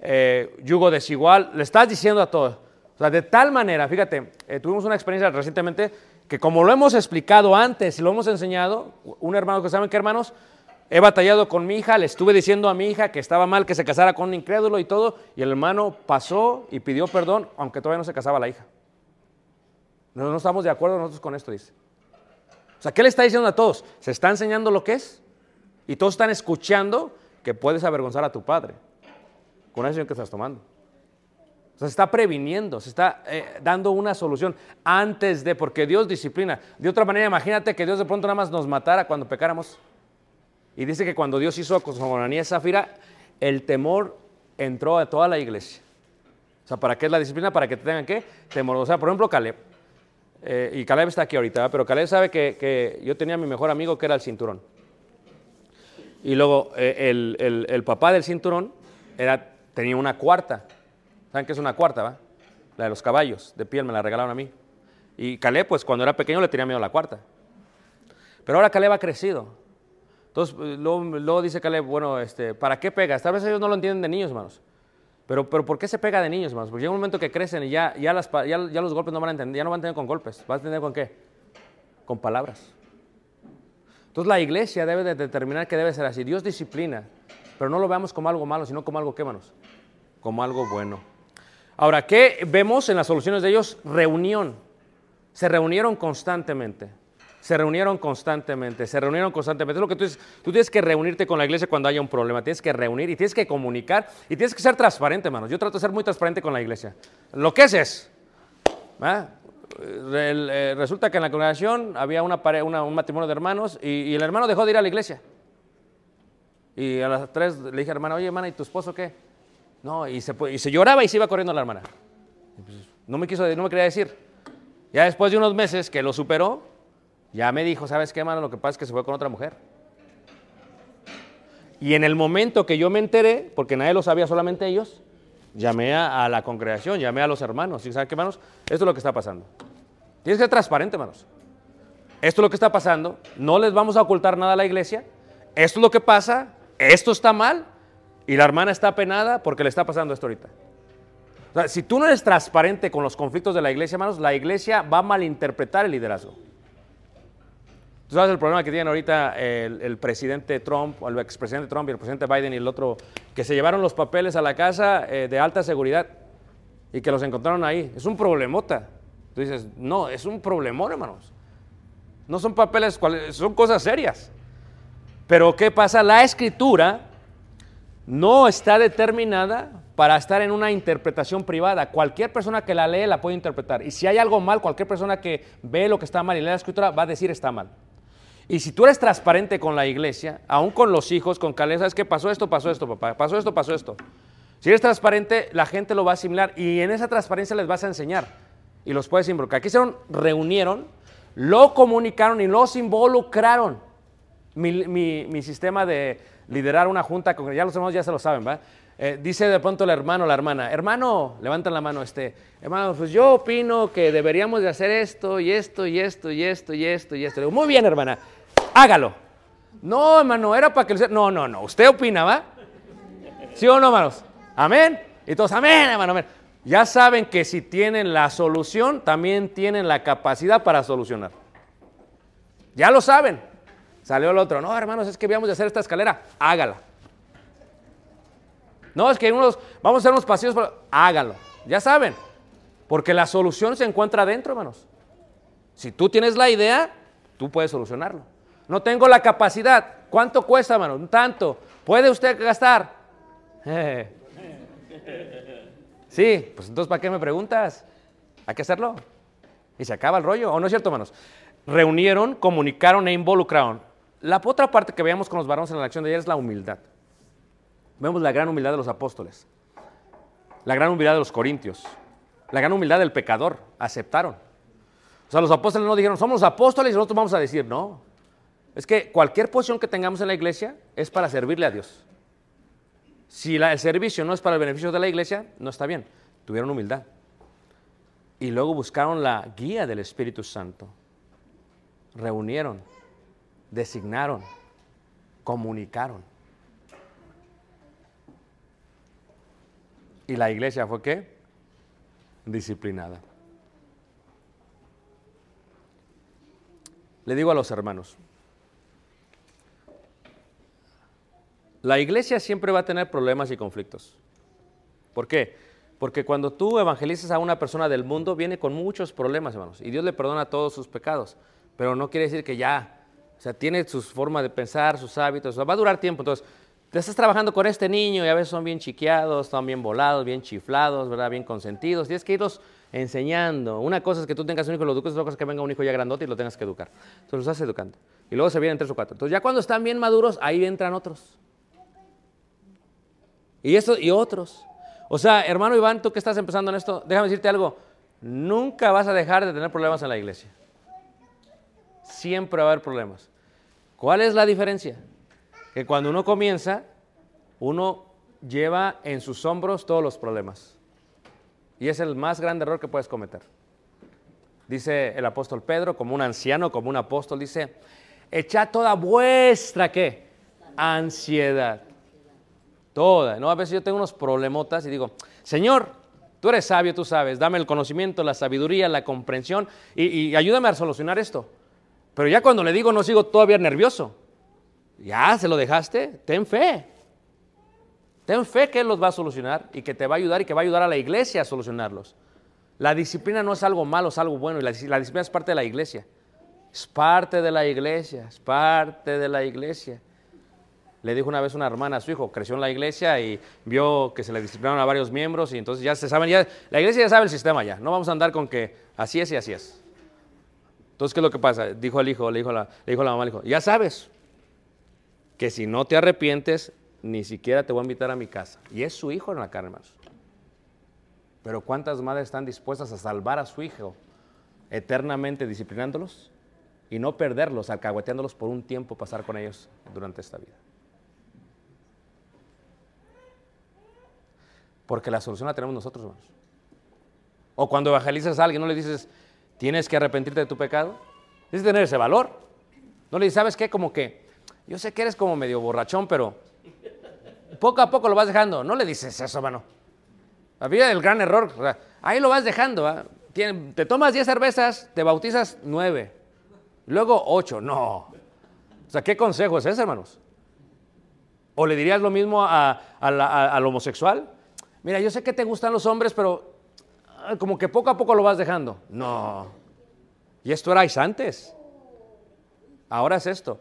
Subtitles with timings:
[0.00, 2.54] eh, yugo desigual, le estás diciendo a todos.
[2.94, 5.92] O sea, de tal manera, fíjate, eh, tuvimos una experiencia recientemente
[6.28, 9.96] que como lo hemos explicado antes y lo hemos enseñado, un hermano que saben que
[9.96, 10.32] hermanos,
[10.88, 13.74] he batallado con mi hija, le estuve diciendo a mi hija que estaba mal que
[13.74, 17.80] se casara con un incrédulo y todo, y el hermano pasó y pidió perdón, aunque
[17.80, 18.64] todavía no se casaba la hija.
[20.14, 21.72] No, no estamos de acuerdo nosotros con esto, dice.
[22.78, 23.84] O sea, ¿qué le está diciendo a todos?
[24.00, 25.22] Se está enseñando lo que es.
[25.86, 28.74] Y todos están escuchando que puedes avergonzar a tu padre
[29.72, 30.60] con la decisión que estás tomando.
[31.76, 36.08] O sea, se está previniendo, se está eh, dando una solución antes de, porque Dios
[36.08, 36.58] disciplina.
[36.78, 39.78] De otra manera, imagínate que Dios de pronto nada más nos matara cuando pecáramos.
[40.74, 42.94] Y dice que cuando Dios hizo con y Zafira,
[43.40, 44.16] el temor
[44.56, 45.82] entró a toda la iglesia.
[46.64, 47.52] O sea, ¿para qué es la disciplina?
[47.52, 48.76] Para que te tengan que temor.
[48.76, 49.56] O sea, por ejemplo, Caleb.
[50.42, 53.46] Eh, y Caleb está aquí ahorita, pero Caleb sabe que, que yo tenía a mi
[53.46, 54.60] mejor amigo que era el cinturón.
[56.22, 58.72] Y luego eh, el, el- papá del cinturón
[59.18, 60.64] era, tenía una cuarta.
[61.30, 62.18] ¿Saben qué es una cuarta, va?
[62.76, 64.50] La de los caballos de piel, me la regalaron a mí.
[65.16, 67.20] Y Caleb, pues cuando era pequeño le tenía miedo a la cuarta.
[68.44, 69.48] Pero ahora Caleb ha crecido.
[70.28, 73.22] Entonces, eh, luego, dice Caleb, bueno, este, ¿para qué pegas?
[73.22, 74.60] Tal vez ellos no lo entienden de niños, hermanos.
[75.26, 76.70] Pero, pero ¿por qué se pega de niños, hermanos?
[76.70, 79.56] Porque llega un momento que crecen y ya, ya, los golpes no van a entender,
[79.58, 81.16] ya no van a entender con golpes, van a entender con qué?
[82.04, 82.72] Con palabras.
[84.16, 86.24] Entonces la iglesia debe de determinar que debe ser así.
[86.24, 87.06] Dios disciplina,
[87.58, 89.52] pero no lo veamos como algo malo, sino como algo, ¿qué, hermanos?
[90.22, 91.00] Como algo bueno.
[91.76, 93.76] Ahora, ¿qué vemos en las soluciones de ellos?
[93.84, 94.54] Reunión.
[95.34, 96.88] Se reunieron constantemente.
[97.40, 99.76] Se reunieron constantemente, se reunieron constantemente.
[99.76, 100.18] Es lo que tú dices.
[100.42, 102.42] Tú tienes que reunirte con la iglesia cuando haya un problema.
[102.42, 105.50] Tienes que reunir y tienes que comunicar y tienes que ser transparente, hermanos.
[105.50, 106.96] Yo trato de ser muy transparente con la iglesia.
[107.34, 108.10] Lo que es.
[109.78, 114.64] Eh, resulta que en la congregación había un matrimonio de hermanos y, el hermano dejó
[114.64, 115.20] de ir a la iglesia.
[116.74, 119.14] Y a las tres le dije, hermana, oye, hermana, ¿y tu esposo qué?
[119.82, 121.82] No, y se, lloraba y se iba corriendo la hermana.
[122.64, 124.14] Pues, no me quiso, no me quería decir.
[124.92, 126.62] Ya después de unos meses que lo superó,
[127.32, 128.40] ya me dijo, ¿sabes qué, hermano?
[128.40, 129.54] Lo que pasa es que se fue con otra mujer.
[131.80, 135.02] Y en el momento que yo me enteré, porque nadie lo sabía, solamente ellos,
[135.56, 137.84] llamé a, la congregación, llamé a los hermanos.
[137.86, 138.38] ¿Y saben qué, hermanos?
[138.64, 139.46] Esto es lo que está pasando.
[140.22, 141.26] Tienes que ser transparente, hermanos.
[142.20, 143.18] Esto es lo que está pasando.
[143.36, 145.04] No les vamos a ocultar nada a la iglesia.
[145.54, 146.48] Esto es lo que pasa.
[146.78, 147.66] Esto está mal.
[148.26, 150.48] Y la hermana está penada porque le está pasando esto ahorita.
[151.68, 154.98] Si tú no eres transparente con los conflictos de la iglesia, hermanos, la iglesia va
[154.98, 156.34] a malinterpretar el liderazgo.
[158.08, 161.92] ¿Tú sabes el problema que tienen ahorita el, presidente Trump, o el expresidente Trump y
[161.92, 162.96] el presidente Biden y el otro,
[163.34, 166.06] que se llevaron los papeles a la casa eh, de alta seguridad
[166.92, 167.92] y que los encontraron ahí?
[167.96, 168.88] Es un problemota.
[169.34, 171.32] Tú dices, no, es un problemón, hermanos.
[172.28, 173.00] No son papeles,
[173.30, 174.30] son cosas serias.
[175.26, 176.02] Pero ¿qué pasa?
[176.04, 177.00] La escritura
[178.06, 181.90] no está determinada para estar en una interpretación privada.
[181.90, 183.82] Cualquier persona que la lee la puede interpretar.
[183.82, 186.46] Y si hay algo mal, cualquier persona que ve lo que está mal y lee
[186.46, 187.68] la escritura va a decir está mal.
[188.48, 191.94] Y si tú eres transparente con la iglesia, aún con los hijos, con Caleb, ¿sabes
[191.94, 192.04] qué?
[192.04, 193.16] Pasó esto, pasó esto, papá.
[193.16, 193.96] Pasó esto, pasó esto.
[194.60, 197.82] Si eres transparente, la gente lo va a asimilar y en esa transparencia les vas
[197.84, 198.26] a enseñar.
[198.84, 199.58] Y los puedes involucrar.
[199.58, 200.86] Aquí hicieron, reunieron,
[201.34, 203.78] lo comunicaron y los involucraron.
[204.54, 208.60] Mi, mi- sistema de liderar una junta, ya los hermanos ya se lo saben, ¿va?
[208.98, 213.10] Eh, dice de pronto el hermano la hermana, hermano, levantan la mano, este, hermano, pues
[213.10, 217.14] yo opino que deberíamos de hacer esto y esto y esto y esto y esto
[217.14, 217.40] y esto.
[217.40, 218.18] Le digo, muy bien, hermana,
[218.72, 219.12] hágalo.
[219.82, 220.94] No, hermano, era para que...
[220.94, 221.12] lo hiciera".
[221.12, 222.42] No, no, no, usted opina, ¿va?
[223.54, 224.24] ¿Sí o no, hermanos?
[224.54, 224.98] Amén.
[225.26, 226.24] Y todos, amén, hermano, amén.
[226.64, 231.30] Ya saben que si tienen la solución, también tienen la capacidad para solucionar.
[232.74, 233.40] Ya lo saben.
[234.02, 236.85] Salió el otro, no, hermanos, es que habíamos de hacer esta escalera, hágala.
[238.96, 241.34] No, es que vamos a hacer unos pasillos, para- hágalo.
[241.66, 242.14] Ya saben,
[242.88, 244.86] porque la solución se encuentra adentro, hermanos.
[245.74, 246.90] Si tú tienes la idea,
[247.36, 248.22] tú puedes solucionarlo.
[248.68, 249.84] No tengo la capacidad.
[250.08, 250.94] ¿Cuánto cuesta, hermano?
[250.94, 251.58] Un tanto.
[251.84, 252.90] ¿Puede usted gastar?
[256.08, 257.84] Sí, pues entonces, ¿para qué me preguntas?
[258.46, 258.94] Hay que hacerlo.
[259.78, 260.50] Y se acaba el rollo.
[260.50, 261.12] ¿O no es cierto, hermanos?
[261.66, 263.82] Reunieron, comunicaron e involucraron.
[264.22, 266.36] La otra parte que veíamos con los varones en la acción de ayer es la
[266.36, 266.78] humildad.
[267.98, 269.46] Vemos la gran humildad de los apóstoles,
[270.64, 271.84] la gran humildad de los corintios,
[272.50, 273.58] la gran humildad del pecador.
[273.78, 274.34] Aceptaron.
[275.28, 278.00] O sea, los apóstoles no dijeron, somos apóstoles y nosotros vamos a decir, no.
[278.74, 282.04] Es que cualquier posición que tengamos en la iglesia es para servirle a Dios.
[283.28, 286.06] Si la- el servicio no es para el beneficio de la iglesia, no está bien.
[286.44, 287.02] Tuvieron humildad.
[288.38, 290.86] Y luego buscaron la guía del Espíritu Santo.
[292.14, 292.80] Reunieron,
[293.70, 294.42] designaron,
[295.42, 296.22] comunicaron.
[300.26, 301.36] ¿Y la iglesia fue qué?
[302.44, 303.20] Disciplinada.
[307.24, 308.16] Le digo a los hermanos,
[311.82, 314.16] la iglesia siempre va a tener problemas y conflictos.
[315.12, 315.56] ¿Por qué?
[315.98, 319.80] Porque cuando tú evangelizas a una persona del mundo, viene con muchos problemas, hermanos.
[319.80, 321.36] Y Dios le perdona todos sus pecados.
[321.76, 323.06] Pero no quiere decir que ya,
[323.38, 325.54] o sea, tiene sus formas de pensar, sus hábitos.
[325.54, 326.22] o sea, va a durar tiempo.
[326.22, 326.46] Entonces,
[326.96, 330.24] te estás trabajando con este niño y a veces son bien chiqueados, están bien volados,
[330.24, 331.28] bien chiflados, ¿verdad?
[331.28, 332.06] Bien consentidos.
[332.06, 333.80] Tienes que irlos enseñando.
[333.80, 335.44] Una cosa es que tú tengas un hijo y lo eduques, otra cosa es que
[335.44, 336.88] venga un hijo ya grandote y lo tengas que educar.
[336.88, 337.98] Entonces, los estás educando.
[338.30, 339.14] Y luego se vienen tres o cuatro.
[339.14, 341.36] Entonces ya cuando están bien maduros, ahí entran otros.
[343.62, 344.64] Y estos y otros.
[345.10, 347.76] O sea, hermano Iván, tú que estás empezando en esto, déjame decirte algo.
[348.22, 350.50] Nunca vas a dejar de tener problemas en la iglesia.
[352.04, 353.28] Siempre va a haber problemas.
[353.96, 354.96] ¿Cuál es la diferencia?
[355.76, 356.84] Que cuando uno comienza,
[357.60, 358.06] uno
[358.48, 360.74] lleva en sus hombros todos los problemas.
[361.78, 363.42] Y es el más grande error que puedes cometer.
[364.68, 367.74] Dice el apóstol Pedro, como un anciano, como un apóstol, dice,
[368.30, 370.22] echa toda vuestra, ¿qué?
[370.78, 371.82] Ansiedad.
[372.94, 373.38] Toda.
[373.38, 373.50] ¿no?
[373.50, 375.10] A veces yo tengo unos problemotas y digo,
[375.42, 375.90] Señor,
[376.40, 380.74] tú eres sabio, tú sabes, dame el conocimiento, la sabiduría, la comprensión y ayúdame a
[380.74, 381.46] solucionar esto.
[382.14, 384.14] Pero ya cuando le digo no sigo todavía nervioso.
[384.98, 386.86] Ya se lo dejaste, ten fe.
[388.24, 390.44] Ten fe que Él los va a solucionar y que te va a ayudar y
[390.44, 392.16] que va a ayudar a la iglesia a solucionarlos.
[392.78, 395.54] La disciplina no es algo malo, es algo bueno y la, disciplina es parte de
[395.54, 396.04] la iglesia.
[396.72, 400.00] Es parte de la iglesia, es parte de la iglesia.
[401.02, 404.12] Le dijo una vez una hermana a su hijo, creció en la iglesia y vio
[404.14, 407.02] que se le disciplinaron a varios miembros y entonces ya se saben, ya, la iglesia
[407.02, 409.52] ya sabe el sistema ya, no vamos a andar con que así es y así
[409.52, 409.80] es.
[410.92, 411.74] Entonces, ¿qué es lo que pasa?
[411.74, 414.10] Dijo el hijo, le dijo la, le dijo la mamá, le dijo, ya sabes
[415.38, 416.72] que si no te arrepientes,
[417.02, 418.60] ni siquiera te voy a invitar a mi casa.
[418.70, 419.94] Y es su hijo en la carne, hermanos.
[421.42, 423.94] Pero ¿cuántas madres están dispuestas a salvar a su hijo
[424.70, 426.32] eternamente disciplinándolos
[426.90, 430.56] y no perderlos, alcahueteándolos por un tiempo, pasar con ellos durante esta vida?
[434.86, 436.30] Porque la solución la tenemos nosotros, hermanos.
[437.54, 439.08] O cuando evangelizas a alguien, no le dices,
[439.58, 440.98] tienes que arrepentirte de tu pecado.
[441.50, 442.30] Tienes que tener ese valor.
[443.10, 443.70] No le dices, ¿sabes qué?
[443.70, 444.25] Como que,
[444.66, 446.34] yo sé que eres como medio borrachón, pero
[447.60, 448.64] poco a poco lo vas dejando.
[448.64, 449.62] No le dices eso, hermano.
[450.58, 451.52] Había el gran error.
[451.56, 452.86] O sea, ahí lo vas dejando.
[452.86, 453.04] ¿ah?
[453.32, 456.12] te tomas 10 cervezas, te bautizas 9.
[456.86, 457.60] Luego 8.
[457.60, 458.08] No.
[458.86, 460.18] O sea, ¿qué consejo es ese, hermanos?
[461.54, 464.30] ¿O le dirías lo mismo al homosexual?
[464.82, 466.54] Mira, yo sé que te gustan los hombres, pero
[467.18, 468.78] ah, como que poco a poco lo vas dejando.
[468.88, 469.48] No.
[470.44, 471.54] Y esto erais antes.
[472.88, 473.60] Ahora es esto.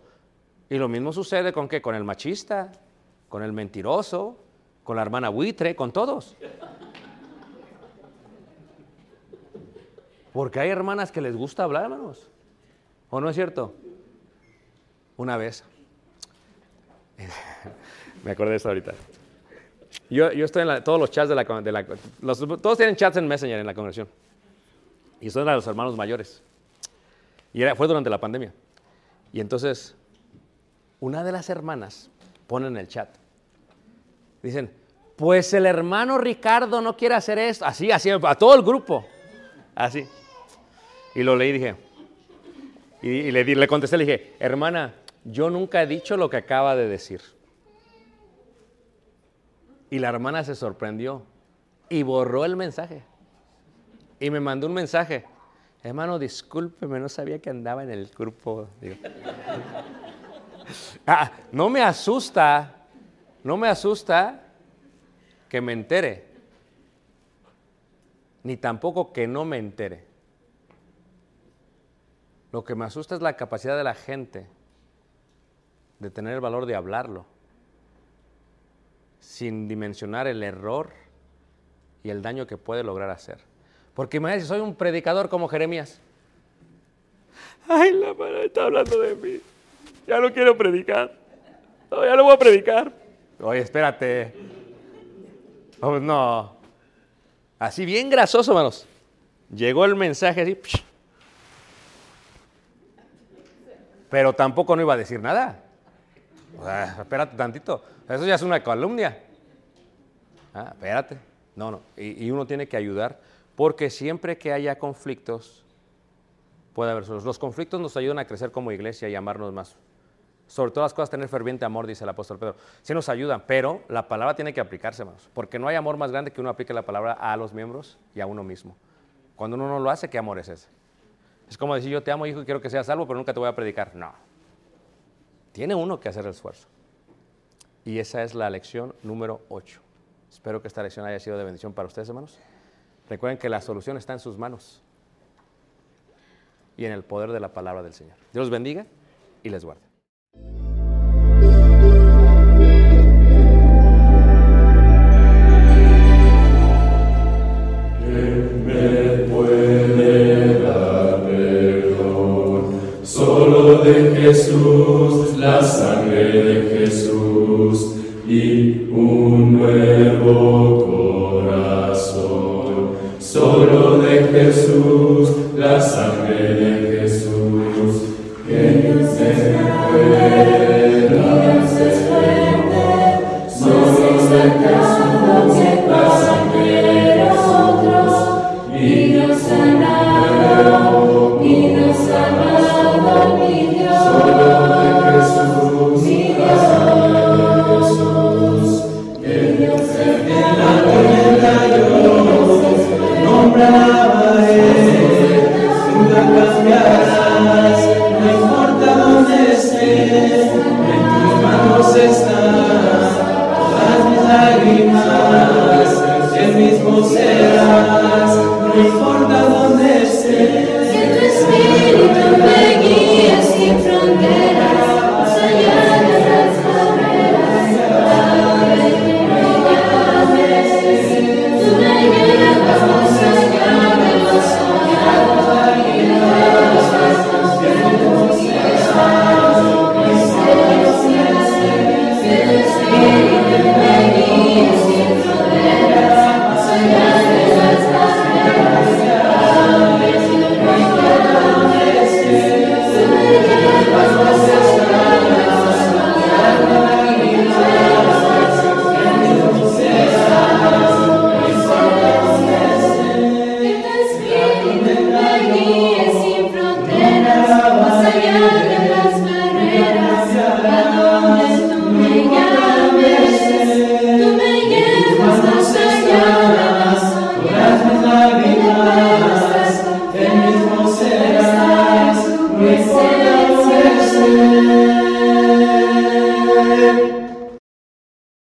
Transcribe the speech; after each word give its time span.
Y 0.70 0.78
lo 0.78 0.88
mismo 0.88 1.13
sucede 1.13 1.53
con 1.53 1.68
qué? 1.68 1.82
Con 1.82 1.95
el 1.95 2.03
machista, 2.03 2.72
con 3.30 3.43
el 3.43 3.53
mentiroso, 3.53 4.38
con 4.84 4.95
la 4.95 5.01
hermana 5.01 5.30
buitre, 5.30 5.76
con 5.76 5.91
todos. 5.91 6.36
Porque 10.34 10.59
hay 10.59 10.70
hermanas 10.70 11.11
que 11.11 11.22
les 11.22 11.36
gusta 11.36 11.63
hablar, 11.63 11.84
hermanos. 11.84 12.30
¿O 13.09 13.22
no 13.22 13.30
es 13.30 13.36
cierto? 13.36 13.74
Una 15.18 15.38
vez. 15.38 15.63
Me 18.24 18.32
acordé 18.32 18.51
de 18.51 18.57
eso 18.57 18.68
ahorita. 18.68 18.93
Yo, 20.09 20.28
estoy 20.28 20.68
en 20.68 20.84
todos 20.84 20.99
los 20.99 21.09
chats 21.09 21.30
de 21.30 21.36
la, 21.36 21.86
Todos 22.61 22.78
tienen 22.78 22.95
chats 22.95 23.18
en 23.18 23.28
Messenger 23.28 23.59
en 23.59 23.66
la 23.66 23.74
congregación. 23.74 24.07
Y 25.22 25.30
son 25.30 25.45
de 25.45 25.53
los 25.53 25.66
hermanos 25.68 25.95
mayores. 25.95 26.43
Y 27.53 27.63
fue 27.76 27.88
durante 27.88 28.09
la 28.09 28.20
pandemia. 28.20 28.53
Y 29.32 29.39
entonces, 29.39 29.95
una 31.06 31.24
de 31.24 31.32
las 31.32 31.51
hermanas 31.51 32.10
pone 32.47 32.66
en 32.66 32.78
el 32.78 32.88
chat. 32.88 33.10
Dicen, 34.41 34.72
pues 35.16 35.53
el 35.53 35.68
hermano 35.68 36.18
Ricardo 36.18 36.82
no 36.82 36.97
quiere 36.97 37.14
hacer 37.14 37.38
esto. 37.38 37.64
Así, 37.64 37.91
así, 37.91 38.10
a 38.10 38.36
todo 38.36 38.56
el 38.56 38.64
grupo. 38.64 39.06
Así. 39.76 40.08
Y 41.14 41.22
lo 41.22 41.36
leí 41.36 41.49
y 41.49 41.53
dije, 41.53 41.76
y, 43.03 43.30
le, 43.32 43.43
le 43.43 43.68
contesté, 43.68 43.97
le 43.97 44.06
dije, 44.06 44.34
hermana, 44.39 44.95
yo 45.24 45.51
nunca 45.51 45.84
he 45.84 45.86
dicho 45.86 46.18
lo 46.18 46.28
que 46.28 46.38
acaba 46.38 46.76
de 46.76 46.88
decir. 46.88 47.22
Y 49.91 49.99
la 49.99 50.10
hermana 50.10 50.43
se 50.43 50.56
sorprendió 50.56 51.22
y 51.88 52.01
borró 52.01 52.45
el 52.45 52.56
mensaje. 52.56 53.03
Y 54.20 54.32
me 54.32 54.39
mandó 54.39 54.66
un 54.66 54.74
mensaje. 54.74 55.26
Hermano, 55.84 56.18
discúlpeme, 56.18 56.99
no 56.99 57.10
sabía 57.10 57.38
que 57.38 57.51
andaba 57.51 57.84
en 57.84 57.91
el 57.91 58.08
grupo. 58.08 58.68
Ah, 61.05 61.32
no 61.51 61.70
me 61.70 61.82
asusta, 61.82 62.88
no 63.43 63.57
me 63.57 63.68
asusta 63.68 64.41
que 65.49 65.61
me 65.61 65.74
entere, 65.74 66.26
ni 68.43 68.57
tampoco 68.57 69.13
que 69.13 69.28
no 69.28 69.45
me 69.45 69.57
entere. 69.57 70.05
Lo 72.51 72.63
que 72.63 72.76
me 72.76 72.86
asusta 72.86 73.16
es 73.16 73.22
la 73.22 73.36
capacidad 73.36 73.78
de 73.78 73.84
la 73.84 73.95
gente 73.95 74.47
de 75.99 76.09
tener 76.09 76.34
el 76.34 76.41
valor 76.41 76.66
de 76.66 76.76
hablarlo, 76.76 77.26
sin 79.20 79.68
dimensionar 79.68 80.28
el 80.28 80.43
error 80.43 80.91
y 82.03 82.09
el 82.09 82.22
daño 82.22 82.45
que 82.47 82.57
puede 82.57 82.84
lograr 82.84 83.09
hacer. 83.09 83.39
Porque 83.93 84.18
imagínate, 84.18 84.45
soy 84.45 84.59
un 84.59 84.76
predicador 84.76 85.30
como 85.30 85.47
Jeremías. 85.47 85.99
Ay, 87.68 87.93
la 87.93 88.13
madre 88.13 88.45
está 88.45 88.66
hablando 88.66 88.99
de 88.99 89.16
mí. 89.16 89.41
Ya 90.08 90.20
no 90.20 90.32
quiero 90.32 90.58
predicar. 90.58 91.14
Ya 91.91 92.16
no 92.16 92.24
voy 92.24 92.34
a 92.34 92.39
predicar. 92.39 92.91
Oye, 93.39 93.60
espérate. 93.60 94.34
No. 95.82 96.56
Así 97.60 97.86
bien 97.86 98.10
grasoso, 98.10 98.51
hermanos. 98.51 98.88
Llegó 99.49 99.86
el 99.86 99.95
mensaje 99.95 100.41
así. 100.41 100.58
pero 104.16 104.32
tampoco 104.32 104.78
no 104.78 104.82
iba 104.82 104.93
a 104.93 104.97
decir 104.97 105.20
nada. 105.20 105.62
espérate 107.01 107.36
tantito, 107.36 107.84
eso 108.08 108.26
ya 108.26 108.36
es 108.36 108.41
una 108.43 108.64
calumnia. 108.64 109.22
Ah, 110.53 110.70
espérate, 110.72 111.18
no, 111.53 111.70
no, 111.70 111.82
y, 111.97 112.32
uno 112.32 112.47
tiene 112.47 112.66
que 112.66 112.78
ayudar, 112.78 113.20
porque 113.58 113.89
siempre 113.89 114.38
que 114.38 114.53
haya 114.53 114.80
conflictos, 114.80 115.66
puede 116.74 116.91
haber 116.91 117.06
Los 117.10 117.38
conflictos 117.38 117.82
nos 117.82 117.97
ayudan 117.97 118.20
a 118.20 118.26
crecer 118.26 118.53
como 118.53 118.72
iglesia 118.72 119.10
y 119.10 119.16
amarnos 119.16 119.51
más. 119.51 119.76
Sobre 120.47 120.71
todas 120.71 120.91
las 120.91 120.93
cosas, 120.93 121.09
tener 121.09 121.27
ferviente 121.27 121.65
amor, 121.65 121.87
dice 121.87 122.03
el 122.03 122.09
apóstol 122.09 122.37
Pedro. 122.37 122.55
Sí 122.81 122.93
nos 122.93 123.09
ayudan, 123.09 123.43
pero 123.47 123.81
la 123.89 124.07
palabra 124.07 124.35
tiene 124.35 124.53
que 124.53 124.61
aplicarse, 124.61 125.03
más, 125.03 125.29
porque 125.33 125.57
no 125.57 125.67
hay 125.67 125.75
amor 125.75 125.97
más 125.97 126.11
grande 126.11 126.31
que 126.31 126.39
uno 126.39 126.49
aplique 126.49 126.73
la 126.73 126.83
palabra 126.83 127.13
a 127.13 127.35
los 127.35 127.53
miembros 127.53 127.97
y 128.13 128.21
a 128.21 128.27
uno 128.27 128.43
mismo. 128.43 128.75
Cuando 129.35 129.55
uno 129.55 129.67
no 129.67 129.79
lo 129.79 129.89
hace, 129.89 130.09
¿qué 130.09 130.17
amor 130.17 130.39
es 130.39 130.49
ese? 130.49 130.69
Es 131.49 131.57
como 131.57 131.75
decir, 131.75 131.91
yo 131.91 132.01
te 132.03 132.11
amo, 132.11 132.25
hijo, 132.25 132.41
y 132.41 132.45
quiero 132.45 132.61
que 132.61 132.69
seas 132.69 132.85
salvo, 132.85 133.07
pero 133.07 133.17
nunca 133.17 133.33
te 133.33 133.39
voy 133.39 133.49
a 133.49 133.55
predicar. 133.55 133.95
No. 133.95 134.13
Tiene 135.51 135.75
uno 135.75 135.99
que 135.99 136.09
hacer 136.09 136.25
el 136.25 136.31
esfuerzo. 136.31 136.67
Y 137.83 137.99
esa 137.99 138.23
es 138.23 138.33
la 138.33 138.49
lección 138.49 138.95
número 139.03 139.41
8. 139.49 139.81
Espero 140.29 140.61
que 140.61 140.67
esta 140.67 140.81
lección 140.81 141.05
haya 141.05 141.19
sido 141.19 141.37
de 141.37 141.43
bendición 141.43 141.73
para 141.73 141.87
ustedes, 141.87 142.09
hermanos. 142.09 142.37
Recuerden 143.09 143.37
que 143.37 143.47
la 143.47 143.61
solución 143.61 143.97
está 143.97 144.13
en 144.13 144.19
sus 144.19 144.37
manos 144.37 144.81
y 146.77 146.85
en 146.85 146.91
el 146.91 147.03
poder 147.03 147.31
de 147.31 147.39
la 147.39 147.53
palabra 147.53 147.83
del 147.83 147.93
Señor. 147.93 148.15
Dios 148.33 148.47
los 148.47 148.49
bendiga 148.49 148.85
y 149.43 149.49
les 149.49 149.63
guarde. 149.63 149.84